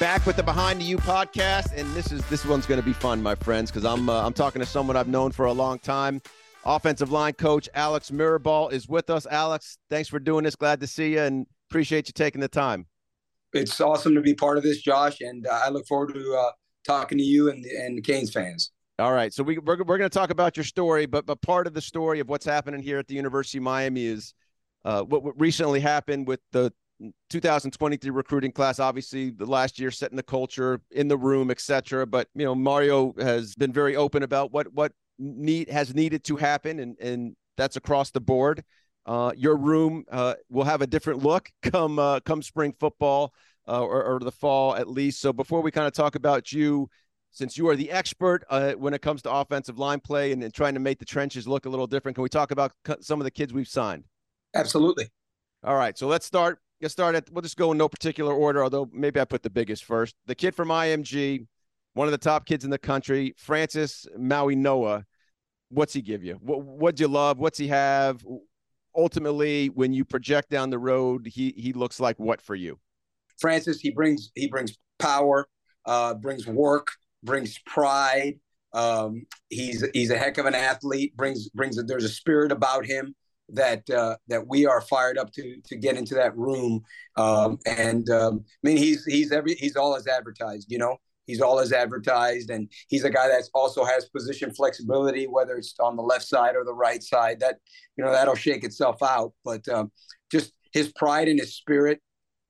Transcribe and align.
Back 0.00 0.24
with 0.24 0.36
the 0.36 0.42
Behind 0.42 0.80
the 0.80 0.84
U 0.86 0.96
podcast, 0.96 1.76
and 1.76 1.86
this 1.92 2.10
is 2.10 2.24
this 2.30 2.46
one's 2.46 2.64
going 2.64 2.80
to 2.80 2.86
be 2.86 2.94
fun, 2.94 3.22
my 3.22 3.34
friends, 3.34 3.70
because 3.70 3.84
I'm 3.84 4.08
uh, 4.08 4.24
I'm 4.24 4.32
talking 4.32 4.60
to 4.60 4.66
someone 4.66 4.96
I've 4.96 5.08
known 5.08 5.30
for 5.30 5.44
a 5.44 5.52
long 5.52 5.78
time. 5.78 6.22
Offensive 6.64 7.12
line 7.12 7.34
coach 7.34 7.68
Alex 7.74 8.10
Mirabal 8.10 8.72
is 8.72 8.88
with 8.88 9.10
us. 9.10 9.26
Alex, 9.30 9.76
thanks 9.90 10.08
for 10.08 10.18
doing 10.18 10.44
this. 10.44 10.56
Glad 10.56 10.80
to 10.80 10.86
see 10.86 11.12
you, 11.12 11.20
and 11.20 11.46
appreciate 11.68 12.08
you 12.08 12.14
taking 12.14 12.40
the 12.40 12.48
time. 12.48 12.86
It's 13.52 13.78
awesome 13.78 14.14
to 14.14 14.22
be 14.22 14.32
part 14.32 14.56
of 14.56 14.64
this, 14.64 14.80
Josh, 14.80 15.20
and 15.20 15.46
uh, 15.46 15.60
I 15.64 15.68
look 15.68 15.86
forward 15.86 16.14
to 16.14 16.34
uh, 16.34 16.52
talking 16.86 17.18
to 17.18 17.24
you 17.24 17.50
and 17.50 17.62
the, 17.62 17.76
and 17.76 17.98
the 17.98 18.02
Canes 18.02 18.32
fans. 18.32 18.70
All 18.98 19.12
right, 19.12 19.34
so 19.34 19.42
we, 19.42 19.58
we're 19.58 19.84
we're 19.84 19.98
going 19.98 20.08
to 20.08 20.18
talk 20.18 20.30
about 20.30 20.56
your 20.56 20.64
story, 20.64 21.04
but 21.04 21.26
but 21.26 21.42
part 21.42 21.66
of 21.66 21.74
the 21.74 21.82
story 21.82 22.20
of 22.20 22.28
what's 22.30 22.46
happening 22.46 22.80
here 22.80 22.98
at 22.98 23.06
the 23.06 23.16
University 23.16 23.58
of 23.58 23.64
Miami 23.64 24.06
is 24.06 24.32
uh, 24.82 25.02
what, 25.02 25.22
what 25.22 25.38
recently 25.38 25.80
happened 25.80 26.26
with 26.26 26.40
the 26.52 26.72
2023 27.30 28.10
recruiting 28.10 28.52
class. 28.52 28.78
Obviously, 28.78 29.30
the 29.30 29.46
last 29.46 29.78
year 29.78 29.90
setting 29.90 30.16
the 30.16 30.22
culture 30.22 30.80
in 30.90 31.08
the 31.08 31.16
room, 31.16 31.50
etc. 31.50 32.06
But 32.06 32.28
you 32.34 32.44
know, 32.44 32.54
Mario 32.54 33.14
has 33.18 33.54
been 33.54 33.72
very 33.72 33.96
open 33.96 34.22
about 34.22 34.52
what 34.52 34.72
what 34.72 34.92
need 35.18 35.68
has 35.70 35.94
needed 35.94 36.24
to 36.24 36.36
happen, 36.36 36.78
and 36.80 36.98
and 37.00 37.36
that's 37.56 37.76
across 37.76 38.10
the 38.10 38.20
board. 38.20 38.64
Uh, 39.06 39.32
your 39.36 39.56
room 39.56 40.04
uh, 40.10 40.34
will 40.50 40.64
have 40.64 40.82
a 40.82 40.86
different 40.86 41.22
look 41.22 41.50
come 41.62 41.98
uh, 41.98 42.20
come 42.20 42.42
spring 42.42 42.74
football 42.78 43.32
uh, 43.66 43.80
or, 43.80 44.04
or, 44.04 44.18
the 44.18 44.32
fall 44.32 44.74
at 44.74 44.88
least. 44.88 45.20
So 45.20 45.32
before 45.32 45.62
we 45.62 45.70
kind 45.70 45.86
of 45.86 45.92
talk 45.92 46.14
about 46.16 46.52
you, 46.52 46.88
since 47.30 47.56
you 47.56 47.68
are 47.68 47.76
the 47.76 47.90
expert 47.90 48.44
uh, 48.50 48.72
when 48.72 48.94
it 48.94 49.00
comes 49.00 49.22
to 49.22 49.32
offensive 49.32 49.78
line 49.78 50.00
play 50.00 50.32
and, 50.32 50.42
and, 50.42 50.52
trying 50.52 50.74
to 50.74 50.80
make 50.80 50.98
the 50.98 51.04
trenches 51.04 51.46
look 51.46 51.66
a 51.66 51.68
little 51.68 51.86
different, 51.86 52.16
can 52.16 52.22
we 52.22 52.28
talk 52.28 52.50
about 52.50 52.72
some 53.00 53.20
of 53.20 53.24
the 53.24 53.30
kids 53.30 53.52
we've 53.52 53.68
signed? 53.68 54.04
Absolutely. 54.54 55.08
All 55.62 55.76
right, 55.76 55.96
so 55.96 56.06
let's 56.06 56.26
start 56.26 56.58
Get 56.80 56.90
start 56.90 57.14
at 57.14 57.30
we'll 57.30 57.42
just 57.42 57.58
go 57.58 57.72
in 57.72 57.78
no 57.78 57.88
particular 57.88 58.32
order, 58.32 58.62
although 58.62 58.88
maybe 58.92 59.20
I 59.20 59.26
put 59.26 59.42
the 59.42 59.50
biggest 59.50 59.84
first. 59.84 60.14
The 60.26 60.34
kid 60.34 60.54
from 60.54 60.68
IMG, 60.68 61.46
one 61.92 62.08
of 62.08 62.12
the 62.12 62.18
top 62.18 62.46
kids 62.46 62.64
in 62.64 62.70
the 62.70 62.78
country, 62.78 63.34
Francis 63.36 64.06
Mauigoa. 64.18 65.04
What's 65.68 65.92
he 65.92 66.00
give 66.00 66.24
you? 66.24 66.38
What 66.40 66.62
what 66.62 66.96
do 66.96 67.02
you 67.02 67.08
love? 67.08 67.38
What's 67.38 67.58
he 67.58 67.68
have? 67.68 68.24
Ultimately, 68.96 69.68
when 69.68 69.92
you 69.92 70.04
project 70.04 70.48
down 70.48 70.70
the 70.70 70.78
road, 70.78 71.26
he 71.26 71.52
he 71.56 71.74
looks 71.74 72.00
like 72.00 72.18
what 72.18 72.40
for 72.40 72.54
you? 72.54 72.78
Francis, 73.38 73.80
he 73.80 73.90
brings 73.90 74.30
he 74.34 74.48
brings 74.48 74.76
power, 74.98 75.48
uh, 75.84 76.14
brings 76.14 76.46
work, 76.46 76.88
brings 77.22 77.58
pride. 77.66 78.40
Um, 78.72 79.26
he's 79.50 79.84
he's 79.92 80.10
a 80.10 80.16
heck 80.16 80.38
of 80.38 80.46
an 80.46 80.54
athlete. 80.54 81.14
brings 81.14 81.50
brings 81.50 81.76
a, 81.76 81.82
there's 81.82 82.04
a 82.04 82.08
spirit 82.08 82.52
about 82.52 82.86
him 82.86 83.14
that 83.54 83.88
uh, 83.90 84.16
that 84.28 84.46
we 84.46 84.66
are 84.66 84.80
fired 84.80 85.18
up 85.18 85.32
to 85.32 85.56
to 85.64 85.76
get 85.76 85.96
into 85.96 86.14
that 86.14 86.36
room. 86.36 86.82
Um, 87.16 87.58
and 87.66 88.08
um, 88.10 88.44
I 88.64 88.68
mean, 88.68 88.76
he's 88.76 89.04
he's 89.04 89.32
every 89.32 89.54
he's 89.54 89.76
all 89.76 89.94
as 89.94 90.06
advertised. 90.06 90.70
You 90.70 90.78
know, 90.78 90.96
he's 91.26 91.40
all 91.40 91.58
as 91.58 91.72
advertised, 91.72 92.50
and 92.50 92.70
he's 92.88 93.04
a 93.04 93.10
guy 93.10 93.28
that 93.28 93.42
also 93.54 93.84
has 93.84 94.08
position 94.08 94.52
flexibility, 94.52 95.26
whether 95.26 95.56
it's 95.56 95.74
on 95.80 95.96
the 95.96 96.02
left 96.02 96.24
side 96.24 96.56
or 96.56 96.64
the 96.64 96.74
right 96.74 97.02
side. 97.02 97.40
That 97.40 97.56
you 97.96 98.04
know 98.04 98.12
that'll 98.12 98.34
shake 98.34 98.64
itself 98.64 99.02
out. 99.02 99.32
But 99.44 99.68
um, 99.68 99.90
just 100.30 100.52
his 100.72 100.92
pride 100.92 101.28
and 101.28 101.38
his 101.38 101.56
spirit. 101.56 102.00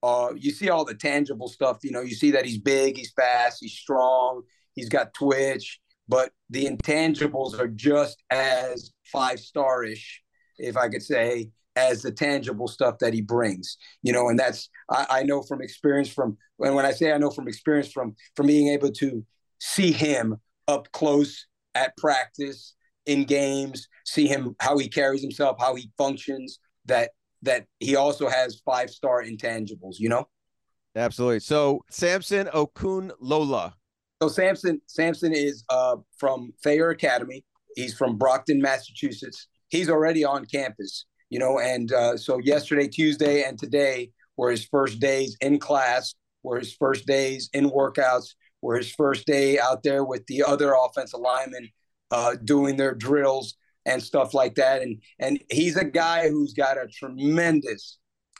Uh, 0.02 0.30
you 0.34 0.50
see 0.50 0.70
all 0.70 0.84
the 0.84 0.94
tangible 0.94 1.48
stuff. 1.48 1.78
You 1.82 1.90
know, 1.90 2.00
you 2.00 2.14
see 2.14 2.30
that 2.30 2.46
he's 2.46 2.58
big, 2.58 2.96
he's 2.96 3.12
fast, 3.12 3.58
he's 3.60 3.74
strong, 3.74 4.42
he's 4.74 4.88
got 4.88 5.12
twitch. 5.12 5.78
But 6.08 6.32
the 6.48 6.64
intangibles 6.64 7.58
are 7.58 7.68
just 7.68 8.22
as 8.30 8.92
five 9.04 9.38
starish 9.38 10.20
if 10.60 10.76
I 10.76 10.88
could 10.88 11.02
say, 11.02 11.50
as 11.76 12.02
the 12.02 12.12
tangible 12.12 12.68
stuff 12.68 12.98
that 12.98 13.14
he 13.14 13.20
brings. 13.20 13.76
You 14.02 14.12
know, 14.12 14.28
and 14.28 14.38
that's 14.38 14.68
I, 14.90 15.06
I 15.10 15.22
know 15.22 15.42
from 15.42 15.62
experience 15.62 16.08
from 16.08 16.36
and 16.60 16.74
when 16.74 16.86
I 16.86 16.92
say 16.92 17.12
I 17.12 17.18
know 17.18 17.30
from 17.30 17.48
experience 17.48 17.90
from 17.90 18.14
from 18.36 18.46
being 18.46 18.68
able 18.68 18.92
to 18.92 19.24
see 19.58 19.92
him 19.92 20.36
up 20.68 20.90
close 20.92 21.46
at 21.74 21.96
practice 21.96 22.74
in 23.06 23.24
games, 23.24 23.88
see 24.04 24.26
him 24.26 24.54
how 24.60 24.78
he 24.78 24.88
carries 24.88 25.22
himself, 25.22 25.56
how 25.58 25.74
he 25.74 25.90
functions, 25.96 26.58
that 26.86 27.10
that 27.42 27.66
he 27.78 27.96
also 27.96 28.28
has 28.28 28.60
five 28.64 28.90
star 28.90 29.22
intangibles, 29.22 29.98
you 29.98 30.08
know? 30.08 30.28
Absolutely. 30.94 31.40
So 31.40 31.84
Samson 31.90 32.46
Okunlola. 32.48 33.72
So 34.22 34.28
Samson 34.28 34.80
Samson 34.86 35.32
is 35.32 35.64
uh, 35.68 35.96
from 36.18 36.52
Thayer 36.62 36.90
Academy. 36.90 37.44
He's 37.76 37.94
from 37.94 38.18
Brockton, 38.18 38.60
Massachusetts 38.60 39.46
he's 39.70 39.88
already 39.88 40.24
on 40.24 40.44
campus, 40.44 41.06
you 41.30 41.38
know. 41.38 41.58
And 41.58 41.90
uh, 41.92 42.16
so 42.16 42.38
yesterday, 42.38 42.88
Tuesday, 42.88 43.44
and 43.44 43.58
today 43.58 44.10
were 44.36 44.50
his 44.50 44.64
first 44.64 45.00
days 45.00 45.36
in 45.40 45.58
class, 45.58 46.14
were 46.42 46.58
his 46.58 46.74
first 46.74 47.06
days 47.06 47.48
in 47.52 47.70
workouts, 47.70 48.34
were 48.60 48.76
his 48.76 48.92
first 48.92 49.26
day 49.26 49.58
out 49.58 49.82
there 49.82 50.04
with 50.04 50.26
the 50.26 50.42
other 50.42 50.74
offensive 50.74 51.20
linemen 51.20 51.70
uh, 52.10 52.36
doing 52.44 52.76
their 52.76 52.94
drills 52.94 53.54
and 53.86 54.02
stuff 54.02 54.34
like 54.34 54.56
that. 54.56 54.82
And 54.82 55.00
and 55.18 55.42
he's 55.50 55.76
a 55.76 55.84
guy 55.84 56.28
who's 56.28 56.52
got 56.52 56.76
a 56.76 56.86
tremendous 56.86 57.98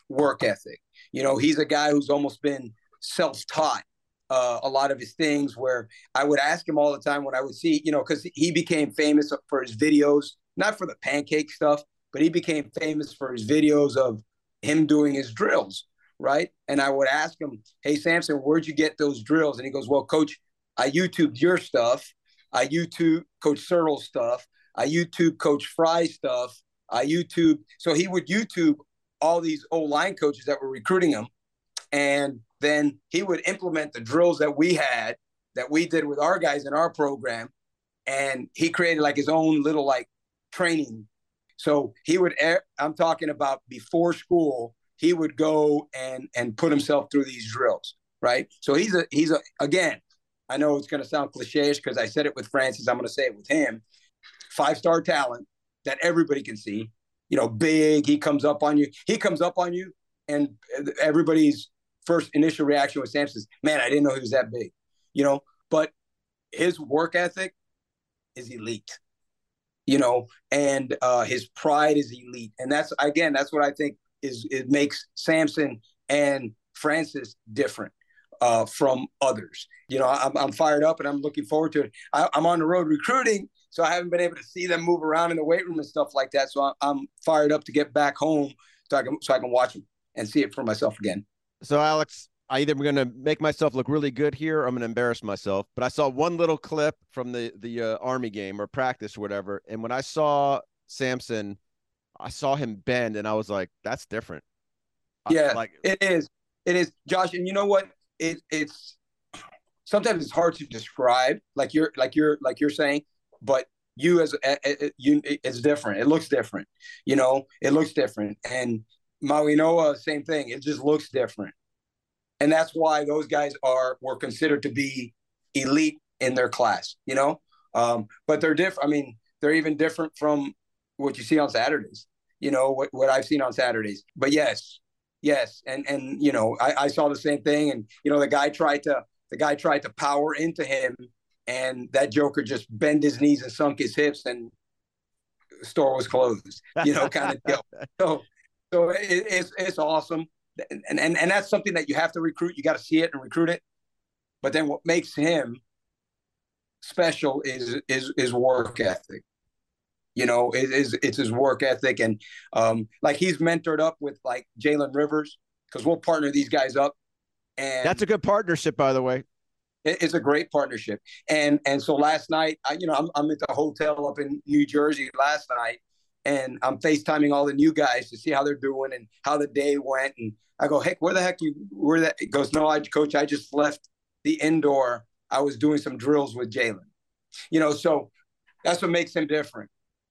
work 0.09 0.43
ethic. 0.43 0.81
You 1.13 1.23
know, 1.23 1.39
he's 1.39 1.59
a 1.59 1.65
guy 1.65 1.91
who's 1.91 2.11
almost 2.11 2.43
been 2.43 2.73
self-taught 3.01 3.83
uh, 4.31 4.61
a 4.63 4.69
lot 4.69 4.91
of 4.91 4.99
his 4.99 5.13
things 5.15 5.57
where 5.57 5.89
I 6.15 6.25
would 6.25 6.39
ask 6.39 6.67
him 6.69 6.79
all 6.79 6.93
the 6.93 7.01
time 7.01 7.25
when 7.25 7.35
I 7.35 7.43
would 7.43 7.55
see, 7.55 7.83
you 7.85 7.93
know, 7.93 7.99
because 7.99 8.23
he 8.35 8.51
became 8.53 8.93
famous 8.93 9.33
for 9.49 9.63
his 9.63 9.77
videos 9.77 10.31
not 10.61 10.79
for 10.79 10.87
the 10.87 10.95
pancake 11.03 11.51
stuff, 11.51 11.83
but 12.13 12.23
he 12.23 12.29
became 12.29 12.71
famous 12.79 13.15
for 13.15 13.33
his 13.33 13.49
videos 13.49 13.97
of 13.97 14.23
him 14.63 14.87
doing 14.87 15.15
his 15.15 15.33
drills, 15.33 15.87
right? 16.19 16.51
And 16.69 16.81
I 16.81 16.91
would 16.91 17.09
ask 17.09 17.41
him, 17.41 17.63
"Hey 17.83 17.97
Samson, 17.97 18.37
where'd 18.37 18.67
you 18.67 18.75
get 18.75 18.99
those 18.99 19.23
drills?" 19.23 19.59
And 19.59 19.65
he 19.65 19.73
goes, 19.73 19.89
"Well, 19.89 20.05
coach, 20.05 20.39
I 20.77 20.91
YouTubed 20.91 21.41
your 21.41 21.59
stuff. 21.59 22.13
I 22.53 22.67
YouTube 22.67 23.25
Coach 23.43 23.61
Searle's 23.61 24.05
stuff. 24.05 24.47
I 24.77 24.87
YouTube 24.87 25.39
Coach 25.39 25.67
Fry 25.67 26.07
stuff. 26.07 26.61
I 26.89 27.07
YouTube." 27.07 27.61
So 27.79 27.95
he 27.95 28.07
would 28.07 28.27
YouTube 28.27 28.77
all 29.21 29.41
these 29.41 29.67
old 29.71 29.91
line 29.91 30.15
coaches 30.15 30.45
that 30.47 30.61
were 30.61 30.71
recruiting 30.71 31.11
him, 31.11 31.27
and 31.93 32.41
then 32.61 32.99
he 33.09 33.23
would 33.23 33.43
implement 33.47 33.93
the 33.93 34.01
drills 34.01 34.39
that 34.39 34.57
we 34.57 34.75
had 34.75 35.17
that 35.55 35.71
we 35.71 35.87
did 35.87 36.05
with 36.05 36.19
our 36.19 36.39
guys 36.39 36.67
in 36.67 36.75
our 36.75 36.91
program 36.91 37.49
and 38.07 38.49
he 38.55 38.71
created 38.71 39.01
like 39.01 39.17
his 39.17 39.29
own 39.29 39.63
little 39.63 39.87
like 39.87 40.09
training. 40.53 41.07
So 41.57 41.93
he 42.05 42.19
would, 42.19 42.35
I'm 42.79 42.95
talking 42.95 43.29
about 43.31 43.63
before 43.69 44.13
school, 44.13 44.75
he 44.97 45.13
would 45.13 45.37
go 45.37 45.89
and 45.95 46.29
and 46.37 46.57
put 46.57 46.71
himself 46.71 47.07
through 47.11 47.25
these 47.25 47.51
drills, 47.51 47.97
right? 48.21 48.47
So 48.61 48.75
he's 48.75 48.95
a 48.95 49.07
he's 49.11 49.31
a 49.31 49.39
again, 49.59 50.01
I 50.49 50.57
know 50.59 50.77
it's 50.77 50.87
going 50.87 51.03
to 51.03 51.09
sound 51.09 51.33
cliche 51.33 51.73
because 51.73 51.97
I 51.97 52.07
said 52.07 52.27
it 52.27 52.37
with 52.37 52.49
Francis. 52.49 52.87
I'm 52.87 52.97
going 52.97 53.07
to 53.07 53.13
say 53.13 53.25
it 53.25 53.37
with 53.37 53.49
him. 53.49 53.83
Five 54.51 54.77
star 54.77 55.01
talent 55.01 55.47
that 55.85 55.99
everybody 56.03 56.43
can 56.43 56.57
see. 56.57 56.91
You 57.31 57.37
know, 57.37 57.49
big. 57.49 58.07
He 58.07 58.19
comes 58.19 58.45
up 58.45 58.63
on 58.63 58.77
you. 58.77 58.89
He 59.07 59.17
comes 59.17 59.41
up 59.41 59.57
on 59.57 59.73
you, 59.73 59.93
and 60.29 60.51
everybody's 61.01 61.71
first 62.11 62.31
initial 62.35 62.67
reaction 62.67 63.01
with 63.01 63.11
Samson 63.11 63.39
is, 63.39 63.47
"Man, 63.63 63.81
I 63.81 63.89
didn't 63.89 64.05
know 64.05 64.15
he 64.15 64.21
was 64.21 64.31
that 64.31 64.51
big." 64.53 64.73
You 65.15 65.25
know, 65.25 65.41
but 65.71 65.93
his 66.53 66.79
work 66.81 67.15
ethic 67.15 67.55
is 68.37 68.51
elite 68.51 68.99
you 69.91 69.99
know, 69.99 70.29
and 70.53 70.97
uh, 71.03 71.25
his 71.25 71.49
pride 71.49 71.97
is 71.97 72.13
elite. 72.13 72.53
And 72.61 72.71
that's 72.71 72.93
again, 73.01 73.33
that's 73.33 73.53
what 73.53 73.65
I 73.65 73.73
think 73.73 73.97
is 74.23 74.47
it 74.49 74.71
makes 74.71 75.09
Samson 75.17 75.81
and 76.09 76.53
Francis 76.75 77.35
different 77.53 77.93
uh, 78.41 78.67
from 78.67 79.09
others. 79.21 79.67
You 79.89 79.99
know, 79.99 80.09
I'm, 80.09 80.37
I'm 80.37 80.53
fired 80.53 80.85
up 80.85 81.01
and 81.01 81.09
I'm 81.09 81.21
looking 81.21 81.45
forward 81.45 81.73
to 81.73 81.83
it. 81.83 81.93
I, 82.13 82.29
am 82.35 82.47
on 82.47 82.61
the 82.61 82.67
road 82.67 82.87
recruiting, 82.87 83.49
so 83.71 83.83
I 83.83 83.93
haven't 83.93 84.11
been 84.11 84.21
able 84.21 84.37
to 84.37 84.45
see 84.45 84.69
them 84.69 84.83
move 84.83 85.03
around 85.03 85.33
in 85.33 85.37
the 85.37 85.45
weight 85.45 85.67
room 85.67 85.79
and 85.79 85.87
stuff 85.87 86.15
like 86.15 86.31
that. 86.33 86.53
So 86.53 86.63
I'm, 86.63 86.75
I'm 86.81 87.09
fired 87.25 87.51
up 87.51 87.65
to 87.65 87.73
get 87.73 87.93
back 87.93 88.17
home 88.17 88.53
so 88.89 88.97
I 88.97 89.03
can 89.03 89.19
so 89.21 89.35
I 89.35 89.41
can 89.41 89.51
watch 89.51 89.73
them 89.73 89.85
and 90.15 90.29
see 90.29 90.43
it 90.43 90.55
for 90.55 90.63
myself 90.63 90.99
again. 91.01 91.27
So 91.63 91.81
Alex, 91.81 92.29
I 92.49 92.61
either 92.61 92.73
am 92.73 92.83
going 92.83 92.97
to 92.97 93.05
make 93.05 93.41
myself 93.41 93.75
look 93.75 93.89
really 93.89 94.11
good 94.11 94.35
here 94.35 94.61
or 94.61 94.67
I'm 94.67 94.75
going 94.75 94.81
to 94.81 94.87
embarrass 94.87 95.23
myself. 95.23 95.67
But 95.75 95.85
I 95.85 95.89
saw 95.89 96.09
one 96.09 96.37
little 96.37 96.59
clip 96.59 96.97
from 97.13 97.33
the 97.33 97.53
the 97.59 97.83
uh, 97.83 97.99
army 97.99 98.31
game 98.31 98.61
or 98.61 98.67
practice 98.67 99.17
or 99.17 99.21
whatever, 99.21 99.63
and 99.69 99.83
when 99.83 99.93
I 99.93 100.01
saw 100.01 100.61
Samson, 100.87 101.59
I 102.19 102.29
saw 102.29 102.57
him 102.57 102.75
bend, 102.75 103.17
and 103.17 103.27
I 103.27 103.35
was 103.35 103.49
like, 103.49 103.71
"That's 103.85 104.07
different." 104.07 104.43
Yeah, 105.31 105.51
I, 105.53 105.55
like 105.55 105.71
it 105.85 106.03
is. 106.03 106.29
It 106.67 106.77
is, 106.77 106.93
Josh. 107.09 107.35
And 107.35 107.47
you 107.47 107.53
know 107.53 107.67
what? 107.67 107.89
It 108.19 108.41
it's 108.51 108.97
sometimes 109.85 110.23
it's 110.25 110.33
hard 110.33 110.55
to 110.57 110.67
describe, 110.67 111.39
like 111.55 111.73
you're 111.75 111.93
like 111.97 112.17
you're 112.17 112.39
like 112.43 112.61
you're 112.61 112.71
saying, 112.71 113.03
but 113.43 113.67
you 113.97 114.21
as 114.21 114.35
a, 114.45 114.59
a, 114.65 114.91
you 114.99 115.21
it's 115.25 115.61
different. 115.61 116.01
It 116.01 116.07
looks 116.07 116.29
different. 116.29 116.69
You 117.05 117.17
know, 117.17 117.45
it 117.61 117.73
looks 117.73 117.93
different. 117.93 118.39
And 118.49 118.85
Mauigoa, 119.23 119.97
same 119.97 120.23
thing. 120.23 120.49
It 120.51 120.63
just 120.63 120.83
looks 120.83 121.09
different 121.09 121.55
and 122.41 122.51
that's 122.51 122.73
why 122.73 123.05
those 123.05 123.27
guys 123.27 123.53
are 123.63 123.99
were 124.01 124.17
considered 124.17 124.63
to 124.63 124.71
be 124.71 125.13
elite 125.55 125.99
in 126.19 126.35
their 126.35 126.49
class. 126.49 126.97
You 127.07 127.15
know, 127.15 127.41
um, 127.75 128.07
but 128.27 128.41
they're 128.41 128.55
different. 128.55 128.89
I 128.89 128.91
mean, 128.91 129.17
they're 129.41 129.55
even 129.55 129.77
different 129.77 130.13
from 130.17 130.55
what 130.97 131.19
you 131.19 131.25
see 131.25 131.39
on 131.39 131.51
Saturdays. 131.51 132.07
You 132.41 132.51
know 132.51 132.73
what 132.73 132.89
what 132.93 133.11
I've 133.11 133.27
seen 133.27 133.43
on 133.43 133.53
Saturdays. 133.53 134.05
But 134.17 134.33
yes, 134.33 134.81
Yes, 135.23 135.63
and 135.67 135.87
and 135.87 136.23
you 136.23 136.33
know 136.33 136.57
I, 136.61 136.85
I 136.85 136.89
saw 136.89 137.09
the 137.09 137.17
same 137.17 137.43
thing, 137.43 137.71
and 137.71 137.87
you 138.05 138.11
know 138.11 138.19
the 138.19 138.27
guy 138.27 138.49
tried 138.49 138.83
to 138.85 139.05
the 139.31 139.37
guy 139.37 139.55
tried 139.55 139.83
to 139.83 139.91
power 139.91 140.35
into 140.35 140.65
him, 140.65 140.97
and 141.47 141.91
that 141.93 142.11
Joker 142.11 142.43
just 142.43 142.67
bent 142.79 143.03
his 143.03 143.21
knees 143.21 143.43
and 143.43 143.53
sunk 143.53 143.81
his 143.81 143.95
hips, 143.95 144.25
and 144.25 144.51
store 145.61 145.95
was 145.95 146.09
closed. 146.09 146.63
You 146.87 146.95
know, 146.95 147.07
kind 147.11 147.35
of 147.37 147.43
deal. 147.47 147.63
So 148.01 148.23
so 148.73 148.91
it, 148.91 148.99
it's 149.01 149.53
it's 149.59 149.79
awesome, 149.79 150.27
and, 150.71 151.01
and 151.01 151.17
and 151.17 151.31
that's 151.31 151.49
something 151.49 151.75
that 151.75 151.89
you 151.89 151.95
have 151.95 152.13
to 152.13 152.21
recruit. 152.21 152.57
You 152.57 152.63
got 152.63 152.77
to 152.77 152.83
see 152.83 153.03
it 153.03 153.11
and 153.13 153.23
recruit 153.23 153.51
it. 153.51 153.63
But 154.43 154.53
then 154.53 154.69
what 154.69 154.81
makes 154.85 155.15
him 155.15 155.61
special 156.83 157.43
is 157.43 157.81
is 157.89 158.13
is 158.17 158.33
work 158.33 158.81
ethic 158.81 159.23
you 160.15 160.27
know, 160.27 160.51
it 160.51 160.71
is 160.71 160.99
it's 161.03 161.17
his 161.17 161.31
work 161.31 161.63
ethic 161.63 162.01
and 162.01 162.21
um, 162.53 162.89
like 163.03 163.17
he's 163.17 163.39
mentored 163.39 163.81
up 163.81 163.97
with 164.01 164.19
like 164.25 164.47
Jalen 164.59 164.95
Rivers 164.95 165.39
because 165.67 165.87
we'll 165.87 165.97
partner 165.97 166.31
these 166.31 166.49
guys 166.49 166.77
up. 166.77 166.95
And 167.57 167.87
that's 167.87 168.03
a 168.03 168.07
good 168.07 168.23
partnership, 168.23 168.77
by 168.77 168.93
the 168.93 169.03
way. 169.03 169.25
It's 169.85 170.13
a 170.13 170.21
great 170.21 170.51
partnership, 170.51 171.01
and 171.29 171.59
and 171.65 171.83
so 171.83 171.95
last 171.95 172.29
night, 172.29 172.59
I, 172.69 172.77
you 172.79 172.87
know, 172.87 172.93
I'm 172.93 173.09
I'm 173.15 173.31
at 173.31 173.39
the 173.39 173.55
hotel 173.55 174.07
up 174.07 174.19
in 174.19 174.43
New 174.47 174.67
Jersey 174.67 175.09
last 175.19 175.49
night, 175.57 175.79
and 176.25 176.59
I'm 176.63 176.79
FaceTiming 176.79 177.33
all 177.33 177.47
the 177.47 177.53
new 177.53 177.73
guys 177.73 178.11
to 178.11 178.19
see 178.19 178.31
how 178.31 178.43
they're 178.43 178.55
doing 178.55 178.93
and 178.93 179.07
how 179.23 179.39
the 179.39 179.47
day 179.47 179.79
went, 179.79 180.15
and 180.19 180.33
I 180.59 180.69
go, 180.69 180.81
heck, 180.81 181.01
where 181.01 181.15
the 181.15 181.23
heck 181.23 181.39
you 181.41 181.55
where 181.71 182.01
that? 182.01 182.17
It 182.19 182.31
goes, 182.31 182.53
no, 182.53 182.69
I 182.69 182.81
coach, 182.81 183.15
I 183.15 183.25
just 183.25 183.55
left 183.55 183.89
the 184.25 184.35
indoor. 184.35 185.05
I 185.31 185.41
was 185.41 185.57
doing 185.57 185.79
some 185.79 185.97
drills 185.97 186.35
with 186.35 186.51
Jalen, 186.53 186.87
you 187.51 187.61
know, 187.61 187.73
so 187.73 188.11
that's 188.65 188.83
what 188.83 188.91
makes 188.91 189.15
him 189.15 189.27
different. 189.27 189.71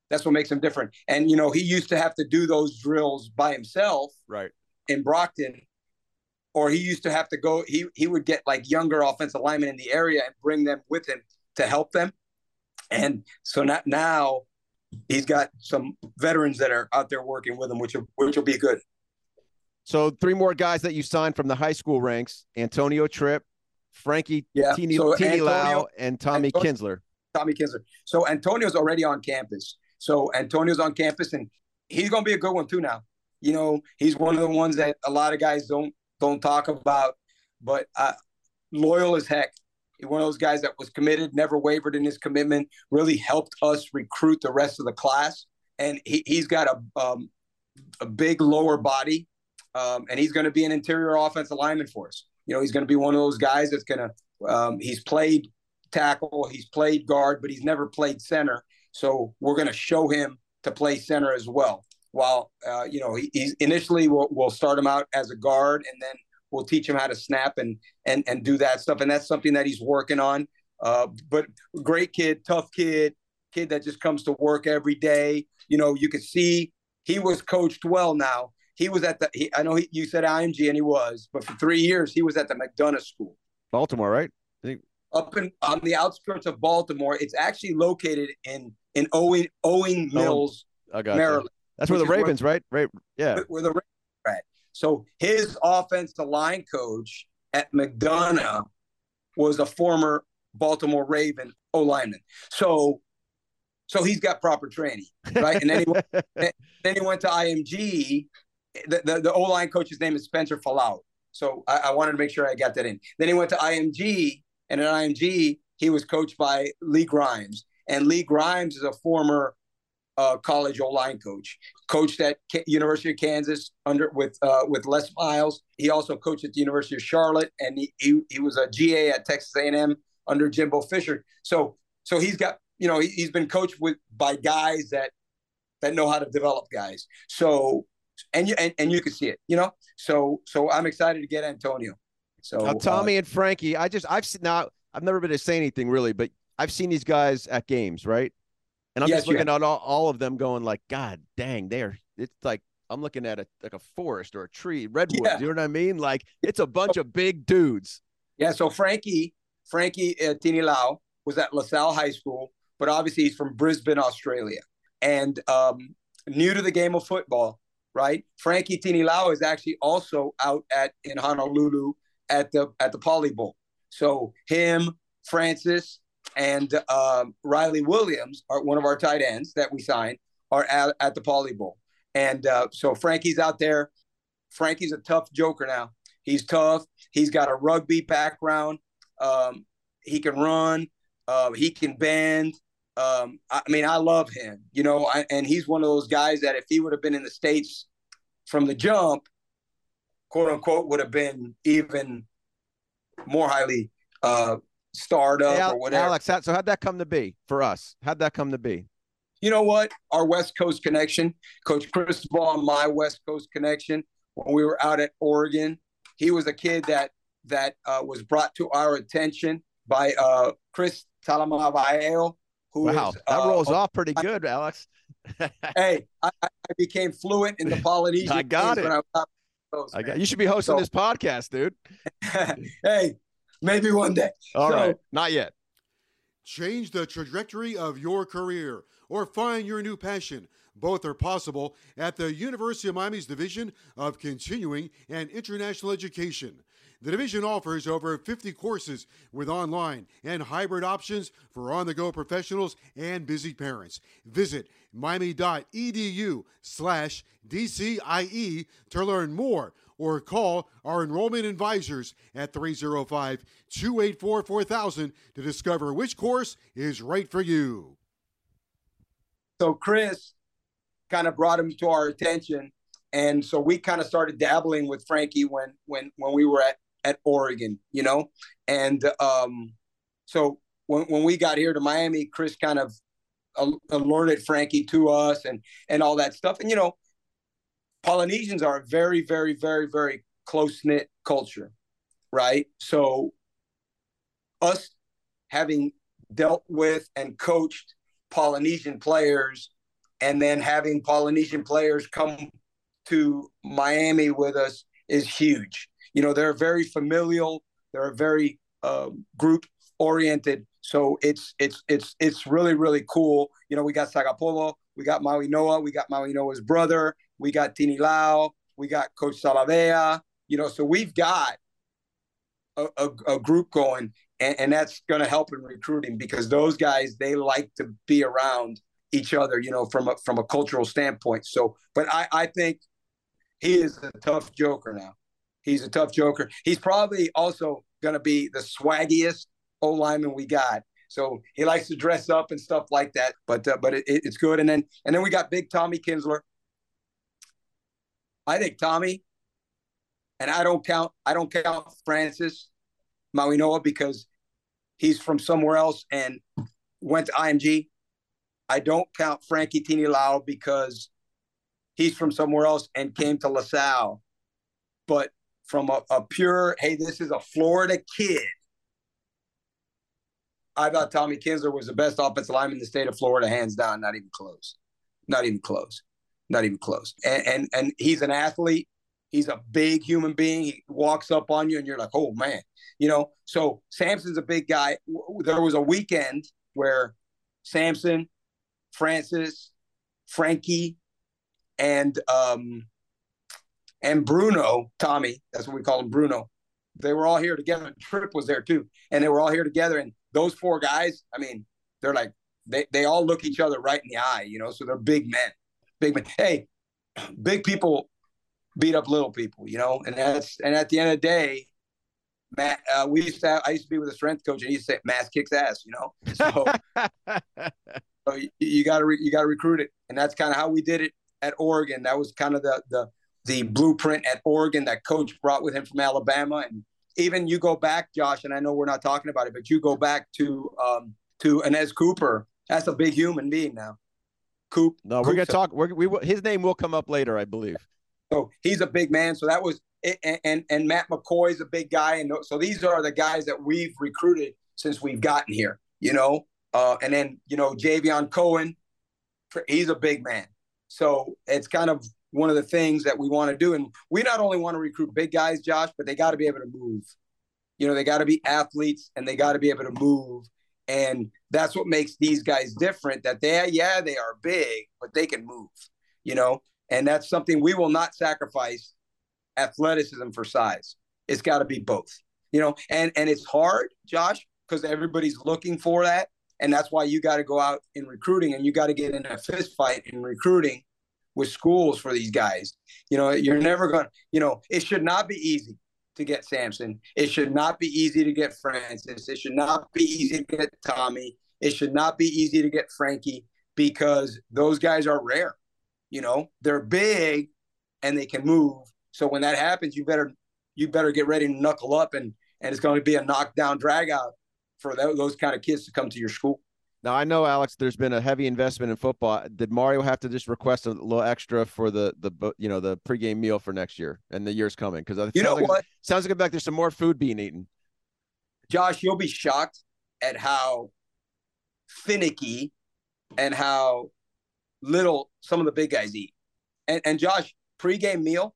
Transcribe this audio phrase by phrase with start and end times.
[0.10, 0.92] That's what makes him different.
[1.08, 4.52] And you know, he used to have to do those drills by himself, right?
[4.88, 5.62] In Brockton,
[6.54, 7.64] or he used to have to go.
[7.68, 11.08] He he would get like younger offensive linemen in the area and bring them with
[11.08, 11.22] him
[11.58, 12.12] to help them.
[12.90, 14.42] And so not, now
[15.08, 18.44] he's got some veterans that are out there working with him, which will, which will
[18.44, 18.80] be good.
[19.84, 23.44] So three more guys that you signed from the high school ranks: Antonio Tripp,
[23.92, 24.74] Frankie yeah.
[24.74, 26.98] Teeny, so Teeny Lau, and Tommy Antonio, Kinsler.
[27.34, 27.80] Tommy Kinsler.
[28.06, 29.78] So Antonio's already on campus.
[29.98, 31.50] So Antonio's on campus, and
[31.88, 32.82] he's going to be a good one too.
[32.82, 33.02] Now,
[33.42, 36.68] you know, he's one of the ones that a lot of guys don't don't talk
[36.68, 37.16] about,
[37.62, 38.14] but uh,
[38.72, 39.52] loyal as heck.
[40.04, 42.70] One of those guys that was committed, never wavered in his commitment.
[42.92, 45.46] Really helped us recruit the rest of the class,
[45.78, 47.30] and he, he's got a um,
[48.00, 49.28] a big lower body,
[49.76, 52.26] um, and he's going to be an interior offensive lineman for us.
[52.46, 54.48] You know, he's going to be one of those guys that's going to.
[54.48, 55.52] Um, he's played
[55.92, 58.64] tackle, he's played guard, but he's never played center.
[58.92, 61.86] So we're going to show him to play center as well.
[62.12, 65.86] While uh, you know, he, he's initially we'll, we'll start him out as a guard,
[65.92, 66.16] and then
[66.52, 69.02] we'll teach him how to snap and and and do that stuff.
[69.02, 70.48] And that's something that he's working on.
[70.82, 71.46] Uh, but
[71.84, 73.14] great kid, tough kid,
[73.54, 75.46] kid that just comes to work every day.
[75.68, 76.72] You know, you could see
[77.04, 78.14] he was coached well.
[78.16, 79.30] Now he was at the.
[79.34, 82.22] He, I know he, you said IMG, and he was, but for three years he
[82.22, 83.36] was at the McDonogh School,
[83.72, 84.30] Baltimore, right?
[84.64, 84.82] Think-
[85.14, 87.18] Up in on the outskirts of Baltimore.
[87.20, 91.50] It's actually located in in Owing Owing Mills, oh, Maryland.
[91.78, 92.64] That's where the Ravens, where, right?
[92.72, 92.90] Right.
[93.18, 93.40] Yeah.
[93.48, 93.82] Where the.
[94.72, 98.66] So his offensive line coach at McDonogh
[99.36, 100.24] was a former
[100.54, 102.20] Baltimore Raven O lineman.
[102.50, 103.02] So
[103.88, 105.60] so he's got proper training, right?
[105.60, 106.06] And then he went,
[106.84, 108.28] then he went to IMG.
[108.88, 111.00] The, the, the O line coach's name is Spencer Falau.
[111.32, 113.00] So I, I, wanted to make sure I got that in.
[113.18, 117.66] Then he went to IMG, and at IMG he was coached by Lee Grimes.
[117.88, 119.56] And Lee Grimes is a former
[120.20, 121.58] uh, college O line coach,
[121.88, 125.62] coached at K- University of Kansas under with uh, with Les Miles.
[125.78, 129.12] He also coached at the University of Charlotte, and he, he, he was a GA
[129.12, 129.96] at Texas A&M
[130.28, 131.24] under Jimbo Fisher.
[131.44, 135.12] So so he's got you know he, has been coached with by guys that
[135.82, 137.08] that know how to develop guys.
[137.30, 137.86] So
[138.34, 139.72] and you and, and you can see it, you know.
[139.96, 141.94] So so I'm excited to get Antonio.
[142.42, 145.38] So now, Tommy uh, and Frankie, I just I've seen now I've never been to
[145.38, 148.34] say anything really, but I've seen these guys at games, right?
[148.96, 152.00] And I'm yes, just looking at all, all of them going like, God dang, they're
[152.18, 155.22] it's like I'm looking at a like a forest or a tree, redwood.
[155.24, 155.40] Yeah.
[155.40, 155.98] You know what I mean?
[155.98, 158.02] Like it's a bunch of big dudes.
[158.38, 158.52] Yeah.
[158.52, 159.34] So Frankie,
[159.70, 164.62] Frankie uh, Tini Lau was at LaSalle High School, but obviously he's from Brisbane, Australia,
[165.02, 165.96] and um,
[166.28, 167.60] new to the game of football.
[167.96, 168.24] Right?
[168.38, 171.94] Frankie Tini Lau is actually also out at in Honolulu
[172.30, 173.56] at the at the Poly Bowl.
[173.90, 174.92] So him,
[175.26, 176.00] Francis,
[176.36, 180.18] and um, Riley Williams, one of our tight ends that we signed,
[180.52, 181.78] are at, at the Poly Bowl.
[182.16, 183.92] And uh, so Frankie's out there.
[184.50, 185.92] Frankie's a tough joker now.
[186.24, 186.84] He's tough.
[187.12, 188.80] He's got a rugby background.
[189.22, 189.66] Um,
[190.04, 190.88] he can run.
[191.28, 192.56] Uh, he can bend.
[192.98, 196.08] Um, I, I, mean, I love him, you know, I, and he's one of those
[196.08, 197.88] guys that if he would have been in the States
[198.46, 199.24] from the jump,
[200.28, 202.26] quote unquote, would have been even
[203.26, 203.90] more highly
[204.22, 204.58] uh,
[204.94, 206.06] startup hey, or whatever.
[206.06, 207.96] Alex, so how'd that come to be for us?
[208.04, 208.86] How'd that come to be?
[209.42, 209.92] You know what?
[210.12, 211.34] Our West Coast connection,
[211.66, 214.04] Coach Cristobal and my West Coast connection,
[214.36, 215.80] when we were out at Oregon,
[216.18, 217.12] he was a kid that
[217.46, 222.36] that uh, was brought to our attention by uh, Chris Talamavaeo.
[222.74, 224.88] Who wow, is, that uh, rolls off pretty good, Alex.
[225.76, 228.32] hey, I, I, became fluent in the Polynesian.
[228.32, 228.86] I got it.
[228.86, 229.24] I,
[229.94, 230.20] I got.
[230.20, 231.74] You should be hosting so, this podcast, dude.
[232.84, 233.16] hey,
[233.62, 234.30] Maybe one day.
[234.56, 235.54] All so, right, Not yet.
[236.46, 240.48] Change the trajectory of your career or find your new passion.
[240.76, 246.62] Both are possible at the University of Miami's Division of Continuing and International Education.
[247.02, 252.12] The division offers over 50 courses with online and hybrid options for on the go
[252.12, 254.02] professionals and busy parents.
[254.26, 264.44] Visit miami.edu slash DCIE to learn more or call our enrollment advisors at 305 284
[264.44, 267.98] 4000 to discover which course is right for you.
[269.62, 270.34] So, Chris
[271.12, 272.72] kind of brought him to our attention.
[273.12, 276.78] And so we kind of started dabbling with Frankie when when when we were at
[277.04, 278.30] at Oregon, you know?
[278.68, 279.74] And um,
[280.26, 282.94] so when, when we got here to Miami, Chris kind of
[283.90, 286.60] alerted Frankie to us and, and all that stuff.
[286.60, 286.94] And, you know,
[288.04, 291.72] Polynesians are a very, very, very, very close knit culture,
[292.32, 292.68] right?
[292.80, 293.34] So
[294.62, 294.90] us
[295.50, 295.92] having
[296.34, 297.96] dealt with and coached
[298.32, 299.70] Polynesian players
[300.22, 302.50] and then having Polynesian players come
[303.06, 305.90] to Miami with us is huge.
[306.14, 307.64] You know they're very familial
[307.94, 309.66] they're very uh, group
[309.98, 313.50] oriented so it's it's it's it's really really cool.
[313.70, 317.98] You know we got sagapolo we got mauigoa we got mauigoa's brother we got tini
[317.98, 321.58] lau we got coach salavea you know so we've got
[322.78, 326.78] a, a, a group going and, and that's going to help in recruiting because those
[326.78, 328.80] guys they like to be around
[329.12, 332.80] each other you know from a from a cultural standpoint so but i i think
[333.60, 335.14] he is a tough joker now
[335.62, 336.50] He's a tough joker.
[336.64, 339.48] He's probably also going to be the swaggiest
[339.82, 340.84] O lineman we got.
[341.10, 343.34] So he likes to dress up and stuff like that.
[343.48, 344.60] But uh, but it, it's good.
[344.60, 346.40] And then and then we got Big Tommy Kinsler.
[348.50, 349.24] I think Tommy,
[350.40, 352.70] and I don't count I don't count Francis
[353.38, 354.26] Mauigoa because
[354.98, 356.40] he's from somewhere else and
[357.00, 357.90] went to IMG.
[358.68, 361.10] I don't count Frankie Tini Lau because
[361.96, 364.22] he's from somewhere else and came to LaSalle.
[365.08, 365.30] But
[365.66, 368.42] from a, a pure, hey, this is a Florida kid.
[370.76, 373.76] I thought Tommy Kinsler was the best offensive lineman in the state of Florida, hands
[373.76, 374.76] down, not even close.
[375.28, 376.02] Not even close.
[376.50, 377.14] Not even close.
[377.24, 378.88] And and, and he's an athlete.
[379.30, 380.64] He's a big human being.
[380.64, 382.62] He walks up on you and you're like, oh man.
[382.98, 384.98] You know, so Samson's a big guy.
[385.46, 387.16] There was a weekend where
[387.64, 388.28] Samson,
[388.92, 389.72] Francis,
[390.28, 390.98] Frankie,
[391.78, 392.88] and um,
[394.02, 396.50] and Bruno, Tommy, that's what we call him, Bruno.
[397.02, 397.94] They were all here together.
[398.02, 400.00] Trip was there too, and they were all here together.
[400.00, 401.66] And those four guys, I mean,
[402.02, 402.34] they're like
[402.68, 404.72] they they all look each other right in the eye, you know.
[404.72, 405.52] So they're big men,
[406.00, 406.26] big men.
[406.38, 406.68] Hey,
[407.42, 408.10] big people
[408.78, 410.02] beat up little people, you know.
[410.06, 411.68] And that's and at the end of the day,
[412.56, 414.70] Matt, uh, we used to have, I used to be with a strength coach, and
[414.70, 416.14] he used to say, "Mass kicks ass," you know.
[416.34, 416.66] So,
[418.28, 420.56] so you, you got to re, you got to recruit it, and that's kind of
[420.56, 422.04] how we did it at Oregon.
[422.04, 423.10] That was kind of the the
[423.46, 426.66] the blueprint at Oregon that coach brought with him from Alabama.
[426.70, 426.84] And
[427.18, 429.80] even you go back, Josh, and I know we're not talking about it, but you
[429.80, 432.48] go back to um, to Anez Cooper.
[432.68, 433.98] That's a big human being now.
[434.70, 434.98] Coop.
[435.04, 435.74] No, we're gonna talk.
[435.74, 437.78] We're, we his name will come up later, I believe.
[438.32, 439.36] So he's a big man.
[439.36, 443.02] So that was and and, and Matt McCoy's a big guy, and so these are
[443.02, 445.80] the guys that we've recruited since we've gotten here.
[446.00, 448.76] You know, uh, and then you know Javion Cohen,
[449.68, 450.46] he's a big man.
[450.88, 453.74] So it's kind of one of the things that we want to do.
[453.74, 456.48] And we not only want to recruit big guys, Josh, but they got to be
[456.48, 457.04] able to move.
[457.78, 460.46] You know, they got to be athletes and they got to be able to move.
[460.90, 465.28] And that's what makes these guys different that they, yeah, they are big, but they
[465.28, 465.70] can move,
[466.24, 468.96] you know, and that's something we will not sacrifice
[469.56, 470.96] athleticism for size.
[471.28, 472.10] It's got to be both,
[472.52, 476.30] you know, and, and it's hard, Josh, because everybody's looking for that.
[476.60, 479.14] And that's why you got to go out in recruiting and you got to get
[479.14, 480.82] in a fist fight in recruiting
[481.36, 482.74] with schools for these guys.
[483.12, 485.78] You know, you're never going to, you know, it should not be easy
[486.20, 487.00] to get Samson.
[487.16, 489.28] It should not be easy to get Francis.
[489.28, 491.36] It should not be easy to get Tommy.
[491.60, 493.46] It should not be easy to get Frankie
[493.76, 495.56] because those guys are rare.
[496.10, 497.50] You know, they're big
[498.04, 498.84] and they can move.
[499.12, 500.32] So when that happens, you better
[500.76, 503.78] you better get ready to knuckle up and and it's going to be a knockdown
[503.78, 504.34] drag out
[504.80, 506.62] for those kind of kids to come to your school.
[507.02, 507.76] Now I know Alex.
[507.76, 509.46] There's been a heavy investment in football.
[509.56, 512.98] Did Mario have to just request a little extra for the the you know the
[512.98, 515.04] pregame meal for next year and the years coming?
[515.06, 517.68] Because you know like, what sounds like there's some more food being eaten.
[518.70, 519.84] Josh, you'll be shocked
[520.22, 520.90] at how
[521.88, 522.72] finicky
[523.38, 524.12] and how
[524.82, 526.34] little some of the big guys eat.
[526.90, 528.56] And and Josh, pregame meal,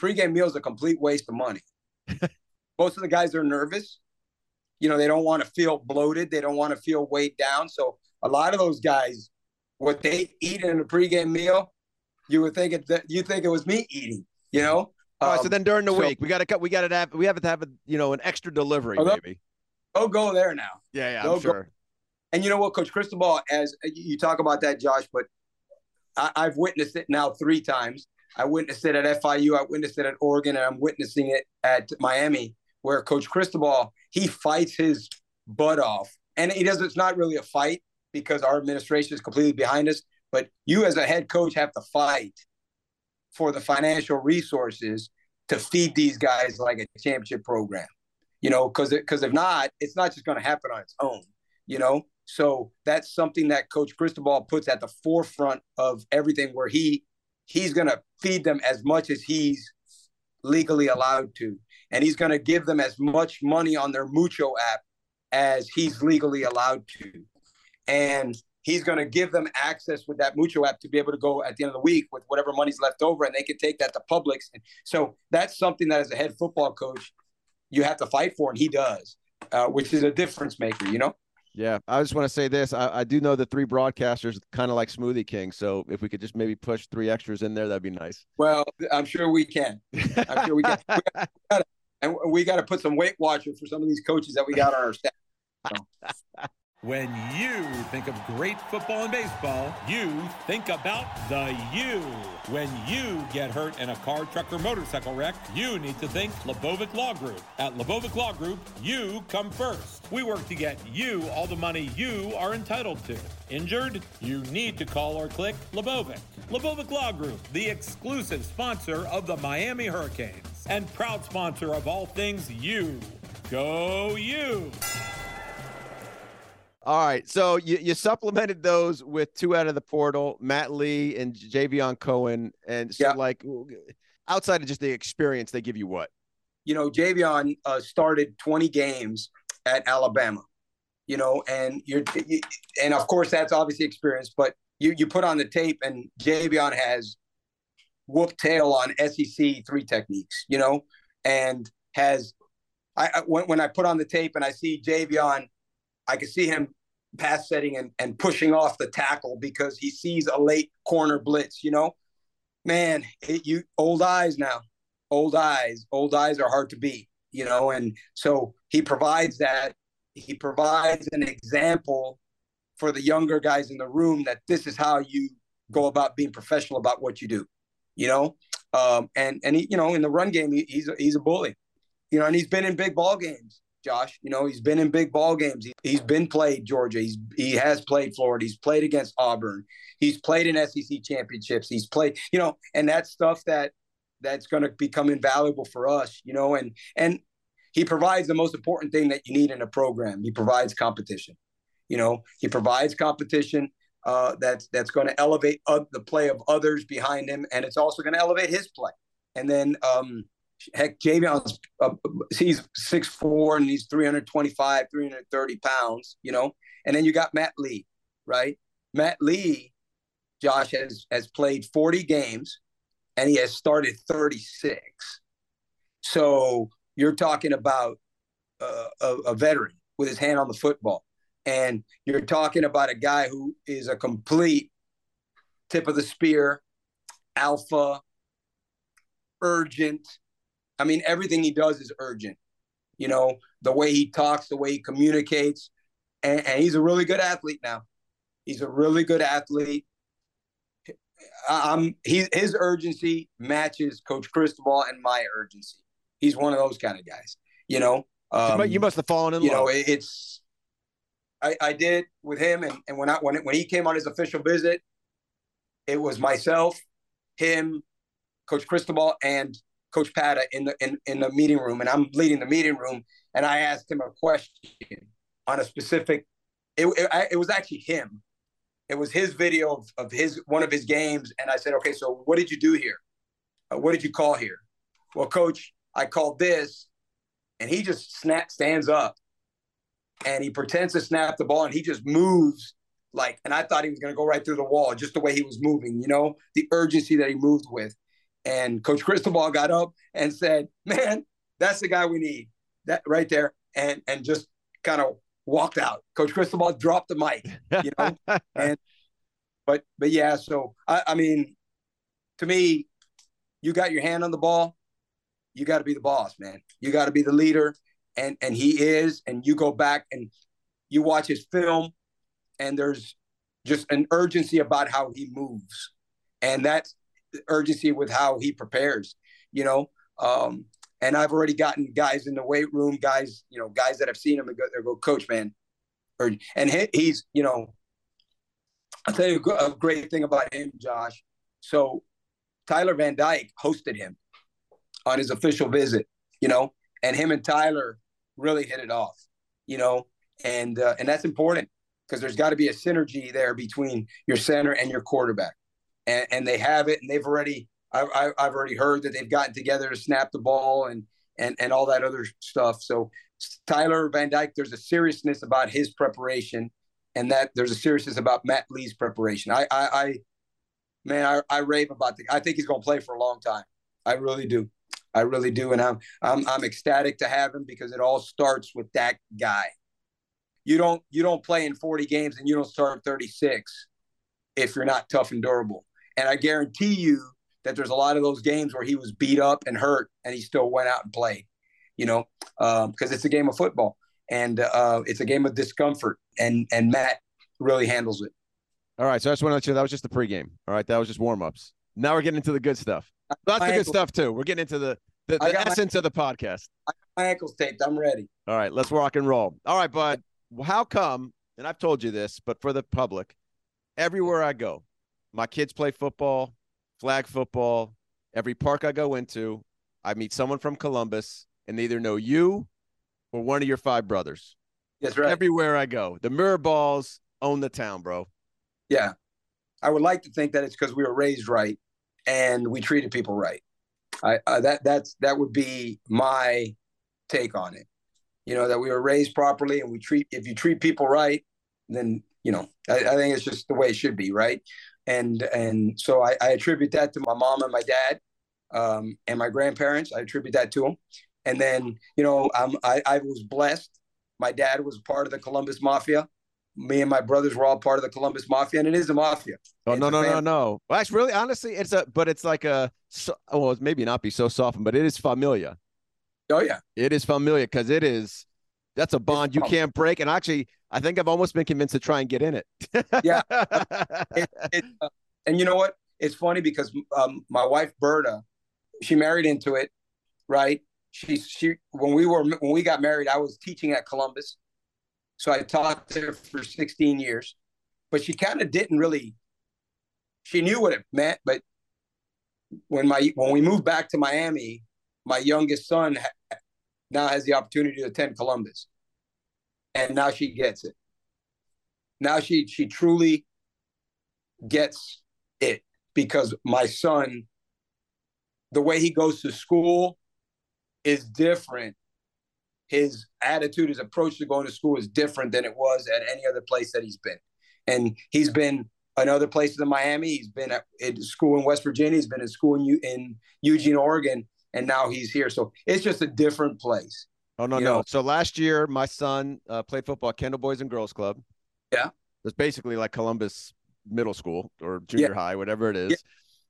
[0.00, 1.60] pregame meal is a complete waste of money.
[2.78, 4.00] Most of the guys are nervous
[4.80, 6.30] you know, they don't want to feel bloated.
[6.30, 7.68] They don't want to feel weighed down.
[7.68, 9.30] So a lot of those guys
[9.78, 11.72] what they eat in a pregame meal,
[12.28, 14.24] you would think it that you think it was me eating.
[14.52, 14.92] You know.
[15.20, 16.60] All right, so um, then during the so, week, we got to cut.
[16.60, 19.38] we got to have we have to have a you know an extra delivery maybe.
[19.94, 20.82] Oh, go there now.
[20.92, 21.62] Yeah, yeah, I'm sure.
[21.64, 21.68] Go.
[22.32, 25.24] And you know what, Coach Cristobal, as you talk about that, Josh, but
[26.18, 28.08] I, I've witnessed it now three times.
[28.36, 29.58] I witnessed it at FIU.
[29.58, 34.26] I witnessed it at Oregon, and I'm witnessing it at Miami, where Coach Cristobal he
[34.26, 35.08] fights his
[35.46, 36.80] butt off, and he does.
[36.80, 40.02] It's not really a fight because our administration is completely behind us.
[40.32, 42.34] But you, as a head coach, have to fight
[43.32, 45.10] for the financial resources
[45.48, 47.86] to feed these guys like a championship program.
[48.40, 51.22] You know, because because if not, it's not just going to happen on its own.
[51.66, 56.68] You know, so that's something that Coach Cristobal puts at the forefront of everything, where
[56.68, 57.04] he
[57.46, 59.72] he's going to feed them as much as he's
[60.42, 61.58] legally allowed to,
[61.90, 64.80] and he's going to give them as much money on their Mucho app
[65.32, 67.12] as he's legally allowed to,
[67.86, 71.18] and he's going to give them access with that Mucho app to be able to
[71.18, 73.56] go at the end of the week with whatever money's left over, and they can
[73.58, 74.50] take that to Publix.
[74.52, 77.12] And so that's something that as a head football coach
[77.70, 79.16] you have to fight for, and he does,
[79.52, 81.14] uh, which is a difference maker, you know.
[81.56, 82.74] Yeah, I just want to say this.
[82.74, 85.52] I, I do know the three broadcasters kind of like Smoothie King.
[85.52, 88.26] So if we could just maybe push three extras in there, that'd be nice.
[88.36, 88.62] Well,
[88.92, 89.80] I'm sure we can.
[90.28, 90.78] I'm sure we can.
[90.88, 91.00] we
[91.50, 91.64] gotta,
[92.02, 94.54] and we got to put some Weight Watchers for some of these coaches that we
[94.54, 95.12] got on our staff.
[95.68, 95.84] So.
[96.86, 100.08] When you think of great football and baseball, you
[100.46, 102.00] think about the U.
[102.52, 106.32] When you get hurt in a car, truck, or motorcycle wreck, you need to think
[106.44, 107.40] Lebovic Law Group.
[107.58, 110.06] At Lebovic Law Group, you come first.
[110.12, 113.18] We work to get you all the money you are entitled to.
[113.50, 114.02] Injured?
[114.20, 116.20] You need to call or click Lebovic.
[116.50, 122.06] Lebovic Law Group, the exclusive sponsor of the Miami Hurricanes and proud sponsor of all
[122.06, 123.00] things you.
[123.50, 124.70] Go you!
[126.86, 127.28] All right.
[127.28, 131.98] So you, you supplemented those with two out of the portal, Matt Lee and Javion
[131.98, 132.52] Cohen.
[132.66, 133.12] And so, yeah.
[133.14, 133.44] like,
[134.28, 136.10] outside of just the experience, they give you what?
[136.64, 139.30] You know, Javion uh, started 20 games
[139.66, 140.42] at Alabama,
[141.08, 142.40] you know, and you're, you,
[142.82, 146.72] and of course, that's obviously experience, but you, you put on the tape, and Javion
[146.72, 147.16] has
[148.06, 150.84] whooped tail on SEC three techniques, you know,
[151.24, 152.34] and has,
[152.96, 155.48] I, I when, when I put on the tape and I see Javion
[156.08, 156.68] I could see him
[157.18, 161.64] pass setting and, and pushing off the tackle because he sees a late corner blitz,
[161.64, 161.92] you know?
[162.64, 164.60] Man, it, you old eyes now.
[165.10, 165.86] Old eyes.
[165.92, 169.72] Old eyes are hard to beat, you know, and so he provides that.
[170.14, 172.18] He provides an example
[172.76, 175.28] for the younger guys in the room that this is how you
[175.70, 177.46] go about being professional about what you do,
[177.96, 178.36] you know?
[178.72, 181.20] Um, and and he, you know, in the run game, he, he's a, he's a
[181.20, 181.54] bully,
[182.10, 183.60] you know, and he's been in big ball games.
[183.86, 184.18] Josh.
[184.20, 185.64] You know, he's been in big ball games.
[185.64, 187.00] He, he's been played Georgia.
[187.00, 188.44] He's he has played Florida.
[188.44, 189.64] He's played against Auburn.
[190.00, 191.68] He's played in SEC championships.
[191.68, 193.72] He's played, you know, and that's stuff that
[194.20, 197.20] that's going to become invaluable for us, you know, and and
[197.72, 200.22] he provides the most important thing that you need in a program.
[200.22, 201.36] He provides competition.
[201.88, 203.70] You know, he provides competition
[204.06, 207.76] uh, that's that's going to elevate uh, the play of others behind him, and it's
[207.76, 208.92] also going to elevate his play.
[209.34, 210.24] And then um,
[210.74, 211.90] heck, Javion's uh,
[212.36, 216.52] he's six four and he's 325, 330 pounds, you know.
[216.86, 217.84] And then you got Matt Lee,
[218.26, 218.56] right?
[218.94, 219.72] Matt Lee,
[220.40, 222.60] Josh has has played 40 games
[223.16, 224.80] and he has started 36.
[226.02, 227.98] So you're talking about
[228.60, 231.05] uh, a, a veteran with his hand on the football.
[231.46, 234.70] And you're talking about a guy who is a complete
[235.70, 236.60] tip of the spear,
[237.36, 238.00] alpha,
[239.40, 240.06] urgent,
[240.78, 242.36] I mean, everything he does is urgent.
[242.98, 245.70] You know, the way he talks, the way he communicates,
[246.22, 247.82] and, and he's a really good athlete now.
[248.44, 249.84] He's a really good athlete.
[251.48, 255.76] Um, he, his urgency matches Coach Cristobal and my urgency.
[256.20, 257.36] He's one of those kind of guys.
[257.68, 259.58] You know, um, you must have fallen in you love.
[259.58, 260.40] know, it, it's
[261.46, 264.06] I, I did with him, and, and when I when when he came on his
[264.06, 264.82] official visit,
[265.86, 266.78] it was myself,
[267.36, 267.82] him,
[268.48, 269.56] Coach Cristobal, and
[269.92, 273.04] Coach Pata in the in, in the meeting room, and I'm leading the meeting room,
[273.34, 275.06] and I asked him a question
[275.46, 276.26] on a specific.
[276.76, 278.22] It, it, it was actually him.
[278.88, 281.92] It was his video of, of his one of his games, and I said, "Okay,
[281.92, 282.96] so what did you do here?
[283.72, 284.58] Uh, what did you call here?"
[285.14, 286.88] Well, Coach, I called this,
[287.60, 289.16] and he just snap stands up,
[290.24, 292.74] and he pretends to snap the ball, and he just moves
[293.12, 295.20] like, and I thought he was going to go right through the wall, just the
[295.20, 297.96] way he was moving, you know, the urgency that he moved with.
[298.44, 301.24] And Coach Cristobal got up and said, "Man,
[301.58, 302.48] that's the guy we need."
[302.84, 304.46] That right there, and and just
[304.84, 306.04] kind of walked out.
[306.14, 307.44] Coach Cristobal dropped the mic,
[307.82, 308.16] you know,
[308.54, 308.78] and
[309.66, 310.36] but but yeah.
[310.36, 311.56] So I, I mean,
[312.38, 312.86] to me,
[313.62, 314.76] you got your hand on the ball.
[315.54, 316.60] You got to be the boss, man.
[316.80, 317.74] You got to be the leader,
[318.16, 319.22] and and he is.
[319.26, 320.30] And you go back and
[320.88, 321.90] you watch his film,
[322.58, 323.16] and there's
[323.64, 325.92] just an urgency about how he moves,
[326.42, 326.94] and that's
[327.48, 329.16] urgency with how he prepares.
[329.52, 330.66] You know, um,
[331.00, 334.16] and I've already gotten guys in the weight room, guys, you know, guys that have
[334.16, 335.54] seen him and go, they go, Coach, man,
[336.18, 337.74] or and he, he's, you know,
[339.06, 341.22] I'll tell you a great thing about him, Josh.
[341.60, 342.02] So
[342.66, 344.16] Tyler Van Dyke hosted him
[345.04, 346.06] on his official visit,
[346.40, 347.98] you know, and him and Tyler
[348.36, 349.20] really hit it off,
[349.66, 350.06] you know,
[350.44, 351.68] and uh, and that's important
[352.06, 355.54] because there's got to be a synergy there between your center and your quarterback,
[356.06, 359.54] and, and they have it, and they've already I, have already heard that they've gotten
[359.54, 361.04] together to snap the ball and
[361.38, 362.82] and and all that other stuff.
[362.82, 363.10] So
[363.66, 366.70] Tyler Van Dyke, there's a seriousness about his preparation,
[367.14, 369.52] and that there's a seriousness about Matt Lee's preparation.
[369.52, 370.18] I I, I
[371.04, 372.24] man, I, I rave about the.
[372.30, 373.64] I think he's going to play for a long time.
[374.04, 374.70] I really do.
[375.16, 378.72] I really do, and I'm I'm I'm ecstatic to have him because it all starts
[378.74, 379.64] with that guy.
[380.64, 383.86] You don't you don't play in 40 games and you don't start 36
[384.56, 385.86] if you're not tough and durable.
[386.18, 387.22] And I guarantee you
[387.64, 390.34] that there's a lot of those games where he was beat up and hurt and
[390.34, 391.46] he still went out and played,
[391.96, 392.24] you know,
[392.58, 393.96] because um, it's a game of football
[394.30, 396.18] and uh, it's a game of discomfort.
[396.38, 397.20] And and Matt
[397.58, 398.32] really handles it.
[398.98, 400.50] All right, so I just want to let you know that was just the pregame.
[400.68, 401.72] All right, that was just warm ups.
[401.96, 403.10] Now we're getting into the good stuff.
[403.46, 404.32] That's the good stuff too.
[404.32, 406.68] We're getting into the the, the essence my, of the podcast.
[407.16, 407.82] my ankles taped.
[407.84, 408.28] I'm ready.
[408.46, 409.56] All right, let's rock and roll.
[409.66, 410.22] All right, bud.
[410.64, 411.32] How come?
[411.58, 413.34] And I've told you this, but for the public,
[413.96, 414.84] everywhere I go,
[415.32, 416.52] my kids play football
[416.98, 417.94] flag football.
[418.34, 419.64] Every park I go into,
[420.04, 422.66] I meet someone from Columbus, and they either know you
[423.32, 424.56] or one of your five brothers.
[425.00, 425.30] That's right.
[425.30, 428.28] Everywhere I go, the Mirabals own the town, bro.
[428.88, 429.12] Yeah,
[429.82, 431.78] I would like to think that it's because we were raised right
[432.26, 433.62] and we treated people right.
[434.22, 436.74] I uh, that that's that would be my
[437.28, 437.86] take on it.
[438.46, 441.44] You know that we were raised properly and we treat if you treat people right,
[441.88, 444.62] then you know I, I think it's just the way it should be, right?
[445.06, 448.20] and and so I, I attribute that to my mom and my dad
[448.72, 450.12] um, and my grandparents.
[450.12, 450.96] I attribute that to them.
[451.44, 453.90] And then you know I'm, I I was blessed.
[454.38, 456.28] My dad was part of the Columbus Mafia.
[456.76, 459.14] Me and my brothers were all part of the Columbus Mafia, and it is a
[459.14, 459.56] mafia.
[459.86, 460.80] Oh it's no no no no!
[460.88, 462.90] Well, actually, really, honestly, it's a but it's like a
[463.50, 465.76] well, maybe not be so softened, but it is familiar.
[466.50, 468.46] Oh yeah, it is familiar because it is
[468.96, 470.20] that's a bond you can't break.
[470.20, 472.66] And actually, I think I've almost been convinced to try and get in it.
[473.22, 473.42] yeah.
[474.36, 475.08] It, it, uh,
[475.46, 475.94] and you know what?
[476.18, 478.42] It's funny because um, my wife Berta,
[479.02, 479.90] she married into it,
[480.48, 480.80] right?
[481.12, 484.56] She she when we were when we got married, I was teaching at Columbus,
[485.36, 487.56] so I taught there for 16 years.
[488.10, 489.34] But she kind of didn't really.
[490.44, 491.60] She knew what it meant, but
[492.88, 494.82] when my when we moved back to Miami,
[495.24, 496.18] my youngest son
[497.10, 498.86] now has the opportunity to attend Columbus
[499.96, 500.94] and now she gets it.
[502.20, 503.44] Now she she truly
[504.68, 505.22] gets
[505.60, 505.82] it
[506.14, 507.44] because my son,
[508.72, 510.18] the way he goes to school,
[511.04, 511.96] is different.
[512.88, 516.42] His attitude, his approach to going to school is different than it was at any
[516.48, 517.38] other place that he's been.
[517.86, 518.88] And he's been
[519.20, 520.28] in other places in Miami.
[520.28, 522.16] He's been at, at school in West Virginia.
[522.16, 525.50] He's been in school in, U, in Eugene, Oregon, and now he's here.
[525.50, 527.26] So it's just a different place.
[527.58, 527.96] Oh no, no.
[527.96, 528.02] Know?
[528.06, 531.40] So last year, my son uh, played football at Kendall Boys and Girls Club.
[531.92, 532.10] Yeah,
[532.44, 533.72] it's basically like Columbus
[534.08, 535.34] Middle School or junior yeah.
[535.34, 536.10] high, whatever it is.
[536.10, 536.16] Yeah.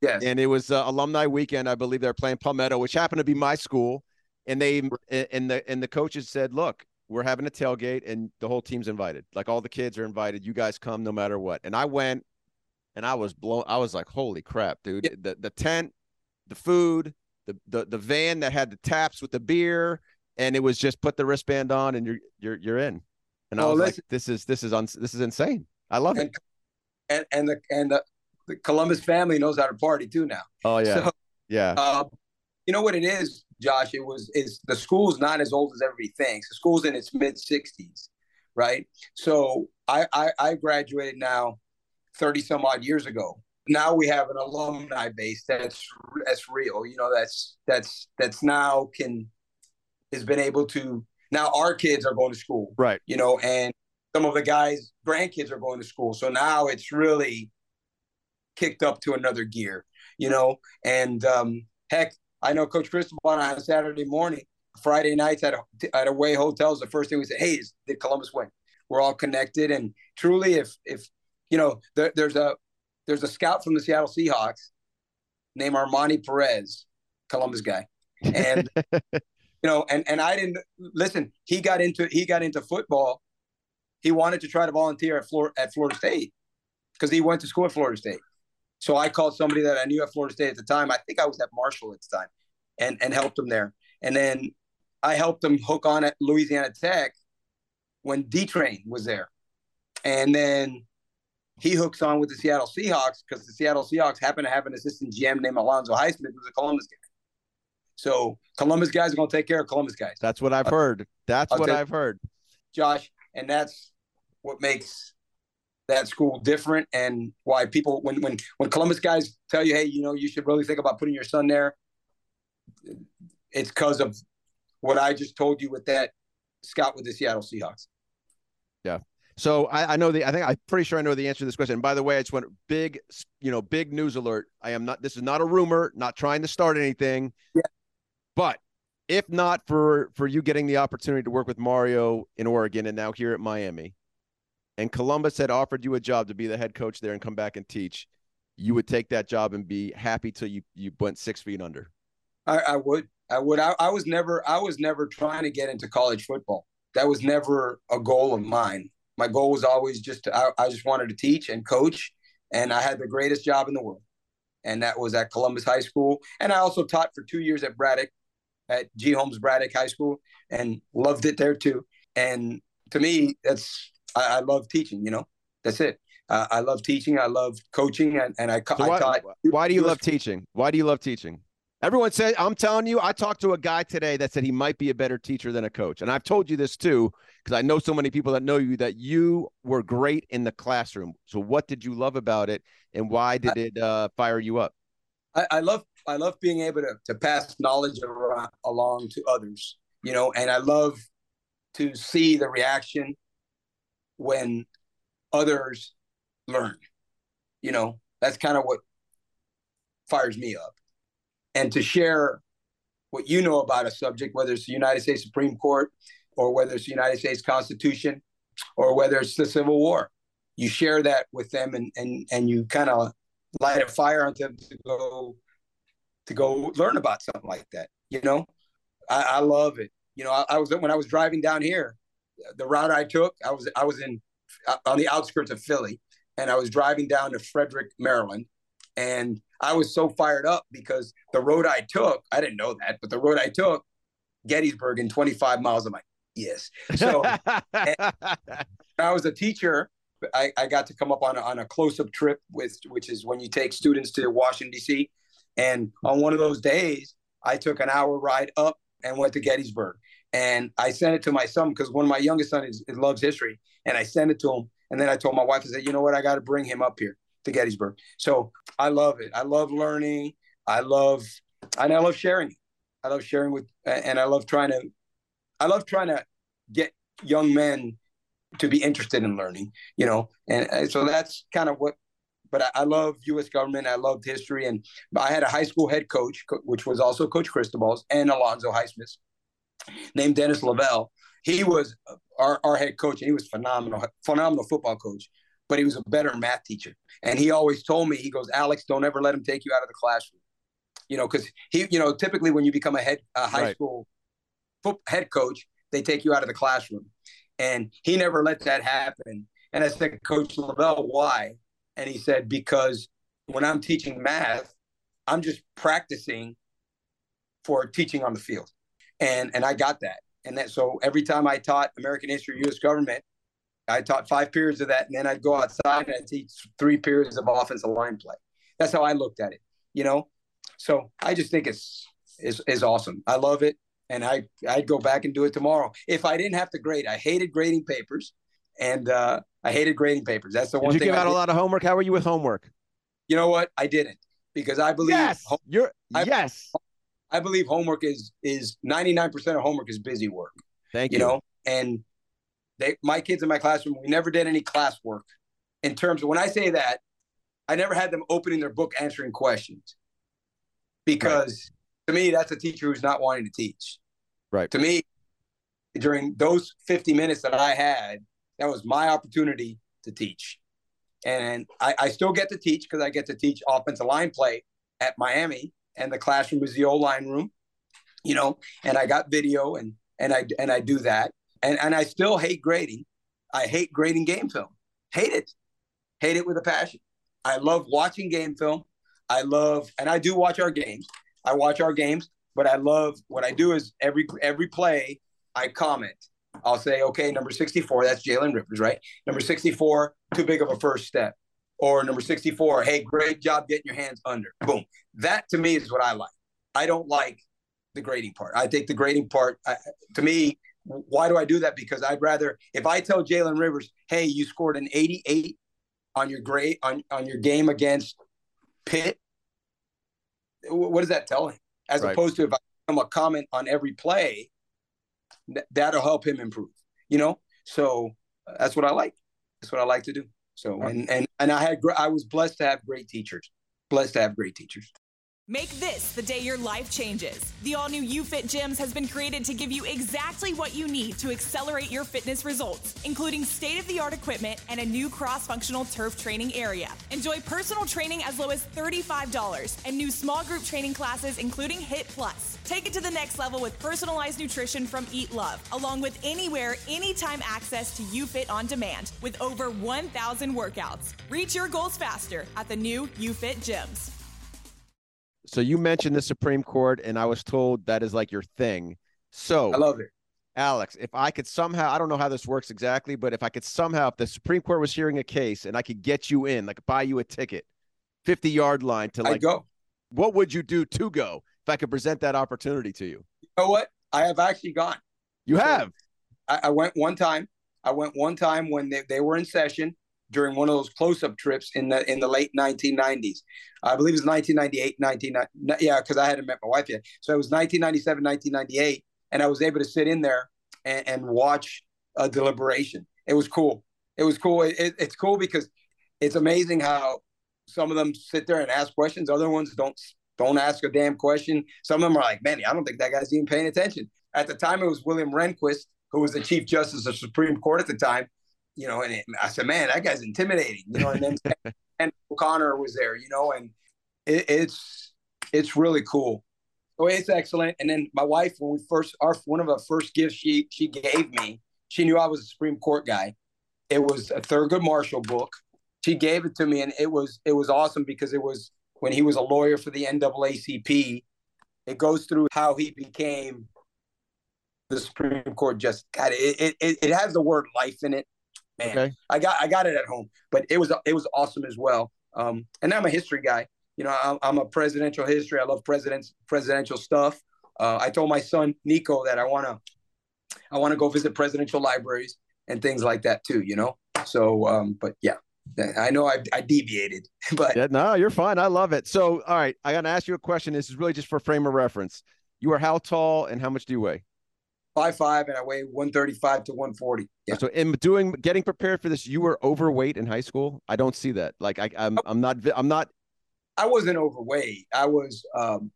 [0.02, 0.24] Yes.
[0.24, 1.68] And it was uh, alumni weekend.
[1.68, 4.04] I believe they're playing Palmetto, which happened to be my school.
[4.46, 4.78] And they
[5.10, 8.88] and the and the coaches said, "Look, we're having a tailgate, and the whole team's
[8.88, 9.24] invited.
[9.34, 10.46] Like all the kids are invited.
[10.46, 12.24] You guys come no matter what." And I went,
[12.94, 13.64] and I was blown.
[13.66, 15.04] I was like, "Holy crap, dude!
[15.04, 15.10] Yeah.
[15.20, 15.92] The the tent,
[16.46, 17.14] the food,
[17.46, 20.00] the the the van that had the taps with the beer."
[20.38, 23.00] and it was just put the wristband on and you're you're you're in.
[23.50, 25.66] And I was listen, like, this is this is on this is insane.
[25.90, 26.36] I love and, it.
[27.08, 28.02] And and the and the,
[28.48, 30.42] the, Columbus family knows how to party too now.
[30.64, 31.10] Oh yeah, so,
[31.48, 31.74] yeah.
[31.76, 32.04] Uh,
[32.66, 33.94] you know what it is, Josh?
[33.94, 36.48] It was is the school's not as old as everybody thinks.
[36.48, 38.10] The school's in its mid sixties,
[38.54, 38.86] right?
[39.14, 41.58] So I, I I graduated now,
[42.18, 43.40] thirty some odd years ago.
[43.68, 45.86] Now we have an alumni base that's
[46.24, 46.86] that's real.
[46.86, 49.28] You know, that's that's that's now can
[50.12, 53.72] has been able to now our kids are going to school right you know and
[54.14, 57.50] some of the guys grandkids are going to school so now it's really
[58.56, 59.84] kicked up to another gear
[60.18, 62.12] you know and um, heck
[62.46, 64.42] i know coach cristobal on a saturday morning
[64.82, 68.00] friday nights at, a, at away hotels the first thing we say hey is, did
[68.00, 68.48] columbus win
[68.88, 71.08] we're all connected and truly if if
[71.50, 72.54] you know there, there's a
[73.06, 74.70] there's a scout from the Seattle Seahawks
[75.54, 76.86] named Armani Perez,
[77.28, 77.86] Columbus guy,
[78.22, 79.20] and you
[79.62, 81.32] know, and and I didn't listen.
[81.44, 83.22] He got into he got into football.
[84.00, 86.32] He wanted to try to volunteer at Florida at Florida State
[86.92, 88.20] because he went to school at Florida State.
[88.86, 90.92] So I called somebody that I knew at Florida State at the time.
[90.92, 92.28] I think I was at Marshall at the time,
[92.78, 93.74] and and helped him there.
[94.00, 94.52] And then
[95.02, 97.12] I helped him hook on at Louisiana Tech
[98.02, 99.28] when D Train was there,
[100.04, 100.86] and then
[101.60, 104.74] he hooks on with the Seattle Seahawks because the Seattle Seahawks happen to have an
[104.74, 107.08] assistant GM named Alonzo Highsmith, who's a Columbus guy.
[107.96, 110.14] So Columbus guys are going to take care of Columbus guys.
[110.20, 111.08] That's what I've heard.
[111.26, 112.20] That's I'll what I've heard,
[112.72, 113.90] Josh, and that's
[114.42, 115.12] what makes
[115.88, 120.02] that school different and why people when when when Columbus guys tell you, hey, you
[120.02, 121.74] know, you should really think about putting your son there.
[123.52, 124.16] It's because of
[124.80, 126.10] what I just told you with that
[126.62, 127.86] scout with the Seattle Seahawks.
[128.84, 128.98] Yeah.
[129.38, 131.44] So I, I, know the I think I'm pretty sure I know the answer to
[131.44, 131.74] this question.
[131.74, 132.98] And by the way, I just want big,
[133.40, 134.46] you know, big news alert.
[134.62, 137.32] I am not this is not a rumor, not trying to start anything.
[137.54, 137.62] Yeah.
[138.34, 138.58] But
[139.08, 142.96] if not for for you getting the opportunity to work with Mario in Oregon and
[142.96, 143.94] now here at Miami,
[144.78, 147.34] and Columbus had offered you a job to be the head coach there and come
[147.34, 148.06] back and teach,
[148.56, 151.90] you would take that job and be happy till you you went six feet under.
[152.46, 153.08] I, I would.
[153.30, 153.58] I would.
[153.58, 154.46] I, I was never.
[154.48, 156.66] I was never trying to get into college football.
[156.94, 160.68] That was never a goal of mine my goal was always just to, I, I
[160.68, 162.12] just wanted to teach and coach,
[162.52, 164.02] and I had the greatest job in the world,
[164.64, 167.76] and that was at Columbus High School, and I also taught for two years at
[167.76, 168.10] Braddock,
[168.68, 171.84] at G Holmes Braddock High School, and loved it there too.
[172.14, 172.60] And
[172.90, 175.04] to me, that's I, I love teaching.
[175.04, 175.24] You know,
[175.62, 176.00] that's it.
[176.28, 177.18] Uh, I love teaching.
[177.18, 179.20] I love coaching, and, and I, so I why, taught.
[179.42, 180.44] Why do you love teaching?
[180.54, 181.40] Why do you love teaching?
[181.82, 184.78] Everyone said, I'm telling you, I talked to a guy today that said he might
[184.78, 186.00] be a better teacher than a coach.
[186.00, 187.12] And I've told you this too,
[187.44, 190.52] because I know so many people that know you that you were great in the
[190.52, 191.12] classroom.
[191.26, 192.62] So what did you love about it
[192.94, 194.72] and why did it uh, fire you up?
[195.34, 199.76] I, I, love I love being able to, to pass knowledge around, along to others,
[200.02, 200.98] you know, and I love
[201.74, 203.14] to see the reaction
[204.16, 204.66] when
[205.32, 205.94] others
[206.46, 206.76] learn.
[207.62, 208.80] You know, that's kind of what
[210.08, 210.74] fires me up
[211.54, 212.40] and to share
[213.10, 215.90] what you know about a subject, whether it's the United States Supreme Court
[216.36, 218.22] or whether it's the United States Constitution
[218.76, 220.10] or whether it's the Civil War.
[220.56, 223.12] You share that with them and and and you kind of
[223.60, 225.36] light a fire on them to go
[226.26, 227.88] to go learn about something like that.
[228.10, 228.46] You know,
[229.08, 229.90] I, I love it.
[230.14, 231.96] You know, I, I, was when I was driving down here,
[232.56, 234.20] the route I took, I was I was in
[234.66, 236.00] uh, on the outskirts of Philly,
[236.38, 238.46] and I was driving down to Frederick, Maryland,
[238.96, 242.98] and I was so fired up because the road I took, I didn't know that,
[243.00, 243.84] but the road I took,
[244.46, 245.86] Gettysburg in 25 miles.
[245.86, 246.70] I'm like, yes.
[246.94, 247.22] So
[247.74, 249.90] I was a teacher.
[250.34, 253.10] I, I got to come up on a, on a close up trip with, which
[253.10, 255.10] is when you take students to Washington, D.C.
[255.56, 259.40] And on one of those days, I took an hour ride up and went to
[259.40, 259.96] Gettysburg.
[260.32, 263.22] And I sent it to my son because one of my youngest son is, loves
[263.22, 263.58] history.
[263.84, 264.70] And I sent it to him.
[264.90, 266.14] And then I told my wife, I said, you know what?
[266.14, 267.96] I got to bring him up here to Gettysburg.
[268.18, 269.30] So I love it.
[269.34, 270.32] I love learning.
[270.66, 271.24] I love,
[271.78, 272.54] and I love sharing.
[273.02, 274.80] I love sharing with, and I love trying to,
[275.60, 276.24] I love trying to
[276.72, 277.96] get young men
[278.58, 281.94] to be interested in learning, you know, and, so that's kind of what.
[282.52, 283.48] But I, I love U.S.
[283.48, 283.86] government.
[283.86, 284.84] I loved history, and
[285.16, 289.16] I had a high school head coach, which was also Coach Cristobal's and Alonzo Highsmith,
[290.14, 291.10] named Dennis Lavelle.
[291.42, 291.96] He was
[292.38, 295.28] our, our head coach, and he was phenomenal, phenomenal football coach
[295.68, 296.94] but he was a better math teacher.
[297.22, 299.82] And he always told me, he goes, Alex, don't ever let him take you out
[299.82, 300.40] of the classroom.
[301.08, 303.74] You know, because he, you know, typically when you become a head a high right.
[303.74, 304.06] school
[304.82, 307.06] foot, head coach, they take you out of the classroom.
[307.58, 309.46] And he never let that happen.
[309.72, 311.52] And I said, Coach Lavelle, why?
[311.96, 313.08] And he said, because
[313.46, 314.74] when I'm teaching math,
[315.26, 316.56] I'm just practicing
[317.64, 318.70] for teaching on the field.
[319.20, 320.18] And and I got that.
[320.44, 323.22] And that so every time I taught American history, US government,
[323.88, 326.96] I taught five periods of that, and then I'd go outside and I'd teach three
[326.96, 328.34] periods of offensive line play.
[328.78, 329.60] That's how I looked at it,
[329.94, 330.28] you know.
[330.78, 332.06] So I just think it's
[332.38, 333.22] is is awesome.
[333.26, 333.76] I love it,
[334.08, 337.06] and I I'd go back and do it tomorrow if I didn't have to grade.
[337.06, 338.32] I hated grading papers,
[338.78, 340.54] and uh, I hated grading papers.
[340.54, 340.92] That's the one.
[340.92, 341.82] Did you give out a lot of homework?
[341.82, 342.70] How were you with homework?
[343.28, 343.70] You know what?
[343.76, 344.18] I didn't
[344.54, 346.72] because I believe yes, home, you're I, yes.
[347.30, 350.52] I believe homework is is ninety nine percent of homework is busy work.
[350.92, 351.18] Thank you.
[351.18, 352.00] You know, and
[352.78, 355.22] they, my kids in my classroom, we never did any classwork.
[355.82, 357.00] In terms of when I say that,
[357.68, 359.96] I never had them opening their book answering questions
[361.04, 361.70] because
[362.08, 362.14] right.
[362.14, 363.98] to me, that's a teacher who's not wanting to teach.
[364.52, 364.70] Right.
[364.70, 365.02] To me,
[365.94, 368.18] during those 50 minutes that I had,
[368.58, 370.58] that was my opportunity to teach.
[371.24, 374.62] and I, I still get to teach because I get to teach offensive line play
[375.00, 377.50] at Miami, and the classroom is the old line room,
[378.24, 381.32] you know, and I got video and and I and I do that,
[381.62, 383.04] and and I still hate grading.
[383.52, 384.68] I hate grading game film.
[385.12, 385.50] Hate it,
[386.20, 387.00] hate it with a passion.
[387.44, 388.82] I love watching game film.
[389.28, 391.06] I love, and I do watch our games.
[391.44, 395.20] I watch our games, but I love what I do is every every play
[395.54, 396.16] I comment.
[396.64, 398.98] I'll say, okay, number 64, that's Jalen Rivers, right?
[399.26, 401.34] Number 64, too big of a first step.
[401.78, 404.48] Or number 64, hey, great job getting your hands under.
[404.66, 404.84] Boom.
[405.14, 406.30] That to me is what I like.
[406.74, 407.38] I don't like
[407.94, 408.52] the grading part.
[408.54, 409.76] I think the grading part, I,
[410.14, 411.76] to me, why do I do that?
[411.76, 415.58] Because I'd rather, if I tell Jalen Rivers, hey, you scored an 88
[416.14, 418.16] on your grade on, on your game against
[418.84, 419.18] Pitt,
[420.68, 421.58] what does that tell him?
[421.88, 422.12] As right.
[422.12, 422.56] opposed to if I
[422.88, 424.48] come a comment on every play,
[425.52, 426.70] th- that'll help him improve.
[427.08, 428.10] You know, so
[428.48, 429.14] uh, that's what I like.
[429.60, 430.24] That's what I like to do.
[430.56, 433.50] So and and and I had I was blessed to have great teachers.
[433.90, 434.90] Blessed to have great teachers.
[435.48, 437.52] Make this the day your life changes.
[437.62, 441.18] The all new UFit Gyms has been created to give you exactly what you need
[441.18, 445.46] to accelerate your fitness results, including state of the art equipment and a new cross
[445.46, 446.90] functional turf training area.
[447.12, 452.08] Enjoy personal training as low as $35 and new small group training classes, including HIT
[452.08, 452.58] Plus.
[452.64, 456.74] Take it to the next level with personalized nutrition from Eat Love, along with anywhere,
[456.88, 461.12] anytime access to UFit on demand with over 1,000 workouts.
[461.30, 464.15] Reach your goals faster at the new UFit Gyms.
[465.46, 468.96] So you mentioned the Supreme Court, and I was told that is like your thing.
[469.30, 470.10] So I love it.
[470.56, 473.50] Alex, if I could somehow, I don't know how this works exactly, but if I
[473.50, 476.46] could somehow, if the Supreme Court was hearing a case and I could get you
[476.46, 477.66] in, like buy you a ticket,
[478.24, 479.66] 50 yard line to like I'd go.
[480.10, 483.24] What would you do to go if I could present that opportunity to you?
[483.42, 483.88] You know what?
[484.12, 484.96] I have actually gone.
[485.44, 485.92] You have?
[486.48, 487.48] I, I went one time.
[487.84, 489.94] I went one time when they, they were in session
[490.30, 493.38] during one of those close-up trips in the in the late 1990s.
[493.82, 495.84] I believe it was 1998, 1990.
[495.84, 497.02] Yeah, because I hadn't met my wife yet.
[497.20, 500.48] So it was 1997, 1998, and I was able to sit in there
[500.84, 501.82] and, and watch
[502.16, 503.06] a deliberation.
[503.26, 503.84] It was cool.
[504.16, 504.62] It was cool.
[504.62, 505.68] It, it's cool because
[506.20, 507.20] it's amazing how
[507.68, 509.28] some of them sit there and ask questions.
[509.28, 509.98] Other ones don't
[510.38, 511.64] don't ask a damn question.
[511.82, 514.10] Some of them are like, man, I don't think that guy's even paying attention.
[514.34, 517.56] At the time, it was William Rehnquist, who was the Chief Justice of the Supreme
[517.56, 518.26] Court at the time,
[518.76, 521.36] you know, and it, I said, man, that guy's intimidating, you know, and then
[521.98, 523.70] and O'Connor was there, you know, and
[524.26, 525.12] it, it's
[525.52, 526.44] it's really cool.
[526.98, 527.76] So it's excellent.
[527.80, 530.88] And then my wife, when we first, our one of the first gifts she she
[530.88, 533.34] gave me, she knew I was a Supreme Court guy.
[533.88, 535.56] It was a Thurgood Marshall book.
[536.04, 539.12] She gave it to me, and it was it was awesome because it was when
[539.12, 541.24] he was a lawyer for the NAACP.
[541.86, 543.68] It goes through how he became
[544.90, 548.26] the Supreme Court just God, it, it it has the word life in it
[548.78, 549.14] man, okay.
[549.30, 552.12] I got I got it at home, but it was it was awesome as well.
[552.34, 553.66] Um, and I'm a history guy.
[553.96, 555.58] You know, I'm, I'm a presidential history.
[555.58, 557.40] I love presidents presidential stuff.
[557.80, 559.80] Uh, I told my son Nico that I want to
[560.70, 562.36] I want to go visit presidential libraries
[562.68, 563.62] and things like that too.
[563.64, 565.36] You know, so um, but yeah.
[565.98, 568.56] I know I, I deviated, but yeah, no, you're fine.
[568.56, 569.08] I love it.
[569.08, 570.74] So, all right, I got to ask you a question.
[570.74, 572.22] This is really just for frame of reference.
[572.60, 574.22] You are how tall and how much do you weigh?
[574.96, 577.28] Five five and I weigh one thirty five to one forty.
[577.46, 577.56] Yeah.
[577.58, 580.82] So in doing getting prepared for this, you were overweight in high school.
[580.88, 581.54] I don't see that.
[581.60, 583.08] Like I, I'm I'm not I'm not.
[583.76, 584.86] I wasn't overweight.
[584.92, 585.46] I was.
[585.54, 585.92] um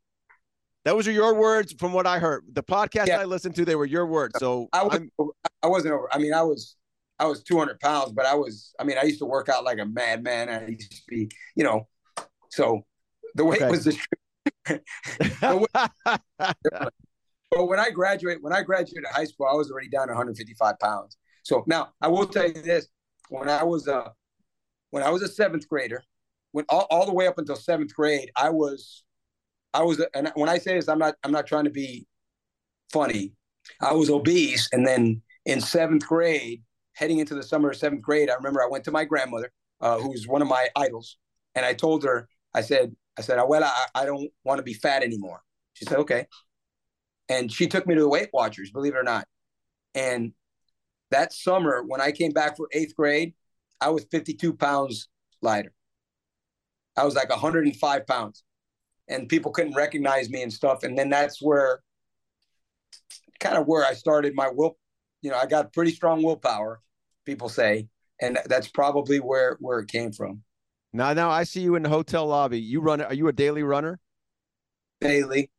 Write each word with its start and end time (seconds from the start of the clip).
That 0.84 0.94
was 0.94 1.06
your 1.06 1.34
words 1.34 1.74
from 1.78 1.92
what 1.92 2.06
I 2.06 2.18
heard. 2.18 2.44
The 2.52 2.62
podcast 2.62 3.08
yeah. 3.08 3.20
I 3.20 3.24
listened 3.24 3.54
to, 3.56 3.64
they 3.64 3.74
were 3.74 3.86
your 3.86 4.06
words. 4.06 4.38
So 4.38 4.68
I 4.72 4.84
was. 4.84 5.00
I 5.62 5.66
wasn't 5.66 5.94
over. 5.94 6.08
I 6.12 6.18
mean, 6.18 6.34
I 6.34 6.42
was. 6.42 6.76
I 7.18 7.26
was 7.26 7.42
200 7.42 7.80
pounds, 7.80 8.12
but 8.12 8.26
I 8.26 8.34
was. 8.34 8.74
I 8.78 8.84
mean, 8.84 8.98
I 8.98 9.04
used 9.04 9.18
to 9.18 9.26
work 9.26 9.48
out 9.48 9.64
like 9.64 9.78
a 9.78 9.86
madman. 9.86 10.48
I 10.48 10.68
used 10.68 10.92
to 10.92 11.02
be, 11.08 11.30
you 11.56 11.64
know. 11.64 11.88
So 12.50 12.82
the 13.34 13.44
weight 13.44 13.62
okay. 13.62 13.70
was 13.70 13.84
the. 13.84 13.98
But 17.50 17.66
when 17.66 17.80
I 17.80 17.90
graduated, 17.90 18.42
when 18.42 18.52
I 18.52 18.62
graduated 18.62 19.08
high 19.10 19.24
school, 19.24 19.46
I 19.50 19.54
was 19.54 19.70
already 19.70 19.88
down 19.88 20.08
155 20.08 20.78
pounds. 20.78 21.16
So 21.42 21.64
now 21.66 21.88
I 22.00 22.08
will 22.08 22.26
tell 22.26 22.46
you 22.46 22.54
this: 22.54 22.88
when 23.28 23.48
I 23.48 23.64
was 23.64 23.88
a 23.88 24.12
when 24.90 25.02
I 25.02 25.10
was 25.10 25.22
a 25.22 25.28
seventh 25.28 25.68
grader, 25.68 26.02
when 26.52 26.64
all, 26.68 26.86
all 26.90 27.06
the 27.06 27.12
way 27.12 27.26
up 27.26 27.38
until 27.38 27.56
seventh 27.56 27.94
grade, 27.94 28.30
I 28.36 28.50
was 28.50 29.04
I 29.74 29.82
was 29.82 30.04
and 30.14 30.30
when 30.34 30.48
I 30.48 30.58
say 30.58 30.74
this, 30.74 30.88
I'm 30.88 30.98
not 30.98 31.16
I'm 31.24 31.32
not 31.32 31.46
trying 31.46 31.64
to 31.64 31.70
be 31.70 32.06
funny. 32.92 33.32
I 33.80 33.92
was 33.92 34.10
obese, 34.10 34.68
and 34.72 34.86
then 34.86 35.22
in 35.44 35.60
seventh 35.60 36.06
grade, 36.06 36.62
heading 36.94 37.18
into 37.18 37.34
the 37.34 37.42
summer 37.42 37.70
of 37.70 37.76
seventh 37.76 38.02
grade, 38.02 38.30
I 38.30 38.34
remember 38.34 38.62
I 38.62 38.68
went 38.68 38.84
to 38.84 38.90
my 38.90 39.04
grandmother, 39.04 39.52
uh, 39.80 39.98
who's 39.98 40.26
one 40.26 40.42
of 40.42 40.48
my 40.48 40.68
idols, 40.76 41.16
and 41.54 41.64
I 41.64 41.74
told 41.74 42.04
her, 42.04 42.28
I 42.54 42.62
said, 42.62 42.94
I 43.18 43.22
said, 43.22 43.40
well, 43.46 43.64
I, 43.64 43.86
I 43.94 44.06
don't 44.06 44.30
want 44.44 44.58
to 44.58 44.62
be 44.62 44.74
fat 44.74 45.02
anymore. 45.02 45.42
She 45.74 45.84
said, 45.84 45.98
okay. 45.98 46.26
And 47.30 47.50
she 47.50 47.68
took 47.68 47.86
me 47.86 47.94
to 47.94 48.00
the 48.00 48.08
Weight 48.08 48.28
Watchers, 48.32 48.72
believe 48.72 48.94
it 48.94 48.98
or 48.98 49.04
not. 49.04 49.26
And 49.94 50.32
that 51.12 51.32
summer, 51.32 51.82
when 51.86 52.00
I 52.00 52.10
came 52.10 52.32
back 52.32 52.56
for 52.56 52.68
eighth 52.72 52.94
grade, 52.96 53.34
I 53.80 53.90
was 53.90 54.04
52 54.10 54.52
pounds 54.54 55.08
lighter. 55.40 55.72
I 56.96 57.04
was 57.04 57.14
like 57.14 57.30
105 57.30 58.06
pounds, 58.06 58.42
and 59.08 59.28
people 59.28 59.52
couldn't 59.52 59.74
recognize 59.74 60.28
me 60.28 60.42
and 60.42 60.52
stuff. 60.52 60.82
And 60.82 60.98
then 60.98 61.08
that's 61.08 61.40
where, 61.40 61.80
kind 63.38 63.56
of 63.56 63.66
where 63.66 63.86
I 63.86 63.94
started 63.94 64.34
my 64.34 64.50
will. 64.52 64.76
You 65.22 65.30
know, 65.30 65.38
I 65.38 65.46
got 65.46 65.72
pretty 65.72 65.92
strong 65.92 66.24
willpower, 66.24 66.80
people 67.24 67.48
say, 67.48 67.86
and 68.20 68.38
that's 68.46 68.68
probably 68.68 69.20
where 69.20 69.56
where 69.60 69.78
it 69.78 69.88
came 69.88 70.10
from. 70.10 70.42
Now, 70.92 71.12
now 71.12 71.30
I 71.30 71.44
see 71.44 71.60
you 71.60 71.76
in 71.76 71.84
the 71.84 71.88
hotel 71.88 72.26
lobby. 72.26 72.60
You 72.60 72.80
run? 72.80 73.00
Are 73.00 73.14
you 73.14 73.28
a 73.28 73.32
daily 73.32 73.62
runner? 73.62 74.00
Daily. 75.00 75.50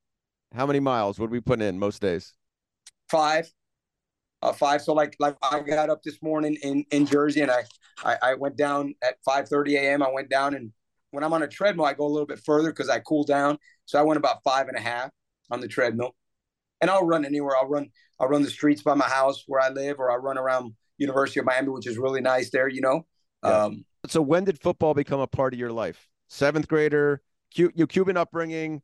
How 0.54 0.66
many 0.66 0.80
miles 0.80 1.20
would 1.20 1.32
we 1.32 1.40
put 1.40 1.62
in 1.62 1.80
most 1.80 2.02
days? 2.02 2.34
Five. 3.10 3.52
uh, 4.42 4.54
five. 4.54 4.82
So 4.82 4.94
like 4.94 5.16
like 5.20 5.36
I 5.42 5.60
got 5.62 5.90
up 5.90 6.04
this 6.04 6.22
morning 6.22 6.58
in 6.64 6.86
in 6.92 7.06
Jersey, 7.06 7.42
and 7.42 7.52
I 7.52 7.64
I, 8.04 8.18
I 8.22 8.34
went 8.36 8.56
down 8.58 8.96
at 9.04 9.16
five 9.24 9.48
thirty 9.48 9.76
a.m. 9.78 10.02
I 10.04 10.12
went 10.12 10.30
down, 10.30 10.56
and 10.56 10.72
when 11.12 11.24
I'm 11.24 11.34
on 11.34 11.44
a 11.44 11.48
treadmill, 11.48 11.86
I 11.86 11.94
go 11.94 12.06
a 12.06 12.10
little 12.10 12.28
bit 12.28 12.40
further 12.40 12.70
because 12.70 12.90
I 12.90 13.00
cool 13.00 13.24
down. 13.24 13.58
So 13.86 14.00
I 14.00 14.04
went 14.04 14.18
about 14.18 14.44
five 14.44 14.68
and 14.68 14.78
a 14.78 14.82
half 14.82 15.12
on 15.50 15.60
the 15.60 15.68
treadmill, 15.68 16.16
and 16.80 16.90
I'll 16.90 17.06
run 17.06 17.26
anywhere. 17.26 17.56
I'll 17.58 17.70
run 17.70 17.90
I'll 18.20 18.28
run 18.28 18.42
the 18.42 18.50
streets 18.50 18.82
by 18.82 18.94
my 18.94 19.08
house 19.08 19.44
where 19.48 19.62
I 19.62 19.70
live, 19.70 20.00
or 20.00 20.12
I 20.12 20.16
run 20.16 20.38
around 20.38 20.74
University 20.98 21.40
of 21.40 21.46
Miami, 21.46 21.70
which 21.70 21.88
is 21.88 21.98
really 21.98 22.22
nice 22.22 22.50
there. 22.50 22.68
You 22.68 22.82
know. 22.82 23.06
Yeah. 23.44 23.64
Um, 23.64 23.86
so 24.08 24.22
when 24.22 24.46
did 24.46 24.60
football 24.62 24.94
become 24.94 25.20
a 25.20 25.28
part 25.28 25.54
of 25.54 25.60
your 25.60 25.72
life? 25.72 26.08
Seventh 26.30 26.68
grader, 26.68 27.22
Q, 27.54 27.72
your 27.76 27.88
Cuban 27.88 28.18
upbringing. 28.18 28.82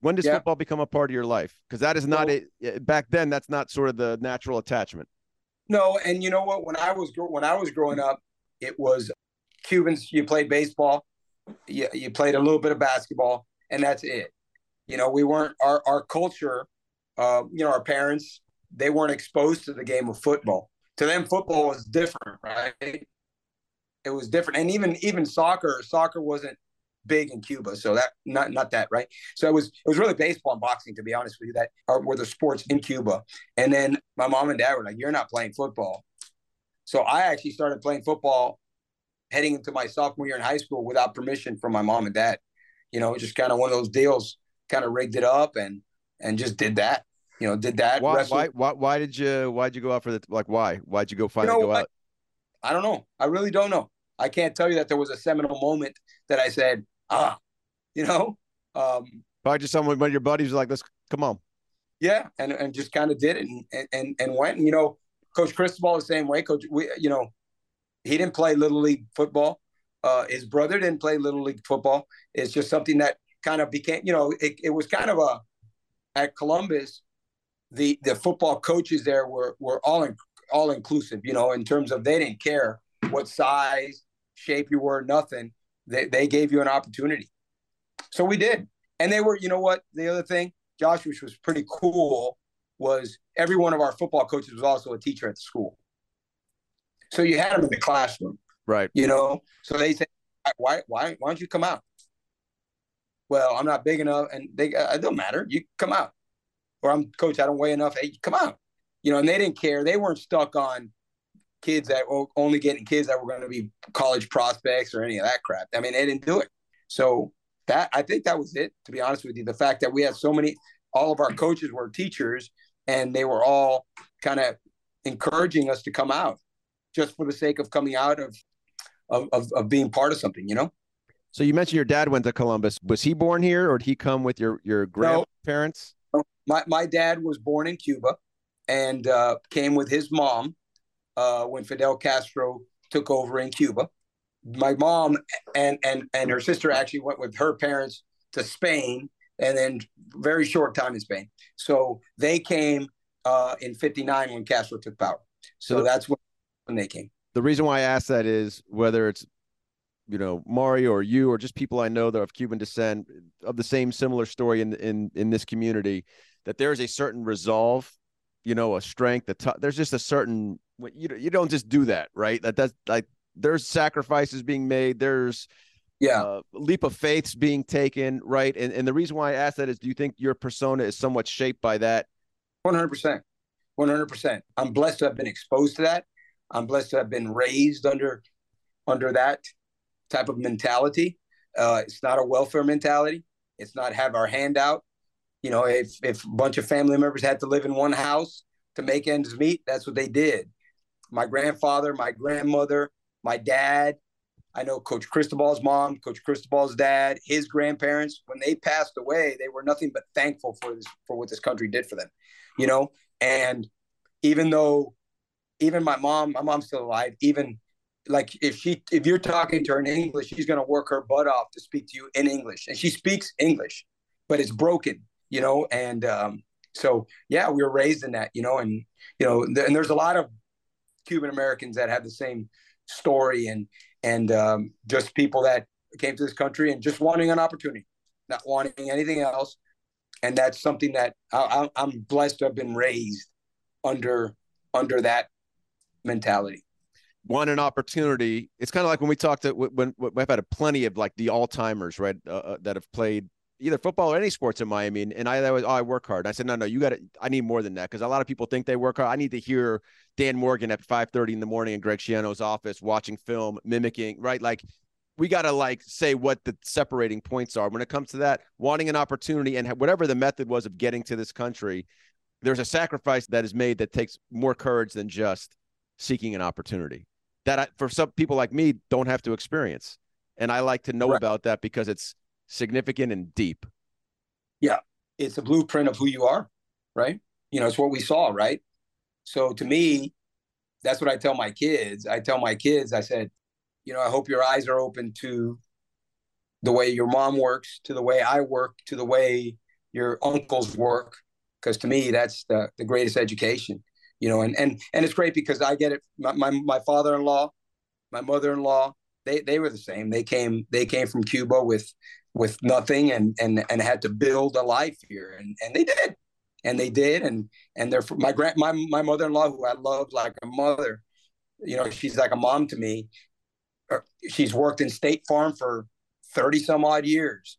When 0.00 0.14
does 0.14 0.24
yeah. 0.24 0.34
football 0.34 0.56
become 0.56 0.80
a 0.80 0.86
part 0.86 1.10
of 1.10 1.14
your 1.14 1.24
life? 1.24 1.54
Because 1.68 1.80
that 1.80 1.96
is 1.96 2.06
not 2.06 2.28
well, 2.28 2.40
it. 2.60 2.86
Back 2.86 3.06
then, 3.10 3.28
that's 3.28 3.48
not 3.48 3.70
sort 3.70 3.88
of 3.88 3.96
the 3.96 4.18
natural 4.20 4.58
attachment. 4.58 5.08
No, 5.68 5.98
and 6.04 6.22
you 6.22 6.30
know 6.30 6.42
what? 6.42 6.64
When 6.64 6.76
I 6.76 6.92
was 6.92 7.12
when 7.16 7.44
I 7.44 7.54
was 7.54 7.70
growing 7.70 8.00
up, 8.00 8.18
it 8.60 8.78
was 8.78 9.10
Cubans. 9.62 10.12
You 10.12 10.24
played 10.24 10.48
baseball, 10.48 11.04
you, 11.66 11.88
you 11.92 12.10
played 12.10 12.34
a 12.34 12.40
little 12.40 12.58
bit 12.58 12.72
of 12.72 12.78
basketball, 12.78 13.46
and 13.70 13.82
that's 13.82 14.04
it. 14.04 14.32
You 14.86 14.96
know, 14.96 15.10
we 15.10 15.22
weren't 15.22 15.54
our 15.62 15.82
our 15.86 16.02
culture. 16.02 16.66
Uh, 17.18 17.42
you 17.52 17.64
know, 17.64 17.70
our 17.70 17.82
parents 17.82 18.40
they 18.74 18.90
weren't 18.90 19.12
exposed 19.12 19.64
to 19.64 19.72
the 19.72 19.84
game 19.84 20.08
of 20.08 20.18
football. 20.22 20.70
To 20.96 21.06
them, 21.06 21.24
football 21.24 21.68
was 21.68 21.84
different, 21.84 22.38
right? 22.42 22.74
It 24.04 24.10
was 24.10 24.28
different, 24.28 24.58
and 24.58 24.70
even 24.70 24.96
even 25.02 25.26
soccer. 25.26 25.80
Soccer 25.82 26.20
wasn't 26.20 26.56
big 27.06 27.30
in 27.30 27.40
Cuba, 27.40 27.76
so 27.76 27.94
that 27.94 28.10
not 28.26 28.52
not 28.52 28.70
that 28.70 28.88
right. 28.90 29.06
So 29.36 29.48
it 29.48 29.54
was 29.54 29.66
it 29.66 29.88
was 29.88 29.98
really 29.98 30.14
baseball 30.14 30.52
and 30.52 30.60
boxing, 30.60 30.94
to 30.96 31.02
be 31.02 31.14
honest 31.14 31.36
with 31.40 31.48
you, 31.48 31.52
that 31.54 31.70
are, 31.88 32.00
were 32.00 32.16
the 32.16 32.26
sports 32.26 32.64
in 32.68 32.80
Cuba. 32.80 33.22
And 33.56 33.72
then 33.72 33.98
my 34.16 34.28
mom 34.28 34.50
and 34.50 34.58
dad 34.58 34.74
were 34.74 34.84
like, 34.84 34.96
"You're 34.98 35.12
not 35.12 35.28
playing 35.28 35.52
football." 35.52 36.04
So 36.84 37.00
I 37.00 37.20
actually 37.20 37.52
started 37.52 37.80
playing 37.80 38.02
football 38.02 38.58
heading 39.30 39.54
into 39.54 39.72
my 39.72 39.86
sophomore 39.86 40.26
year 40.26 40.36
in 40.36 40.42
high 40.42 40.56
school 40.56 40.84
without 40.84 41.14
permission 41.14 41.56
from 41.56 41.72
my 41.72 41.82
mom 41.82 42.06
and 42.06 42.14
dad. 42.14 42.38
You 42.92 43.00
know, 43.00 43.16
just 43.16 43.34
kind 43.34 43.52
of 43.52 43.58
one 43.58 43.70
of 43.70 43.76
those 43.76 43.88
deals. 43.88 44.36
Kind 44.68 44.84
of 44.84 44.92
rigged 44.92 45.16
it 45.16 45.24
up 45.24 45.56
and 45.56 45.82
and 46.20 46.38
just 46.38 46.56
did 46.56 46.76
that. 46.76 47.04
You 47.40 47.48
know, 47.48 47.56
did 47.56 47.78
that. 47.78 48.02
Why? 48.02 48.24
Why, 48.24 48.48
why? 48.48 48.72
Why 48.72 48.98
did 48.98 49.16
you? 49.16 49.50
Why'd 49.50 49.74
you 49.74 49.80
go 49.80 49.92
out 49.92 50.02
for 50.02 50.12
the? 50.12 50.20
Like, 50.28 50.48
why? 50.48 50.76
Why'd 50.76 51.10
you 51.10 51.16
go 51.16 51.26
finally 51.26 51.54
you 51.54 51.60
know, 51.62 51.66
go 51.68 51.72
out? 51.72 51.88
I, 52.62 52.70
I 52.70 52.72
don't 52.72 52.82
know. 52.82 53.06
I 53.18 53.24
really 53.24 53.50
don't 53.50 53.70
know. 53.70 53.90
I 54.20 54.28
can't 54.28 54.54
tell 54.54 54.68
you 54.68 54.76
that 54.76 54.88
there 54.88 54.96
was 54.96 55.10
a 55.10 55.16
seminal 55.16 55.58
moment 55.60 55.98
that 56.28 56.38
I 56.38 56.48
said, 56.48 56.84
ah, 57.08 57.38
you 57.94 58.04
know. 58.04 58.36
Um, 58.74 59.24
Probably 59.42 59.58
just 59.58 59.72
someone, 59.72 59.98
one 59.98 60.08
of 60.08 60.12
your 60.12 60.20
buddies 60.20 60.48
was 60.48 60.54
like, 60.54 60.70
let's 60.70 60.82
come 61.10 61.24
on. 61.24 61.38
Yeah, 61.98 62.28
and 62.38 62.52
and 62.52 62.72
just 62.72 62.92
kind 62.92 63.10
of 63.10 63.18
did 63.18 63.36
it 63.36 63.46
and 63.46 63.88
and 63.92 64.14
and 64.18 64.34
went. 64.34 64.58
And, 64.58 64.66
you 64.66 64.72
know, 64.72 64.98
Coach 65.34 65.54
Cristobal 65.54 65.96
the 65.96 66.02
same 66.02 66.28
way. 66.28 66.42
Coach, 66.42 66.64
we, 66.70 66.88
you 66.98 67.08
know, 67.08 67.32
he 68.04 68.16
didn't 68.16 68.34
play 68.34 68.54
little 68.54 68.80
league 68.80 69.06
football. 69.14 69.60
Uh, 70.02 70.24
his 70.28 70.44
brother 70.44 70.78
didn't 70.78 71.00
play 71.00 71.18
little 71.18 71.42
league 71.42 71.64
football. 71.66 72.06
It's 72.34 72.52
just 72.52 72.70
something 72.70 72.98
that 72.98 73.16
kind 73.42 73.60
of 73.60 73.70
became, 73.70 74.02
you 74.04 74.12
know, 74.12 74.32
it, 74.40 74.58
it 74.62 74.70
was 74.70 74.86
kind 74.86 75.10
of 75.10 75.18
a 75.18 75.40
at 76.14 76.36
Columbus. 76.36 77.02
The 77.70 77.98
the 78.02 78.14
football 78.14 78.60
coaches 78.60 79.04
there 79.04 79.26
were 79.26 79.56
were 79.60 79.80
all 79.84 80.04
in, 80.04 80.16
all 80.52 80.70
inclusive, 80.70 81.20
you 81.22 81.32
know, 81.32 81.52
in 81.52 81.64
terms 81.64 81.92
of 81.92 82.02
they 82.04 82.18
didn't 82.18 82.42
care 82.42 82.80
what 83.10 83.28
size, 83.28 84.04
shape 84.40 84.68
you 84.70 84.80
were, 84.80 85.02
nothing. 85.02 85.52
They, 85.86 86.06
they 86.06 86.26
gave 86.26 86.52
you 86.52 86.60
an 86.60 86.68
opportunity. 86.68 87.28
So 88.10 88.24
we 88.24 88.36
did. 88.36 88.68
And 88.98 89.12
they 89.12 89.20
were, 89.20 89.36
you 89.38 89.48
know 89.48 89.60
what? 89.60 89.82
The 89.94 90.08
other 90.08 90.22
thing, 90.22 90.52
Josh, 90.78 91.06
which 91.06 91.22
was 91.22 91.36
pretty 91.36 91.64
cool, 91.70 92.38
was 92.78 93.18
every 93.36 93.56
one 93.56 93.74
of 93.74 93.80
our 93.80 93.92
football 93.92 94.24
coaches 94.24 94.54
was 94.54 94.62
also 94.62 94.92
a 94.92 94.98
teacher 94.98 95.28
at 95.28 95.34
the 95.34 95.40
school. 95.40 95.76
So 97.12 97.22
you 97.22 97.38
had 97.38 97.52
them 97.52 97.64
in 97.64 97.70
the 97.70 97.76
classroom. 97.76 98.38
Right. 98.66 98.90
You 98.94 99.06
know, 99.06 99.40
so 99.62 99.76
they 99.76 99.92
say, 99.92 100.06
why, 100.56 100.82
why, 100.86 101.16
why 101.18 101.30
don't 101.30 101.40
you 101.40 101.48
come 101.48 101.64
out? 101.64 101.82
Well, 103.28 103.54
I'm 103.56 103.66
not 103.66 103.84
big 103.84 104.00
enough, 104.00 104.26
and 104.32 104.48
they 104.54 104.68
it 104.68 105.00
don't 105.00 105.14
matter. 105.16 105.46
You 105.48 105.62
come 105.78 105.92
out, 105.92 106.10
or 106.82 106.90
I'm 106.90 107.12
coach. 107.12 107.38
I 107.38 107.46
don't 107.46 107.58
weigh 107.58 107.72
enough. 107.72 107.96
Hey, 107.96 108.12
come 108.22 108.34
out. 108.34 108.58
You 109.04 109.12
know, 109.12 109.18
and 109.18 109.28
they 109.28 109.38
didn't 109.38 109.60
care. 109.60 109.84
They 109.84 109.96
weren't 109.96 110.18
stuck 110.18 110.56
on 110.56 110.90
kids 111.62 111.88
that 111.88 112.08
were 112.08 112.26
only 112.36 112.58
getting 112.58 112.84
kids 112.84 113.08
that 113.08 113.20
were 113.20 113.28
going 113.28 113.42
to 113.42 113.48
be 113.48 113.70
college 113.92 114.28
prospects 114.28 114.94
or 114.94 115.02
any 115.02 115.18
of 115.18 115.24
that 115.24 115.42
crap. 115.42 115.68
I 115.74 115.80
mean, 115.80 115.92
they 115.92 116.06
didn't 116.06 116.26
do 116.26 116.40
it. 116.40 116.48
So 116.88 117.32
that 117.66 117.88
I 117.92 118.02
think 118.02 118.24
that 118.24 118.38
was 118.38 118.56
it. 118.56 118.72
To 118.86 118.92
be 118.92 119.00
honest 119.00 119.24
with 119.24 119.36
you, 119.36 119.44
the 119.44 119.54
fact 119.54 119.80
that 119.80 119.92
we 119.92 120.02
had 120.02 120.16
so 120.16 120.32
many, 120.32 120.56
all 120.92 121.12
of 121.12 121.20
our 121.20 121.32
coaches 121.32 121.72
were 121.72 121.88
teachers, 121.88 122.50
and 122.86 123.14
they 123.14 123.24
were 123.24 123.44
all 123.44 123.86
kind 124.22 124.40
of 124.40 124.56
encouraging 125.04 125.70
us 125.70 125.82
to 125.82 125.90
come 125.90 126.10
out, 126.10 126.38
just 126.94 127.16
for 127.16 127.24
the 127.24 127.32
sake 127.32 127.58
of 127.58 127.70
coming 127.70 127.94
out 127.94 128.18
of, 128.18 128.36
of 129.08 129.28
of, 129.32 129.52
of 129.54 129.68
being 129.68 129.90
part 129.90 130.12
of 130.12 130.18
something, 130.18 130.48
you 130.48 130.54
know. 130.54 130.72
So 131.32 131.44
you 131.44 131.54
mentioned 131.54 131.76
your 131.76 131.84
dad 131.84 132.08
went 132.08 132.24
to 132.24 132.32
Columbus. 132.32 132.78
Was 132.82 133.02
he 133.02 133.14
born 133.14 133.42
here, 133.42 133.70
or 133.70 133.78
did 133.78 133.84
he 133.84 133.94
come 133.94 134.24
with 134.24 134.40
your 134.40 134.60
your 134.64 134.86
grandparents? 134.86 135.94
No, 136.12 136.24
my 136.46 136.64
my 136.66 136.86
dad 136.86 137.22
was 137.22 137.38
born 137.38 137.68
in 137.68 137.76
Cuba, 137.76 138.16
and 138.66 139.06
uh, 139.06 139.36
came 139.50 139.76
with 139.76 139.88
his 139.88 140.10
mom 140.10 140.56
uh, 141.20 141.44
when 141.44 141.64
Fidel 141.64 141.96
Castro 141.98 142.60
took 142.90 143.10
over 143.10 143.38
in 143.38 143.50
Cuba. 143.50 143.88
My 144.42 144.72
mom 144.74 145.18
and 145.54 145.78
and 145.84 146.04
and 146.14 146.30
her 146.30 146.40
sister 146.40 146.70
actually 146.70 147.00
went 147.00 147.18
with 147.18 147.36
her 147.36 147.54
parents 147.54 148.04
to 148.32 148.42
Spain, 148.42 149.10
and 149.38 149.56
then 149.56 149.80
very 150.14 150.46
short 150.46 150.74
time 150.74 150.94
in 150.94 151.00
Spain. 151.00 151.28
So 151.56 152.00
they 152.16 152.38
came 152.38 152.88
uh, 153.26 153.56
in 153.60 153.74
'59 153.74 154.32
when 154.32 154.44
Castro 154.46 154.78
took 154.78 154.98
power. 154.98 155.20
So, 155.58 155.78
so 155.78 155.82
that's 155.82 156.08
when, 156.08 156.16
when 156.64 156.76
they 156.76 156.86
came. 156.86 157.10
The 157.34 157.42
reason 157.42 157.66
why 157.66 157.78
I 157.78 157.82
ask 157.82 158.06
that 158.06 158.24
is 158.24 158.62
whether 158.66 159.08
it's 159.10 159.26
you 160.08 160.16
know 160.16 160.42
Mario 160.46 160.90
or 160.90 161.02
you 161.02 161.30
or 161.30 161.36
just 161.36 161.54
people 161.54 161.80
I 161.80 161.88
know 161.88 162.10
that 162.10 162.18
are 162.18 162.22
of 162.22 162.32
Cuban 162.32 162.56
descent 162.56 163.08
of 163.44 163.56
the 163.56 163.64
same 163.64 163.92
similar 163.92 164.24
story 164.24 164.62
in 164.62 164.72
in 164.74 165.10
in 165.14 165.28
this 165.28 165.44
community 165.44 166.06
that 166.46 166.56
there 166.56 166.72
is 166.72 166.80
a 166.80 166.88
certain 166.88 167.24
resolve, 167.24 167.92
you 168.42 168.54
know, 168.54 168.76
a 168.76 168.80
strength. 168.80 169.28
A 169.28 169.34
t- 169.34 169.50
there's 169.58 169.76
just 169.76 169.92
a 169.92 169.98
certain 169.98 170.58
you 170.94 171.08
you 171.18 171.30
don't 171.30 171.50
just 171.50 171.68
do 171.68 171.86
that, 171.86 172.08
right? 172.14 172.40
That 172.42 172.56
that's 172.56 172.74
like 172.86 173.06
there's 173.36 173.66
sacrifices 173.66 174.42
being 174.42 174.68
made. 174.68 174.98
There's 174.98 175.48
yeah 175.98 176.22
uh, 176.22 176.40
leap 176.52 176.82
of 176.84 176.94
faiths 176.96 177.34
being 177.34 177.64
taken, 177.64 178.20
right? 178.24 178.56
And 178.56 178.72
and 178.72 178.86
the 178.86 178.92
reason 178.92 179.16
why 179.16 179.30
I 179.30 179.34
ask 179.34 179.56
that 179.56 179.68
is, 179.68 179.78
do 179.78 179.88
you 179.88 179.94
think 179.94 180.14
your 180.18 180.34
persona 180.34 180.84
is 180.84 180.96
somewhat 180.96 181.28
shaped 181.28 181.60
by 181.60 181.78
that? 181.78 182.06
One 182.62 182.74
hundred 182.74 182.88
percent, 182.88 183.22
one 183.76 183.88
hundred 183.88 184.06
percent. 184.06 184.44
I'm 184.56 184.72
blessed 184.72 185.00
to 185.00 185.06
have 185.06 185.16
been 185.16 185.26
exposed 185.26 185.76
to 185.76 185.82
that. 185.82 186.04
I'm 186.50 186.66
blessed 186.66 186.90
to 186.90 186.96
have 186.98 187.10
been 187.10 187.32
raised 187.32 187.86
under 187.86 188.22
under 188.86 189.12
that 189.12 189.40
type 190.10 190.28
of 190.28 190.38
mentality. 190.38 191.18
Uh, 191.56 191.82
it's 191.82 192.02
not 192.02 192.18
a 192.18 192.24
welfare 192.24 192.64
mentality. 192.64 193.24
It's 193.58 193.74
not 193.74 193.92
have 193.92 194.14
our 194.14 194.26
hand 194.26 194.56
out. 194.56 194.84
You 195.42 195.50
know, 195.50 195.64
if 195.66 195.98
if 196.02 196.24
a 196.24 196.28
bunch 196.28 196.58
of 196.58 196.66
family 196.66 196.98
members 196.98 197.22
had 197.22 197.40
to 197.40 197.46
live 197.46 197.64
in 197.64 197.74
one 197.74 197.92
house 197.92 198.44
to 198.76 198.82
make 198.82 199.06
ends 199.06 199.36
meet, 199.36 199.62
that's 199.66 199.86
what 199.86 199.96
they 199.96 200.08
did 200.08 200.48
my 201.10 201.26
grandfather, 201.26 201.94
my 201.94 202.12
grandmother, 202.12 202.90
my 203.22 203.36
dad. 203.36 203.96
I 204.54 204.64
know 204.64 204.80
Coach 204.80 205.08
Cristobal's 205.08 205.62
mom, 205.62 205.98
Coach 205.98 206.22
Cristobal's 206.24 206.74
dad, 206.74 207.18
his 207.24 207.46
grandparents. 207.46 208.22
When 208.26 208.40
they 208.40 208.56
passed 208.56 208.94
away, 208.98 209.36
they 209.38 209.48
were 209.48 209.62
nothing 209.62 209.90
but 209.94 210.04
thankful 210.14 210.56
for 210.60 210.74
this 210.74 210.86
for 211.06 211.16
what 211.16 211.30
this 211.30 211.38
country 211.38 211.68
did 211.68 211.86
for 211.86 211.96
them, 211.96 212.08
you 212.58 212.66
know. 212.66 212.90
And 213.20 213.68
even 214.22 214.50
though, 214.50 214.94
even 215.60 215.84
my 215.84 215.96
mom, 215.96 216.32
my 216.32 216.42
mom's 216.42 216.66
still 216.66 216.84
alive. 216.84 217.14
Even 217.20 217.58
like 218.08 218.36
if 218.42 218.56
she 218.56 218.82
if 218.90 219.06
you're 219.06 219.18
talking 219.18 219.64
to 219.64 219.72
her 219.72 219.80
in 219.80 219.86
English, 219.86 220.28
she's 220.28 220.46
gonna 220.46 220.64
work 220.64 220.88
her 220.88 221.02
butt 221.02 221.28
off 221.28 221.50
to 221.52 221.60
speak 221.60 221.86
to 221.88 221.96
you 221.96 222.10
in 222.14 222.26
English, 222.26 222.66
and 222.66 222.76
she 222.76 222.90
speaks 222.90 223.32
English, 223.38 223.86
but 224.28 224.40
it's 224.40 224.50
broken, 224.50 225.02
you 225.28 225.40
know. 225.40 225.66
And 225.70 226.04
um, 226.04 226.42
so 226.74 227.06
yeah, 227.28 227.50
we 227.50 227.62
were 227.62 227.70
raised 227.70 228.02
in 228.02 228.12
that, 228.12 228.30
you 228.34 228.42
know, 228.42 228.58
and 228.58 228.84
you 229.18 229.26
know, 229.26 229.44
th- 229.46 229.66
and 229.66 229.76
there's 229.76 229.90
a 229.90 229.94
lot 229.94 230.16
of 230.16 230.28
Cuban 231.06 231.30
Americans 231.30 231.76
that 231.76 231.88
have 231.88 232.04
the 232.04 232.10
same 232.10 232.48
story 232.86 233.46
and 233.46 233.66
and 234.02 234.32
um, 234.32 234.72
just 234.86 235.14
people 235.14 235.42
that 235.42 235.66
came 235.98 236.16
to 236.16 236.24
this 236.24 236.32
country 236.32 236.72
and 236.72 236.82
just 236.82 237.00
wanting 237.00 237.30
an 237.30 237.38
opportunity, 237.38 237.86
not 238.28 238.42
wanting 238.46 238.90
anything 238.90 239.20
else. 239.20 239.56
And 240.22 240.36
that's 240.36 240.60
something 240.60 240.92
that 240.92 241.14
I, 241.32 241.68
I'm 241.76 242.00
blessed 242.00 242.38
to 242.40 242.46
have 242.46 242.54
been 242.54 242.74
raised 242.74 243.28
under 243.84 244.34
under 244.74 245.00
that 245.00 245.28
mentality. 246.04 246.64
Want 247.26 247.50
an 247.50 247.58
opportunity. 247.58 248.50
It's 248.58 248.70
kind 248.70 248.84
of 248.84 248.90
like 248.90 249.00
when 249.00 249.08
we 249.08 249.16
talked 249.16 249.42
to 249.42 249.52
when, 249.52 249.94
when 249.96 250.12
we've 250.14 250.28
had 250.28 250.38
a 250.38 250.42
plenty 250.42 250.86
of 250.86 250.96
like 250.96 251.14
the 251.16 251.28
all 251.28 251.46
timers, 251.46 251.98
right, 251.98 252.16
uh, 252.26 252.30
uh, 252.30 252.56
that 252.62 252.76
have 252.76 252.90
played 252.92 253.28
either 253.60 253.78
football 253.78 254.12
or 254.12 254.16
any 254.16 254.30
sports 254.30 254.60
in 254.60 254.68
Miami. 254.68 255.02
And, 255.02 255.12
and 255.12 255.28
I, 255.28 255.36
I 255.36 255.50
was, 255.50 255.64
oh, 255.64 255.68
I 255.68 255.82
work 255.82 256.06
hard. 256.06 256.26
And 256.26 256.28
I 256.28 256.32
said, 256.32 256.46
no, 256.46 256.56
no, 256.56 256.64
you 256.64 256.80
got 256.80 256.90
to, 256.90 257.00
I 257.20 257.28
need 257.28 257.44
more 257.44 257.62
than 257.62 257.74
that. 257.74 257.90
Cause 257.90 258.00
a 258.00 258.08
lot 258.08 258.20
of 258.20 258.26
people 258.26 258.46
think 258.46 258.66
they 258.66 258.76
work 258.76 258.96
hard. 258.96 259.08
I 259.08 259.16
need 259.16 259.30
to 259.32 259.38
hear 259.38 259.82
Dan 260.16 260.36
Morgan 260.36 260.70
at 260.70 260.80
530 260.80 261.34
in 261.34 261.40
the 261.40 261.46
morning 261.46 261.74
in 261.74 261.80
Greg 261.80 261.98
Schiano's 261.98 262.40
office, 262.40 262.80
watching 262.82 263.16
film, 263.16 263.58
mimicking, 263.64 264.20
right? 264.20 264.40
Like 264.40 264.64
we 265.18 265.28
got 265.28 265.42
to 265.42 265.52
like 265.52 265.82
say 265.84 266.14
what 266.14 266.42
the 266.44 266.56
separating 266.62 267.20
points 267.20 267.56
are 267.56 267.68
when 267.68 267.82
it 267.82 267.88
comes 267.88 268.08
to 268.10 268.16
that 268.18 268.40
wanting 268.58 268.88
an 268.88 268.96
opportunity 268.96 269.56
and 269.56 269.68
whatever 269.78 270.06
the 270.06 270.14
method 270.14 270.48
was 270.48 270.66
of 270.66 270.78
getting 270.78 271.02
to 271.04 271.16
this 271.16 271.32
country. 271.32 271.86
there's 272.42 272.58
a 272.58 272.64
sacrifice 272.64 273.26
that 273.26 273.44
is 273.44 273.54
made 273.54 273.78
that 273.78 273.92
takes 273.92 274.18
more 274.30 274.54
courage 274.54 274.94
than 274.94 275.08
just 275.08 275.54
seeking 275.98 276.34
an 276.34 276.40
opportunity 276.40 277.06
that 277.44 277.58
I, 277.58 277.68
for 277.76 277.88
some 277.88 278.10
people 278.12 278.36
like 278.36 278.52
me 278.52 278.74
don't 278.90 279.06
have 279.06 279.22
to 279.22 279.32
experience. 279.32 279.98
And 280.36 280.50
I 280.50 280.60
like 280.60 280.84
to 280.84 280.92
know 280.92 281.10
right. 281.10 281.16
about 281.16 281.42
that 281.42 281.60
because 281.60 281.88
it's 281.88 282.14
significant 282.50 283.12
and 283.12 283.34
deep. 283.34 283.64
Yeah. 284.60 284.80
It's 285.18 285.38
a 285.38 285.42
blueprint 285.42 285.88
of 285.88 285.96
who 285.96 286.06
you 286.06 286.24
are, 286.24 286.50
right? 286.94 287.20
You 287.50 287.60
know, 287.60 287.66
it's 287.66 287.78
what 287.78 287.90
we 287.90 288.00
saw, 288.00 288.30
right? 288.30 288.60
So 289.24 289.52
to 289.52 289.64
me, 289.64 290.12
that's 290.82 291.00
what 291.00 291.10
I 291.10 291.16
tell 291.16 291.34
my 291.34 291.50
kids. 291.50 292.06
I 292.06 292.20
tell 292.20 292.38
my 292.38 292.54
kids, 292.54 292.92
I 292.92 293.00
said, 293.00 293.30
you 293.84 293.92
know, 293.92 294.00
I 294.00 294.08
hope 294.08 294.28
your 294.28 294.42
eyes 294.42 294.66
are 294.66 294.80
open 294.80 295.12
to 295.20 295.58
the 296.62 296.72
way 296.72 296.88
your 296.88 297.06
mom 297.06 297.38
works, 297.38 297.80
to 297.84 297.94
the 297.94 298.02
way 298.02 298.20
I 298.20 298.40
work, 298.40 298.78
to 298.86 298.96
the 298.96 299.04
way 299.04 299.56
your 299.92 300.18
uncles 300.22 300.76
work. 300.76 301.16
Because 301.60 301.76
to 301.78 301.86
me, 301.86 302.10
that's 302.10 302.44
the, 302.48 302.70
the 302.78 302.84
greatest 302.84 303.16
education, 303.16 303.82
you 304.18 304.28
know, 304.28 304.40
and, 304.40 304.58
and, 304.58 304.80
and 304.92 305.04
it's 305.04 305.14
great 305.14 305.34
because 305.34 305.60
I 305.60 305.76
get 305.76 305.92
it. 305.92 306.02
My, 306.18 306.32
my, 306.32 306.50
my 306.50 306.80
father-in-law, 306.80 307.50
my 308.10 308.22
mother-in-law, 308.22 308.94
they, 309.26 309.40
they 309.40 309.58
were 309.58 309.68
the 309.70 309.78
same. 309.78 310.08
They 310.08 310.22
came, 310.22 310.66
they 310.70 310.86
came 310.86 311.06
from 311.06 311.22
Cuba 311.22 311.62
with, 311.62 311.92
with 312.34 312.56
nothing 312.62 313.12
and, 313.12 313.36
and, 313.40 313.64
and 313.70 313.82
had 313.82 314.02
to 314.02 314.08
build 314.08 314.56
a 314.56 314.62
life 314.62 314.98
here. 315.08 315.36
And, 315.38 315.56
and 315.64 315.74
they 315.74 315.84
did, 315.84 316.16
and 316.64 316.78
they 316.78 316.90
did. 316.90 317.22
And, 317.22 317.48
and 317.76 317.92
they're 317.92 318.02
my 318.16 318.32
grand, 318.32 318.56
my, 318.56 318.72
my 318.72 319.02
mother-in-law, 319.02 319.50
who 319.50 319.66
I 319.66 319.74
love 319.74 320.08
like 320.12 320.34
a 320.42 320.46
mother, 320.46 321.02
you 321.64 321.76
know, 321.76 321.90
she's 321.90 322.16
like 322.16 322.32
a 322.32 322.36
mom 322.36 322.66
to 322.68 322.76
me. 322.76 323.08
She's 324.28 324.54
worked 324.54 324.80
in 324.80 324.88
State 324.88 325.22
Farm 325.26 325.54
for 325.54 325.86
30 326.34 326.60
some 326.60 326.84
odd 326.84 327.04
years 327.04 327.58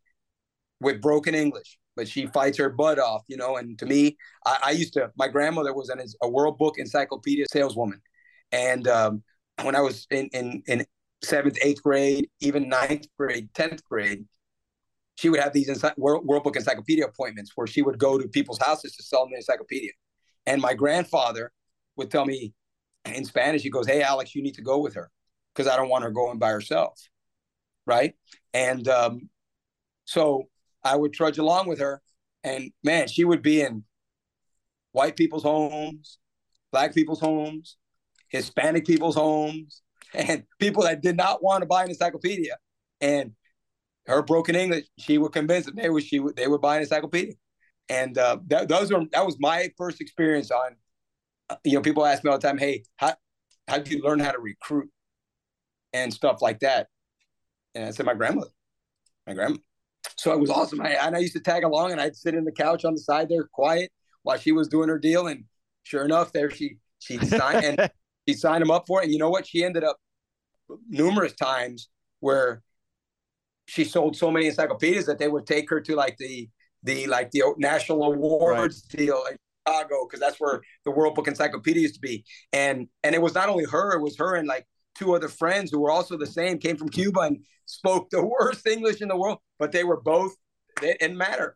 with 0.79 1.01
broken 1.01 1.35
English, 1.35 1.77
but 1.95 2.07
she 2.07 2.27
fights 2.27 2.57
her 2.57 2.69
butt 2.69 2.99
off, 2.99 3.23
you 3.27 3.37
know. 3.37 3.57
And 3.57 3.77
to 3.79 3.85
me, 3.85 4.17
I, 4.45 4.57
I 4.63 4.71
used 4.71 4.93
to, 4.93 5.11
my 5.17 5.27
grandmother 5.27 5.73
was 5.73 5.89
an, 5.89 6.01
a 6.21 6.29
World 6.29 6.57
Book 6.57 6.77
Encyclopedia 6.77 7.45
saleswoman. 7.51 8.01
And 8.51 8.87
um, 8.87 9.23
when 9.61 9.75
I 9.75 9.81
was 9.81 10.07
in, 10.09 10.29
in, 10.33 10.63
in 10.67 10.85
seventh, 11.23 11.57
eighth 11.61 11.83
grade, 11.83 12.29
even 12.39 12.69
ninth 12.69 13.05
grade, 13.17 13.49
10th 13.53 13.83
grade, 13.83 14.25
she 15.21 15.29
would 15.29 15.39
have 15.39 15.53
these 15.53 15.69
World, 15.97 16.25
World 16.25 16.43
Book 16.43 16.55
Encyclopedia 16.55 17.05
appointments 17.05 17.51
where 17.53 17.67
she 17.67 17.83
would 17.83 17.99
go 17.99 18.17
to 18.17 18.27
people's 18.27 18.57
houses 18.57 18.95
to 18.95 19.03
sell 19.03 19.21
them 19.21 19.29
the 19.29 19.35
encyclopedia. 19.35 19.91
And 20.47 20.59
my 20.59 20.73
grandfather 20.73 21.51
would 21.95 22.09
tell 22.09 22.25
me 22.25 22.55
in 23.05 23.23
Spanish, 23.23 23.61
he 23.61 23.69
goes, 23.69 23.85
Hey, 23.85 24.01
Alex, 24.01 24.33
you 24.33 24.41
need 24.41 24.55
to 24.55 24.63
go 24.63 24.79
with 24.79 24.95
her 24.95 25.11
because 25.53 25.71
I 25.71 25.75
don't 25.75 25.89
want 25.89 26.03
her 26.05 26.09
going 26.09 26.39
by 26.39 26.49
herself. 26.49 26.99
Right. 27.85 28.15
And 28.55 28.87
um, 28.87 29.29
so 30.05 30.45
I 30.83 30.95
would 30.95 31.13
trudge 31.13 31.37
along 31.37 31.67
with 31.67 31.77
her. 31.81 32.01
And 32.43 32.71
man, 32.83 33.07
she 33.07 33.23
would 33.23 33.43
be 33.43 33.61
in 33.61 33.83
white 34.91 35.15
people's 35.15 35.43
homes, 35.43 36.17
black 36.71 36.95
people's 36.95 37.19
homes, 37.19 37.77
Hispanic 38.29 38.87
people's 38.87 39.15
homes, 39.15 39.83
and 40.15 40.45
people 40.57 40.81
that 40.81 41.03
did 41.03 41.15
not 41.15 41.43
want 41.43 41.61
to 41.61 41.67
buy 41.67 41.83
an 41.83 41.89
encyclopedia. 41.89 42.57
And 43.01 43.33
her 44.07 44.21
broken 44.21 44.55
English, 44.55 44.85
she 44.97 45.17
would 45.17 45.31
convince 45.31 45.65
them 45.65 45.75
they 45.75 45.89
were 45.89 46.01
she 46.01 46.19
would 46.19 46.35
they 46.35 46.47
would 46.47 46.61
buy 46.61 46.75
an 46.77 46.81
encyclopedia. 46.81 47.33
And 47.89 48.17
uh, 48.17 48.37
that 48.47 48.67
those 48.67 48.91
were 48.91 49.03
that 49.11 49.25
was 49.25 49.37
my 49.39 49.69
first 49.77 50.01
experience 50.01 50.51
on. 50.51 50.75
Uh, 51.49 51.55
you 51.63 51.73
know, 51.73 51.81
people 51.81 52.05
ask 52.05 52.23
me 52.23 52.31
all 52.31 52.37
the 52.37 52.47
time, 52.47 52.57
"Hey, 52.57 52.83
how 52.95 53.15
how 53.67 53.77
did 53.77 53.89
you 53.89 54.01
learn 54.01 54.19
how 54.19 54.31
to 54.31 54.39
recruit 54.39 54.89
and 55.93 56.13
stuff 56.13 56.41
like 56.41 56.59
that?" 56.59 56.87
And 57.75 57.85
I 57.85 57.91
said, 57.91 58.05
"My 58.05 58.13
grandmother, 58.13 58.51
my 59.27 59.33
grandma." 59.33 59.57
So 60.17 60.31
it 60.31 60.39
was 60.39 60.49
awesome. 60.49 60.81
I, 60.81 60.91
and 60.91 61.15
I 61.15 61.19
used 61.19 61.33
to 61.33 61.39
tag 61.39 61.63
along, 61.63 61.91
and 61.91 62.01
I'd 62.01 62.15
sit 62.15 62.33
in 62.33 62.43
the 62.43 62.51
couch 62.51 62.85
on 62.85 62.93
the 62.93 62.99
side 62.99 63.29
there, 63.29 63.43
quiet, 63.51 63.91
while 64.23 64.37
she 64.37 64.51
was 64.51 64.67
doing 64.67 64.89
her 64.89 64.99
deal. 64.99 65.27
And 65.27 65.45
sure 65.83 66.05
enough, 66.05 66.31
there 66.31 66.49
she 66.49 66.77
she 66.99 67.17
signed 67.17 67.65
and 67.65 67.91
she 68.27 68.35
signed 68.35 68.61
him 68.61 68.71
up 68.71 68.85
for 68.87 69.01
it. 69.01 69.05
And 69.05 69.13
you 69.13 69.19
know 69.19 69.29
what? 69.29 69.47
She 69.47 69.63
ended 69.63 69.83
up 69.83 69.97
numerous 70.87 71.33
times 71.33 71.89
where 72.19 72.61
she 73.71 73.85
sold 73.85 74.17
so 74.17 74.29
many 74.29 74.47
encyclopedias 74.47 75.05
that 75.05 75.17
they 75.17 75.29
would 75.29 75.47
take 75.47 75.69
her 75.69 75.79
to 75.79 75.95
like 75.95 76.17
the 76.17 76.49
the 76.83 77.07
like 77.07 77.31
the 77.31 77.41
national 77.57 78.03
awards 78.03 78.85
right. 78.91 78.99
deal 78.99 79.23
in 79.31 79.37
Chicago 79.65 80.05
because 80.05 80.19
that's 80.19 80.41
where 80.41 80.59
the 80.83 80.91
World 80.91 81.15
Book 81.15 81.29
Encyclopedia 81.29 81.81
used 81.81 81.95
to 81.95 82.01
be. 82.01 82.25
And 82.51 82.89
and 83.01 83.15
it 83.15 83.21
was 83.21 83.33
not 83.33 83.47
only 83.47 83.63
her; 83.63 83.93
it 83.93 84.01
was 84.01 84.17
her 84.17 84.35
and 84.35 84.45
like 84.45 84.67
two 84.95 85.15
other 85.15 85.29
friends 85.29 85.71
who 85.71 85.79
were 85.79 85.89
also 85.89 86.17
the 86.17 86.27
same, 86.27 86.57
came 86.57 86.75
from 86.75 86.89
Cuba 86.89 87.21
and 87.21 87.45
spoke 87.65 88.09
the 88.09 88.25
worst 88.39 88.67
English 88.67 89.01
in 89.01 89.07
the 89.07 89.15
world, 89.15 89.37
but 89.57 89.71
they 89.71 89.85
were 89.85 90.01
both. 90.01 90.33
It 90.81 90.99
didn't 90.99 91.17
matter. 91.17 91.55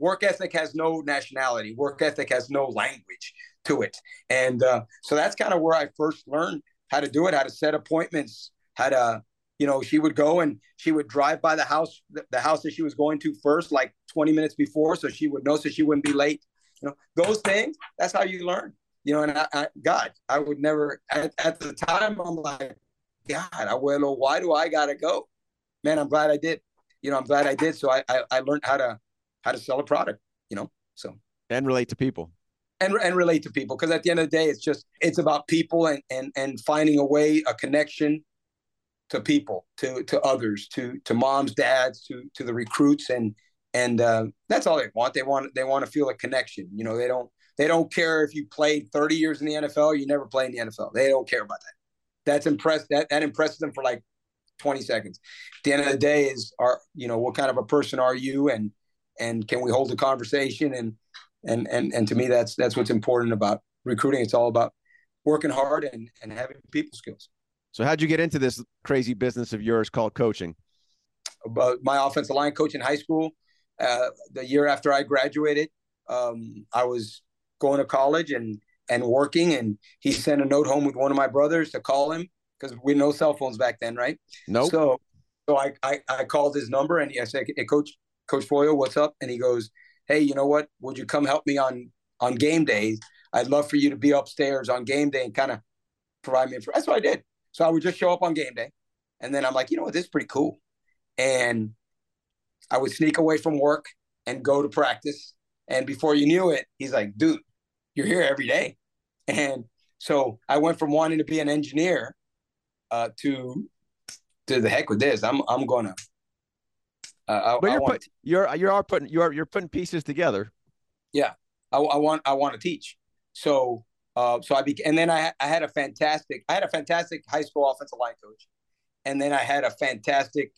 Work 0.00 0.24
ethic 0.24 0.52
has 0.54 0.74
no 0.74 1.00
nationality. 1.00 1.76
Work 1.76 2.02
ethic 2.02 2.32
has 2.32 2.50
no 2.50 2.66
language 2.66 3.34
to 3.66 3.82
it, 3.82 3.96
and 4.30 4.64
uh, 4.64 4.82
so 5.04 5.14
that's 5.14 5.36
kind 5.36 5.54
of 5.54 5.60
where 5.60 5.76
I 5.76 5.90
first 5.96 6.26
learned 6.26 6.62
how 6.88 6.98
to 6.98 7.08
do 7.08 7.28
it, 7.28 7.34
how 7.34 7.44
to 7.44 7.50
set 7.50 7.74
appointments, 7.76 8.50
how 8.74 8.88
to 8.88 9.22
you 9.62 9.68
know, 9.68 9.80
she 9.80 10.00
would 10.00 10.16
go 10.16 10.40
and 10.40 10.58
she 10.76 10.90
would 10.90 11.06
drive 11.06 11.40
by 11.40 11.54
the 11.54 11.62
house, 11.62 12.02
the 12.32 12.40
house 12.40 12.62
that 12.62 12.72
she 12.72 12.82
was 12.82 12.94
going 12.94 13.20
to 13.20 13.32
first, 13.44 13.70
like 13.70 13.94
20 14.12 14.32
minutes 14.32 14.56
before, 14.56 14.96
so 14.96 15.06
she 15.06 15.28
would 15.28 15.44
know 15.44 15.54
so 15.54 15.68
she 15.68 15.84
wouldn't 15.84 16.04
be 16.04 16.12
late. 16.12 16.44
You 16.80 16.88
know, 16.88 16.94
those 17.14 17.40
things, 17.42 17.76
that's 17.96 18.12
how 18.12 18.24
you 18.24 18.44
learn. 18.44 18.72
You 19.04 19.14
know, 19.14 19.22
and 19.22 19.38
I, 19.38 19.46
I 19.52 19.66
God, 19.80 20.10
I 20.28 20.40
would 20.40 20.58
never, 20.58 21.00
at, 21.12 21.32
at 21.38 21.60
the 21.60 21.74
time, 21.74 22.20
I'm 22.20 22.34
like, 22.34 22.76
God, 23.28 23.52
abuelo, 23.52 24.18
why 24.18 24.40
do 24.40 24.52
I 24.52 24.66
gotta 24.66 24.96
go? 24.96 25.28
Man, 25.84 26.00
I'm 26.00 26.08
glad 26.08 26.32
I 26.32 26.38
did. 26.38 26.60
You 27.00 27.12
know, 27.12 27.18
I'm 27.18 27.24
glad 27.24 27.46
I 27.46 27.54
did. 27.54 27.76
So 27.76 27.88
I, 27.88 28.02
I, 28.08 28.22
I 28.32 28.40
learned 28.40 28.62
how 28.64 28.78
to, 28.78 28.98
how 29.42 29.52
to 29.52 29.58
sell 29.58 29.78
a 29.78 29.84
product, 29.84 30.18
you 30.50 30.56
know, 30.56 30.72
so. 30.96 31.14
And 31.50 31.68
relate 31.68 31.88
to 31.90 31.96
people. 31.96 32.32
And, 32.80 32.94
and 32.94 33.14
relate 33.14 33.44
to 33.44 33.52
people 33.52 33.76
because 33.76 33.92
at 33.92 34.02
the 34.02 34.10
end 34.10 34.18
of 34.18 34.28
the 34.28 34.36
day 34.36 34.46
it's 34.46 34.58
just 34.58 34.86
it's 35.00 35.18
about 35.18 35.46
people 35.46 35.86
and 35.86 36.02
and 36.10 36.32
and 36.34 36.58
finding 36.58 36.98
a 36.98 37.04
way 37.04 37.44
a 37.46 37.54
connection 37.54 38.24
to 39.12 39.20
people, 39.20 39.66
to 39.76 40.02
to 40.04 40.18
others, 40.22 40.68
to 40.68 40.98
to 41.04 41.12
moms, 41.12 41.54
dads, 41.54 42.02
to 42.06 42.24
to 42.34 42.44
the 42.44 42.54
recruits, 42.54 43.10
and 43.10 43.34
and 43.74 44.00
uh, 44.00 44.24
that's 44.48 44.66
all 44.66 44.78
they 44.78 44.88
want. 44.94 45.12
They 45.12 45.22
want 45.22 45.54
they 45.54 45.64
want 45.64 45.84
to 45.84 45.90
feel 45.90 46.08
a 46.08 46.14
connection. 46.14 46.68
You 46.74 46.84
know, 46.84 46.96
they 46.96 47.08
don't 47.08 47.30
they 47.58 47.68
don't 47.68 47.92
care 47.92 48.24
if 48.24 48.34
you 48.34 48.46
played 48.46 48.90
30 48.90 49.14
years 49.14 49.42
in 49.42 49.46
the 49.46 49.52
NFL, 49.52 49.98
you 49.98 50.06
never 50.06 50.24
play 50.24 50.46
in 50.46 50.52
the 50.52 50.58
NFL. 50.60 50.94
They 50.94 51.08
don't 51.08 51.28
care 51.28 51.42
about 51.42 51.60
that. 51.60 51.74
That's 52.24 52.46
impressed 52.46 52.86
that 52.88 53.08
that 53.10 53.22
impresses 53.22 53.58
them 53.58 53.72
for 53.74 53.84
like 53.84 54.02
20 54.60 54.80
seconds. 54.80 55.20
At 55.58 55.64
the 55.64 55.72
end 55.74 55.82
of 55.82 55.92
the 55.92 55.98
day 55.98 56.24
is 56.24 56.54
are 56.58 56.80
you 56.94 57.06
know 57.06 57.18
what 57.18 57.34
kind 57.34 57.50
of 57.50 57.58
a 57.58 57.64
person 57.64 57.98
are 57.98 58.14
you 58.14 58.48
and 58.48 58.70
and 59.20 59.46
can 59.46 59.60
we 59.60 59.70
hold 59.70 59.92
a 59.92 59.96
conversation 59.96 60.72
and 60.72 60.94
and 61.44 61.68
and 61.68 61.92
and 61.92 62.08
to 62.08 62.14
me 62.14 62.28
that's 62.28 62.54
that's 62.54 62.78
what's 62.78 62.88
important 62.88 63.34
about 63.34 63.60
recruiting. 63.84 64.22
It's 64.22 64.32
all 64.32 64.48
about 64.48 64.72
working 65.26 65.50
hard 65.50 65.84
and 65.84 66.08
and 66.22 66.32
having 66.32 66.56
people 66.70 66.96
skills. 66.96 67.28
So 67.72 67.84
how'd 67.84 68.00
you 68.00 68.08
get 68.08 68.20
into 68.20 68.38
this 68.38 68.62
crazy 68.84 69.14
business 69.14 69.52
of 69.52 69.62
yours 69.62 69.88
called 69.88 70.14
coaching? 70.14 70.54
Uh, 71.44 71.74
my 71.82 72.06
offensive 72.06 72.36
line 72.36 72.52
coach 72.52 72.74
in 72.74 72.80
high 72.80 72.96
school. 72.96 73.30
Uh, 73.80 74.10
the 74.32 74.46
year 74.46 74.66
after 74.66 74.92
I 74.92 75.02
graduated, 75.02 75.70
um, 76.08 76.66
I 76.72 76.84
was 76.84 77.22
going 77.58 77.78
to 77.78 77.84
college 77.84 78.30
and 78.30 78.60
and 78.90 79.04
working, 79.04 79.54
and 79.54 79.78
he 80.00 80.12
sent 80.12 80.42
a 80.42 80.44
note 80.44 80.66
home 80.66 80.84
with 80.84 80.96
one 80.96 81.10
of 81.10 81.16
my 81.16 81.26
brothers 81.26 81.70
to 81.70 81.80
call 81.80 82.12
him 82.12 82.28
because 82.60 82.76
we 82.84 82.94
no 82.94 83.10
cell 83.10 83.32
phones 83.32 83.56
back 83.56 83.80
then, 83.80 83.96
right? 83.96 84.20
No. 84.46 84.62
Nope. 84.62 84.70
So 84.70 85.00
so 85.48 85.56
I, 85.58 85.72
I, 85.82 86.00
I 86.08 86.24
called 86.24 86.54
his 86.54 86.68
number 86.68 86.98
and 86.98 87.12
I 87.20 87.24
said, 87.24 87.46
"Hey, 87.56 87.64
Coach 87.64 87.90
Coach 88.28 88.44
Foyle, 88.44 88.76
what's 88.76 88.96
up?" 88.96 89.14
And 89.20 89.30
he 89.30 89.38
goes, 89.38 89.70
"Hey, 90.06 90.20
you 90.20 90.34
know 90.34 90.46
what? 90.46 90.68
Would 90.80 90.98
you 90.98 91.06
come 91.06 91.24
help 91.24 91.46
me 91.46 91.56
on 91.58 91.90
on 92.20 92.34
game 92.34 92.64
days? 92.64 93.00
I'd 93.32 93.48
love 93.48 93.70
for 93.70 93.76
you 93.76 93.90
to 93.90 93.96
be 93.96 94.10
upstairs 94.10 94.68
on 94.68 94.84
game 94.84 95.10
day 95.10 95.24
and 95.24 95.34
kind 95.34 95.52
of 95.52 95.60
provide 96.22 96.50
me." 96.50 96.60
For-. 96.60 96.72
That's 96.74 96.86
what 96.86 96.96
I 96.96 97.00
did. 97.00 97.22
So 97.52 97.64
I 97.64 97.68
would 97.68 97.82
just 97.82 97.98
show 97.98 98.12
up 98.12 98.22
on 98.22 98.34
game 98.34 98.54
day. 98.54 98.70
And 99.20 99.34
then 99.34 99.46
I'm 99.46 99.54
like, 99.54 99.70
you 99.70 99.76
know 99.76 99.84
what, 99.84 99.92
this 99.92 100.04
is 100.04 100.10
pretty 100.10 100.26
cool. 100.26 100.58
And 101.16 101.70
I 102.70 102.78
would 102.78 102.92
sneak 102.92 103.18
away 103.18 103.38
from 103.38 103.58
work 103.58 103.86
and 104.26 104.42
go 104.42 104.62
to 104.62 104.68
practice. 104.68 105.34
And 105.68 105.86
before 105.86 106.14
you 106.14 106.26
knew 106.26 106.50
it, 106.50 106.66
he's 106.78 106.92
like, 106.92 107.16
dude, 107.16 107.40
you're 107.94 108.06
here 108.06 108.22
every 108.22 108.46
day. 108.46 108.76
And 109.28 109.64
so 109.98 110.40
I 110.48 110.58
went 110.58 110.78
from 110.78 110.90
wanting 110.90 111.18
to 111.18 111.24
be 111.24 111.38
an 111.40 111.48
engineer 111.48 112.16
uh, 112.90 113.10
to 113.20 113.68
to 114.48 114.60
the 114.60 114.68
heck 114.68 114.90
with 114.90 114.98
this. 114.98 115.22
I'm 115.22 115.42
I'm 115.48 115.66
gonna. 115.66 115.94
Uh, 117.28 117.58
but 117.60 117.70
you're 117.70 117.82
I 117.82 117.86
put, 117.86 118.04
you're 118.22 118.56
you're 118.56 118.82
putting 118.82 119.08
you're 119.08 119.32
you're 119.32 119.46
putting 119.46 119.68
pieces 119.68 120.02
together. 120.02 120.52
Yeah, 121.12 121.32
I, 121.70 121.78
I 121.78 121.96
want 121.98 122.22
I 122.24 122.32
want 122.32 122.54
to 122.54 122.60
teach. 122.60 122.96
So 123.32 123.84
uh, 124.16 124.40
so 124.42 124.54
I 124.54 124.62
became, 124.62 124.86
and 124.88 124.98
then 124.98 125.10
I, 125.10 125.32
I 125.40 125.46
had 125.46 125.62
a 125.62 125.68
fantastic, 125.68 126.44
I 126.48 126.54
had 126.54 126.62
a 126.62 126.68
fantastic 126.68 127.24
high 127.28 127.42
school 127.42 127.70
offensive 127.70 127.98
line 127.98 128.14
coach, 128.22 128.46
and 129.04 129.20
then 129.20 129.32
I 129.32 129.38
had 129.38 129.64
a 129.64 129.70
fantastic 129.70 130.52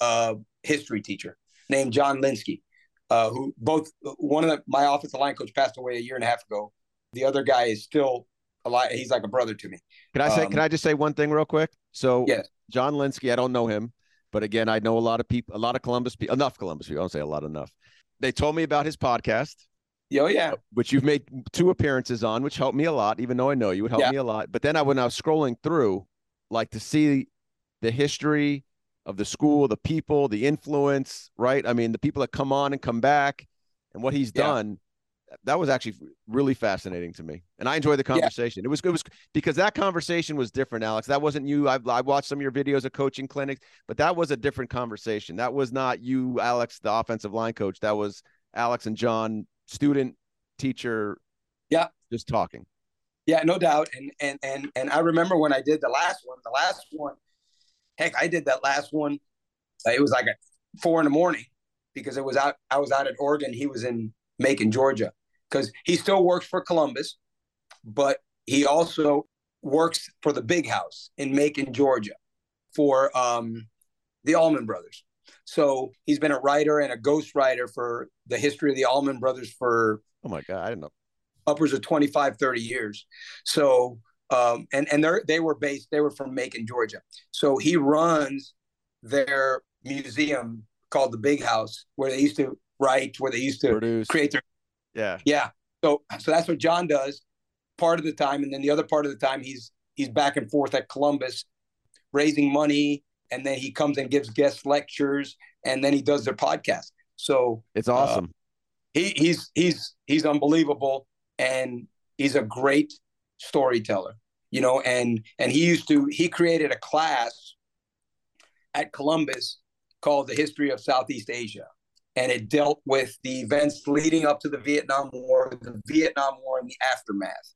uh, 0.00 0.34
history 0.62 1.02
teacher 1.02 1.36
named 1.68 1.92
John 1.92 2.22
Lynskey, 2.22 2.62
uh, 3.10 3.30
who 3.30 3.54
both 3.58 3.90
one 4.18 4.44
of 4.44 4.50
the, 4.50 4.62
my 4.66 4.84
offensive 4.84 5.20
line 5.20 5.34
coach 5.34 5.52
passed 5.54 5.76
away 5.76 5.96
a 5.96 6.00
year 6.00 6.14
and 6.14 6.24
a 6.24 6.26
half 6.26 6.42
ago. 6.44 6.72
The 7.12 7.24
other 7.24 7.42
guy 7.42 7.64
is 7.64 7.84
still 7.84 8.26
alive. 8.64 8.90
He's 8.92 9.10
like 9.10 9.24
a 9.24 9.28
brother 9.28 9.54
to 9.54 9.68
me. 9.68 9.78
Can 10.14 10.22
I 10.22 10.28
say? 10.28 10.44
Um, 10.44 10.50
can 10.50 10.60
I 10.60 10.68
just 10.68 10.82
say 10.82 10.94
one 10.94 11.12
thing 11.12 11.30
real 11.30 11.44
quick? 11.44 11.70
So 11.92 12.24
yes. 12.26 12.48
John 12.70 12.94
Lynskey, 12.94 13.32
I 13.32 13.36
don't 13.36 13.52
know 13.52 13.66
him, 13.66 13.92
but 14.32 14.42
again, 14.42 14.68
I 14.68 14.78
know 14.78 14.96
a 14.96 15.00
lot 15.00 15.20
of 15.20 15.28
people, 15.28 15.56
a 15.56 15.58
lot 15.58 15.76
of 15.76 15.82
Columbus 15.82 16.16
people, 16.16 16.34
enough 16.34 16.56
Columbus 16.56 16.88
people. 16.88 17.00
I 17.00 17.02
don't 17.02 17.12
say 17.12 17.20
a 17.20 17.26
lot 17.26 17.42
enough. 17.42 17.70
They 18.20 18.32
told 18.32 18.54
me 18.54 18.62
about 18.62 18.86
his 18.86 18.96
podcast 18.96 19.56
Oh 20.18 20.26
yeah. 20.26 20.54
Which 20.72 20.92
you've 20.92 21.04
made 21.04 21.24
two 21.52 21.70
appearances 21.70 22.24
on, 22.24 22.42
which 22.42 22.56
helped 22.56 22.76
me 22.76 22.84
a 22.84 22.92
lot, 22.92 23.20
even 23.20 23.36
though 23.36 23.50
I 23.50 23.54
know 23.54 23.70
you 23.70 23.82
would 23.82 23.92
help 23.92 24.02
yeah. 24.02 24.10
me 24.10 24.16
a 24.16 24.24
lot. 24.24 24.50
But 24.50 24.62
then 24.62 24.76
I 24.76 24.82
when 24.82 24.98
I 24.98 25.04
was 25.04 25.16
scrolling 25.16 25.56
through, 25.62 26.06
like 26.50 26.70
to 26.70 26.80
see 26.80 27.28
the 27.82 27.90
history 27.90 28.64
of 29.06 29.16
the 29.16 29.24
school, 29.24 29.68
the 29.68 29.76
people, 29.76 30.28
the 30.28 30.46
influence, 30.46 31.30
right? 31.36 31.66
I 31.66 31.72
mean, 31.72 31.92
the 31.92 31.98
people 31.98 32.20
that 32.20 32.32
come 32.32 32.52
on 32.52 32.72
and 32.72 32.82
come 32.82 33.00
back 33.00 33.46
and 33.94 34.02
what 34.02 34.14
he's 34.14 34.32
yeah. 34.34 34.42
done. 34.42 34.78
That 35.44 35.60
was 35.60 35.68
actually 35.68 35.94
really 36.26 36.54
fascinating 36.54 37.12
to 37.12 37.22
me, 37.22 37.44
and 37.60 37.68
I 37.68 37.76
enjoyed 37.76 38.00
the 38.00 38.04
conversation. 38.04 38.64
Yeah. 38.64 38.66
It 38.66 38.70
was 38.70 38.80
it 38.80 38.90
was 38.90 39.04
because 39.32 39.54
that 39.56 39.76
conversation 39.76 40.34
was 40.34 40.50
different, 40.50 40.84
Alex. 40.84 41.06
That 41.06 41.22
wasn't 41.22 41.46
you. 41.46 41.68
I 41.68 41.78
I 41.86 42.00
watched 42.00 42.26
some 42.26 42.38
of 42.38 42.42
your 42.42 42.50
videos 42.50 42.84
of 42.84 42.90
coaching 42.90 43.28
clinics, 43.28 43.60
but 43.86 43.96
that 43.98 44.16
was 44.16 44.32
a 44.32 44.36
different 44.36 44.70
conversation. 44.70 45.36
That 45.36 45.54
was 45.54 45.70
not 45.72 46.02
you, 46.02 46.40
Alex, 46.40 46.80
the 46.80 46.92
offensive 46.92 47.32
line 47.32 47.52
coach. 47.52 47.78
That 47.78 47.96
was 47.96 48.24
Alex 48.56 48.86
and 48.86 48.96
John, 48.96 49.46
student, 49.70 50.16
teacher. 50.58 51.18
Yeah, 51.70 51.88
just 52.12 52.28
talking. 52.28 52.66
Yeah, 53.26 53.42
no 53.44 53.58
doubt. 53.58 53.88
And 53.94 54.12
and 54.20 54.38
and 54.42 54.70
and 54.74 54.90
I 54.90 54.98
remember 54.98 55.36
when 55.36 55.52
I 55.52 55.62
did 55.62 55.80
the 55.80 55.88
last 55.88 56.20
one. 56.24 56.38
The 56.44 56.50
last 56.50 56.86
one, 56.92 57.14
heck, 57.96 58.14
I 58.20 58.26
did 58.26 58.44
that 58.46 58.62
last 58.62 58.92
one. 58.92 59.18
It 59.86 60.00
was 60.00 60.10
like 60.10 60.26
four 60.82 61.00
in 61.00 61.04
the 61.04 61.10
morning 61.10 61.44
because 61.94 62.16
it 62.16 62.24
was 62.24 62.36
out. 62.36 62.56
I 62.70 62.78
was 62.78 62.92
out 62.92 63.06
at 63.06 63.14
Oregon. 63.18 63.52
He 63.52 63.66
was 63.66 63.84
in 63.84 64.12
Macon, 64.38 64.70
Georgia, 64.70 65.12
because 65.48 65.70
he 65.84 65.96
still 65.96 66.24
works 66.24 66.46
for 66.46 66.60
Columbus, 66.60 67.16
but 67.84 68.18
he 68.46 68.66
also 68.66 69.26
works 69.62 70.10
for 70.22 70.32
the 70.32 70.42
Big 70.42 70.68
House 70.68 71.10
in 71.16 71.34
Macon, 71.34 71.72
Georgia, 71.72 72.14
for 72.74 73.16
um, 73.16 73.68
the 74.24 74.34
Allman 74.34 74.66
Brothers. 74.66 75.04
So 75.44 75.92
he's 76.06 76.18
been 76.18 76.32
a 76.32 76.40
writer 76.40 76.80
and 76.80 76.92
a 76.92 76.96
ghostwriter 76.96 77.72
for 77.72 78.08
the 78.26 78.38
history 78.38 78.70
of 78.70 78.76
the 78.76 78.84
Allman 78.84 79.18
Brothers 79.18 79.52
for 79.58 80.02
oh 80.24 80.28
my 80.28 80.42
god, 80.42 80.64
I 80.64 80.68
didn't 80.70 80.82
know 80.82 80.90
upwards 81.46 81.72
of 81.72 81.82
25, 81.82 82.36
30 82.36 82.60
years. 82.60 83.06
So 83.44 83.98
um, 84.30 84.66
and 84.72 84.90
and 84.92 85.02
they 85.02 85.10
they 85.26 85.40
were 85.40 85.54
based 85.54 85.88
they 85.90 86.00
were 86.00 86.10
from 86.10 86.34
Macon, 86.34 86.66
Georgia. 86.66 87.00
So 87.32 87.56
he 87.56 87.76
runs 87.76 88.54
their 89.02 89.62
museum 89.84 90.64
called 90.90 91.12
the 91.12 91.18
Big 91.18 91.42
House, 91.42 91.86
where 91.96 92.10
they 92.10 92.20
used 92.20 92.36
to 92.36 92.56
write, 92.78 93.16
where 93.18 93.32
they 93.32 93.38
used 93.38 93.60
to 93.62 93.72
Produce. 93.72 94.06
create 94.06 94.30
their 94.30 94.42
yeah 94.94 95.18
yeah. 95.24 95.50
So 95.82 96.02
so 96.18 96.30
that's 96.30 96.46
what 96.46 96.58
John 96.58 96.86
does 96.86 97.22
part 97.76 97.98
of 97.98 98.04
the 98.04 98.12
time, 98.12 98.42
and 98.44 98.52
then 98.52 98.62
the 98.62 98.70
other 98.70 98.84
part 98.84 99.04
of 99.04 99.12
the 99.12 99.18
time 99.18 99.42
he's 99.42 99.72
he's 99.94 100.08
back 100.08 100.36
and 100.36 100.48
forth 100.50 100.74
at 100.74 100.88
Columbus, 100.88 101.44
raising 102.12 102.52
money, 102.52 103.02
and 103.30 103.44
then 103.44 103.58
he 103.58 103.70
comes 103.70 103.98
and 103.98 104.10
gives 104.10 104.30
guest 104.30 104.66
lectures, 104.66 105.36
and 105.64 105.82
then 105.82 105.92
he 105.92 106.02
does 106.02 106.24
their 106.24 106.34
podcast. 106.34 106.92
So 107.16 107.62
it's 107.74 107.88
awesome. 107.88 108.24
Uh, 108.26 108.28
he 108.94 109.12
he's 109.16 109.50
he's 109.54 109.94
he's 110.06 110.26
unbelievable, 110.26 111.06
and 111.38 111.86
he's 112.18 112.34
a 112.34 112.42
great 112.42 112.92
storyteller. 113.38 114.14
You 114.50 114.60
know, 114.60 114.80
and 114.80 115.24
and 115.38 115.52
he 115.52 115.66
used 115.66 115.88
to 115.88 116.06
he 116.06 116.28
created 116.28 116.72
a 116.72 116.78
class 116.78 117.54
at 118.74 118.92
Columbus 118.92 119.58
called 120.00 120.26
the 120.26 120.34
History 120.34 120.70
of 120.70 120.80
Southeast 120.80 121.30
Asia. 121.30 121.66
And 122.16 122.32
it 122.32 122.48
dealt 122.48 122.80
with 122.84 123.16
the 123.22 123.40
events 123.40 123.82
leading 123.86 124.26
up 124.26 124.40
to 124.40 124.48
the 124.48 124.58
Vietnam 124.58 125.10
War, 125.12 125.52
the 125.62 125.80
Vietnam 125.86 126.34
War, 126.42 126.58
and 126.58 126.68
the 126.68 126.76
aftermath. 126.92 127.54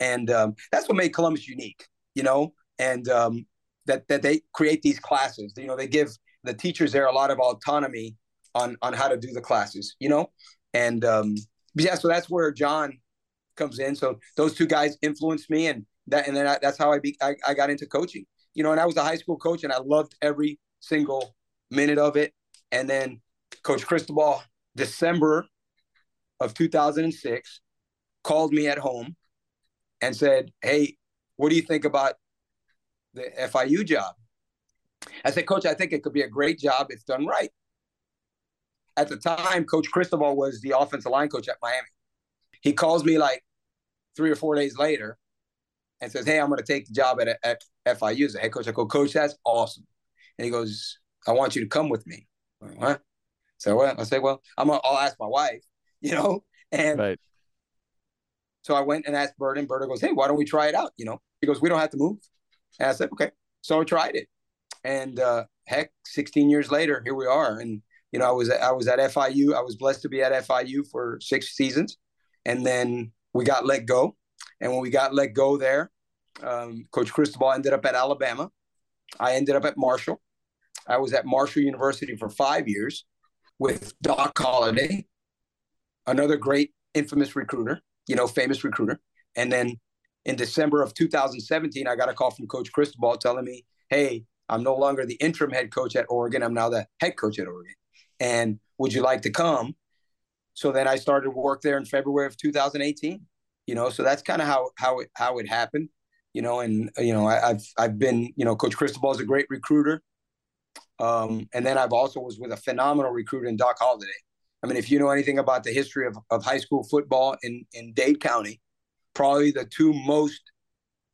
And 0.00 0.28
um, 0.30 0.54
that's 0.72 0.88
what 0.88 0.96
made 0.96 1.10
Columbus 1.10 1.48
unique, 1.48 1.86
you 2.14 2.24
know, 2.24 2.52
and 2.78 3.08
um, 3.08 3.46
that, 3.86 4.06
that 4.08 4.22
they 4.22 4.42
create 4.52 4.82
these 4.82 4.98
classes. 4.98 5.52
You 5.56 5.66
know, 5.66 5.76
they 5.76 5.86
give 5.86 6.08
the 6.44 6.54
teachers 6.54 6.92
there 6.92 7.06
a 7.06 7.12
lot 7.12 7.30
of 7.30 7.38
autonomy 7.38 8.16
on, 8.54 8.76
on 8.82 8.92
how 8.92 9.08
to 9.08 9.16
do 9.16 9.32
the 9.32 9.40
classes, 9.40 9.96
you 9.98 10.08
know? 10.08 10.30
And 10.74 11.04
um, 11.04 11.34
yeah, 11.74 11.94
so 11.94 12.08
that's 12.08 12.30
where 12.30 12.52
John 12.52 12.98
comes 13.56 13.78
in. 13.78 13.94
So 13.96 14.18
those 14.36 14.54
two 14.54 14.66
guys 14.66 14.96
influenced 15.02 15.50
me, 15.50 15.66
and 15.66 15.86
that, 16.08 16.26
and 16.26 16.36
then 16.36 16.46
I, 16.46 16.58
that's 16.60 16.78
how 16.78 16.92
I, 16.92 16.98
be, 16.98 17.16
I, 17.20 17.34
I 17.46 17.54
got 17.54 17.70
into 17.70 17.86
coaching. 17.86 18.24
You 18.54 18.62
know, 18.62 18.72
and 18.72 18.80
I 18.80 18.86
was 18.86 18.96
a 18.96 19.02
high 19.02 19.16
school 19.16 19.38
coach, 19.38 19.64
and 19.64 19.72
I 19.72 19.78
loved 19.78 20.14
every 20.20 20.58
single 20.80 21.34
minute 21.70 21.98
of 21.98 22.16
it. 22.16 22.34
And 22.70 22.88
then 22.88 23.20
Coach 23.62 23.86
Cristobal, 23.86 24.42
December 24.76 25.46
of 26.40 26.54
2006, 26.54 27.60
called 28.24 28.52
me 28.52 28.68
at 28.68 28.78
home 28.78 29.16
and 30.00 30.14
said, 30.14 30.52
Hey, 30.62 30.96
what 31.36 31.48
do 31.48 31.56
you 31.56 31.62
think 31.62 31.84
about 31.84 32.14
the 33.14 33.30
FIU 33.38 33.84
job? 33.84 34.14
I 35.24 35.30
said, 35.30 35.46
Coach, 35.46 35.66
I 35.66 35.74
think 35.74 35.92
it 35.92 36.02
could 36.02 36.12
be 36.12 36.22
a 36.22 36.28
great 36.28 36.58
job 36.58 36.86
if 36.90 37.04
done 37.04 37.26
right. 37.26 37.50
At 38.96 39.08
the 39.08 39.16
time, 39.16 39.64
Coach 39.64 39.90
Cristobal 39.90 40.36
was 40.36 40.60
the 40.60 40.74
offensive 40.78 41.10
line 41.10 41.28
coach 41.28 41.48
at 41.48 41.56
Miami. 41.62 41.86
He 42.60 42.72
calls 42.72 43.04
me 43.04 43.18
like 43.18 43.42
three 44.16 44.30
or 44.30 44.36
four 44.36 44.54
days 44.54 44.78
later 44.78 45.18
and 46.00 46.12
says, 46.12 46.26
Hey, 46.26 46.38
I'm 46.38 46.48
going 46.48 46.58
to 46.58 46.64
take 46.64 46.86
the 46.86 46.92
job 46.92 47.18
at, 47.20 47.38
at 47.42 47.62
FIU 47.86 48.26
as 48.26 48.34
a 48.34 48.40
head 48.40 48.52
coach. 48.52 48.68
I 48.68 48.72
go, 48.72 48.86
Coach, 48.86 49.14
that's 49.14 49.34
awesome. 49.44 49.86
And 50.38 50.44
he 50.44 50.50
goes, 50.50 50.98
I 51.26 51.32
want 51.32 51.56
you 51.56 51.62
to 51.62 51.68
come 51.68 51.88
with 51.88 52.06
me. 52.06 52.26
What? 52.58 53.00
So 53.58 53.76
well, 53.76 53.94
I 53.96 54.02
say, 54.04 54.18
well, 54.18 54.42
I'm 54.58 54.68
gonna, 54.68 54.80
I'll 54.82 54.98
ask 54.98 55.16
my 55.20 55.26
wife, 55.26 55.62
you 56.00 56.12
know, 56.12 56.42
and 56.72 56.98
right. 56.98 57.20
so 58.62 58.74
I 58.74 58.80
went 58.80 59.06
and 59.06 59.14
asked 59.14 59.38
Berta, 59.38 59.60
and 59.60 59.68
Berta 59.68 59.86
goes, 59.86 60.00
hey, 60.00 60.12
why 60.12 60.26
don't 60.26 60.36
we 60.36 60.44
try 60.44 60.66
it 60.66 60.74
out? 60.74 60.90
You 60.96 61.04
know, 61.04 61.20
he 61.40 61.46
goes, 61.46 61.62
we 61.62 61.68
don't 61.68 61.78
have 61.78 61.90
to 61.90 61.96
move. 61.96 62.18
And 62.78 62.88
I 62.88 62.92
said, 62.92 63.10
okay. 63.12 63.30
So 63.62 63.80
I 63.80 63.84
tried 63.84 64.16
it, 64.16 64.28
and 64.82 65.20
uh, 65.20 65.44
heck, 65.66 65.92
16 66.06 66.50
years 66.50 66.70
later, 66.70 67.00
here 67.04 67.14
we 67.14 67.26
are. 67.26 67.58
And 67.58 67.82
you 68.10 68.18
know, 68.18 68.26
I 68.26 68.32
was 68.32 68.50
I 68.50 68.72
was 68.72 68.88
at 68.88 68.98
FIU. 68.98 69.54
I 69.54 69.62
was 69.62 69.76
blessed 69.76 70.02
to 70.02 70.08
be 70.08 70.22
at 70.22 70.32
FIU 70.46 70.88
for 70.90 71.18
six 71.20 71.56
seasons, 71.56 71.96
and 72.44 72.66
then 72.66 73.12
we 73.32 73.44
got 73.44 73.64
let 73.64 73.86
go. 73.86 74.16
And 74.60 74.72
when 74.72 74.80
we 74.80 74.90
got 74.90 75.14
let 75.14 75.32
go 75.32 75.56
there, 75.56 75.90
um, 76.42 76.86
Coach 76.90 77.12
Cristobal 77.12 77.52
ended 77.52 77.72
up 77.72 77.84
at 77.86 77.94
Alabama. 77.94 78.50
I 79.18 79.34
ended 79.34 79.56
up 79.56 79.64
at 79.64 79.76
Marshall. 79.76 80.20
I 80.86 80.98
was 80.98 81.12
at 81.12 81.26
Marshall 81.26 81.62
University 81.62 82.16
for 82.16 82.28
five 82.28 82.68
years 82.68 83.04
with 83.58 83.94
Doc 84.02 84.36
Holliday, 84.38 85.06
another 86.06 86.36
great 86.36 86.72
infamous 86.94 87.36
recruiter, 87.36 87.80
you 88.08 88.16
know, 88.16 88.26
famous 88.26 88.64
recruiter. 88.64 89.00
And 89.36 89.52
then 89.52 89.76
in 90.24 90.36
December 90.36 90.82
of 90.82 90.94
2017, 90.94 91.86
I 91.86 91.96
got 91.96 92.08
a 92.08 92.14
call 92.14 92.30
from 92.30 92.46
Coach 92.46 92.70
Cristobal 92.72 93.16
telling 93.16 93.44
me, 93.44 93.64
hey, 93.88 94.24
I'm 94.48 94.62
no 94.62 94.74
longer 94.74 95.04
the 95.04 95.14
interim 95.14 95.50
head 95.50 95.72
coach 95.72 95.96
at 95.96 96.06
Oregon. 96.08 96.42
I'm 96.42 96.54
now 96.54 96.68
the 96.68 96.86
head 97.00 97.16
coach 97.16 97.38
at 97.38 97.46
Oregon. 97.46 97.74
And 98.20 98.60
would 98.78 98.92
you 98.92 99.02
like 99.02 99.22
to 99.22 99.30
come? 99.30 99.74
So 100.54 100.70
then 100.70 100.86
I 100.86 100.96
started 100.96 101.30
work 101.30 101.62
there 101.62 101.76
in 101.76 101.84
February 101.84 102.26
of 102.26 102.36
2018. 102.36 103.20
You 103.66 103.74
know, 103.74 103.90
so 103.90 104.02
that's 104.02 104.22
kind 104.22 104.42
of 104.42 104.48
how 104.48 104.70
how 104.76 105.00
it 105.00 105.10
how 105.14 105.38
it 105.38 105.48
happened. 105.48 105.88
You 106.34 106.42
know, 106.42 106.60
and 106.60 106.90
you 106.98 107.12
know, 107.12 107.26
I, 107.26 107.48
have 107.48 107.62
I've 107.78 107.98
been, 107.98 108.32
you 108.36 108.44
know, 108.44 108.56
Coach 108.56 108.76
Cristobal 108.76 109.12
is 109.12 109.20
a 109.20 109.24
great 109.24 109.46
recruiter. 109.48 110.02
Um, 110.98 111.48
and 111.52 111.64
then 111.64 111.78
I've 111.78 111.92
also 111.92 112.20
was 112.20 112.38
with 112.38 112.52
a 112.52 112.56
phenomenal 112.56 113.12
recruiter 113.12 113.46
in 113.46 113.56
Doc 113.56 113.76
Holliday. 113.80 114.06
I 114.62 114.66
mean, 114.66 114.76
if 114.76 114.90
you 114.90 114.98
know 114.98 115.10
anything 115.10 115.38
about 115.38 115.64
the 115.64 115.72
history 115.72 116.06
of, 116.06 116.16
of 116.30 116.44
high 116.44 116.58
school 116.58 116.84
football 116.84 117.36
in, 117.42 117.66
in 117.72 117.92
Dade 117.92 118.20
County, 118.20 118.60
probably 119.14 119.50
the 119.50 119.64
two 119.64 119.92
most 119.92 120.40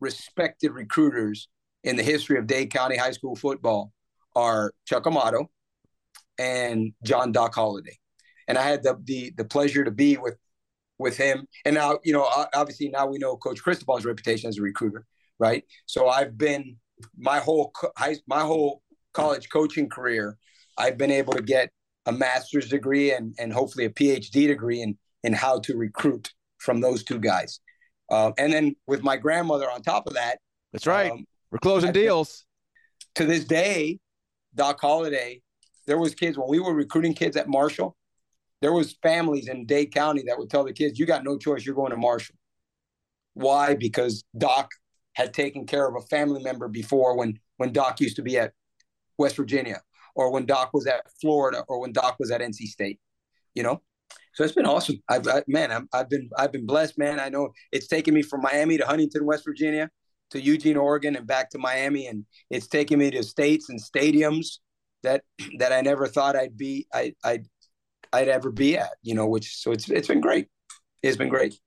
respected 0.01 0.73
recruiters 0.73 1.49
in 1.85 1.97
the 1.97 2.03
history 2.03 2.39
of 2.39 2.47
Dade 2.47 2.71
County 2.71 2.97
high 2.97 3.13
school 3.13 3.37
football 3.37 3.93
are 4.35 4.73
Chuck 4.87 5.07
Amato 5.07 5.51
and 6.39 6.93
John 7.03 7.33
Doc 7.33 7.55
Holliday. 7.55 7.99
And 8.47 8.57
I 8.57 8.63
had 8.63 8.83
the, 8.83 8.99
the 9.05 9.33
the 9.37 9.45
pleasure 9.45 9.85
to 9.85 9.91
be 9.91 10.17
with 10.17 10.37
with 10.99 11.17
him. 11.17 11.47
And 11.65 11.75
now, 11.75 11.99
you 12.05 12.13
know, 12.13 12.29
obviously 12.55 12.89
now 12.89 13.07
we 13.07 13.19
know 13.19 13.37
Coach 13.37 13.63
Cristobal's 13.63 14.05
reputation 14.05 14.49
as 14.49 14.59
a 14.59 14.63
recruiter, 14.63 15.07
right? 15.39 15.65
So 15.87 16.09
I've 16.09 16.37
been 16.37 16.77
my 17.17 17.39
whole 17.39 17.73
high, 17.97 18.17
my 18.27 18.41
whole 18.41 18.83
college 19.13 19.49
coaching 19.51 19.89
career, 19.89 20.37
I've 20.77 20.99
been 20.99 21.11
able 21.11 21.33
to 21.35 21.43
get 21.43 21.71
a 22.07 22.13
master's 22.13 22.69
degree 22.69 23.13
and, 23.13 23.35
and 23.39 23.53
hopefully 23.53 23.85
a 23.85 23.91
PhD 23.91 24.47
degree 24.47 24.81
in, 24.81 24.97
in 25.25 25.33
how 25.33 25.61
to 25.61 25.77
recruit 25.77 26.33
from 26.59 26.81
those 26.81 27.05
two 27.05 27.19
guys. 27.19 27.61
Uh, 28.11 28.33
and 28.39 28.53
then 28.53 28.75
with 28.87 29.03
my 29.03 29.17
grandmother 29.17 29.71
on 29.71 29.83
top 29.83 30.07
of 30.07 30.15
that. 30.15 30.39
That's 30.73 30.87
right. 30.87 31.11
Um, 31.11 31.27
We're 31.51 31.59
closing 31.59 31.93
deals. 31.93 32.45
To 33.17 33.25
this 33.25 33.45
day, 33.45 33.99
Doc 34.55 34.81
Holliday, 34.81 35.43
there 35.87 35.99
was 35.99 36.15
kids 36.15 36.39
when 36.39 36.49
we 36.49 36.61
were 36.61 36.75
recruiting 36.75 37.15
kids 37.15 37.37
at 37.37 37.49
Marshall, 37.49 37.97
there 38.61 38.73
was 38.73 38.97
families 39.03 39.49
in 39.49 39.67
Dade 39.67 39.93
County 39.93 40.25
that 40.27 40.39
would 40.39 40.51
tell 40.51 40.65
the 40.65 40.73
kids, 40.73 40.99
you 40.99 41.07
got 41.07 41.25
no 41.25 41.39
choice, 41.39 41.65
you're 41.65 41.75
going 41.75 41.91
to 41.91 41.97
Marshall. 41.97 42.37
Why? 43.35 43.75
Because 43.75 44.25
Doc 44.37 44.71
had 45.13 45.33
taken 45.33 45.67
care 45.67 45.87
of 45.87 45.95
a 45.97 46.07
family 46.07 46.43
member 46.43 46.69
before 46.69 47.17
when 47.17 47.39
when 47.57 47.73
Doc 47.73 48.01
used 48.01 48.17
to 48.17 48.23
be 48.23 48.39
at 48.39 48.53
West 49.17 49.37
Virginia, 49.37 49.81
or 50.15 50.31
when 50.33 50.47
Doc 50.47 50.71
was 50.73 50.87
at 50.87 51.11
Florida, 51.21 51.65
or 51.69 51.81
when 51.81 51.93
Doc 51.93 52.17
was 52.19 52.31
at 52.31 52.41
NC 52.41 52.67
State. 52.67 53.01
You 53.55 53.63
know, 53.63 53.83
so 54.35 54.45
it's 54.45 54.53
been 54.53 54.67
awesome. 54.67 55.03
I've 55.09 55.27
I, 55.27 55.43
man, 55.49 55.73
i 55.73 55.97
have 55.97 56.09
been 56.09 56.31
I've 56.39 56.53
been 56.53 56.67
blessed, 56.67 56.99
man. 56.99 57.19
I 57.19 57.29
know 57.29 57.51
it's 57.73 57.89
taken 57.89 58.15
me 58.15 58.23
from 58.23 58.41
Miami 58.41 58.79
to 58.79 58.87
Huntington, 58.87 59.25
West 59.25 59.45
Virginia, 59.45 59.91
to 60.31 60.41
Eugene, 60.41 60.77
Oregon, 60.77 61.17
and 61.17 61.27
back 61.27 61.51
to 61.51 61.59
Miami, 61.59 62.07
and 62.07 62.25
it's 62.51 62.69
taken 62.69 62.99
me 62.99 63.11
to 63.11 63.23
states 63.23 63.69
and 63.69 63.81
stadiums 63.83 64.59
that 65.03 65.23
that 65.59 65.73
I 65.73 65.81
never 65.81 66.07
thought 66.07 66.37
I'd 66.37 66.57
be 66.57 66.87
I 66.93 67.15
I 67.25 67.31
I'd, 67.31 67.47
I'd 68.13 68.29
ever 68.29 68.51
be 68.51 68.77
at. 68.77 68.91
You 69.03 69.15
know, 69.15 69.27
which 69.27 69.57
so 69.57 69.73
it's 69.73 69.91
it's 69.91 70.09
been 70.09 70.21
great. 70.21 70.47
It's 71.03 71.17
been 71.17 71.29
great. 71.29 71.59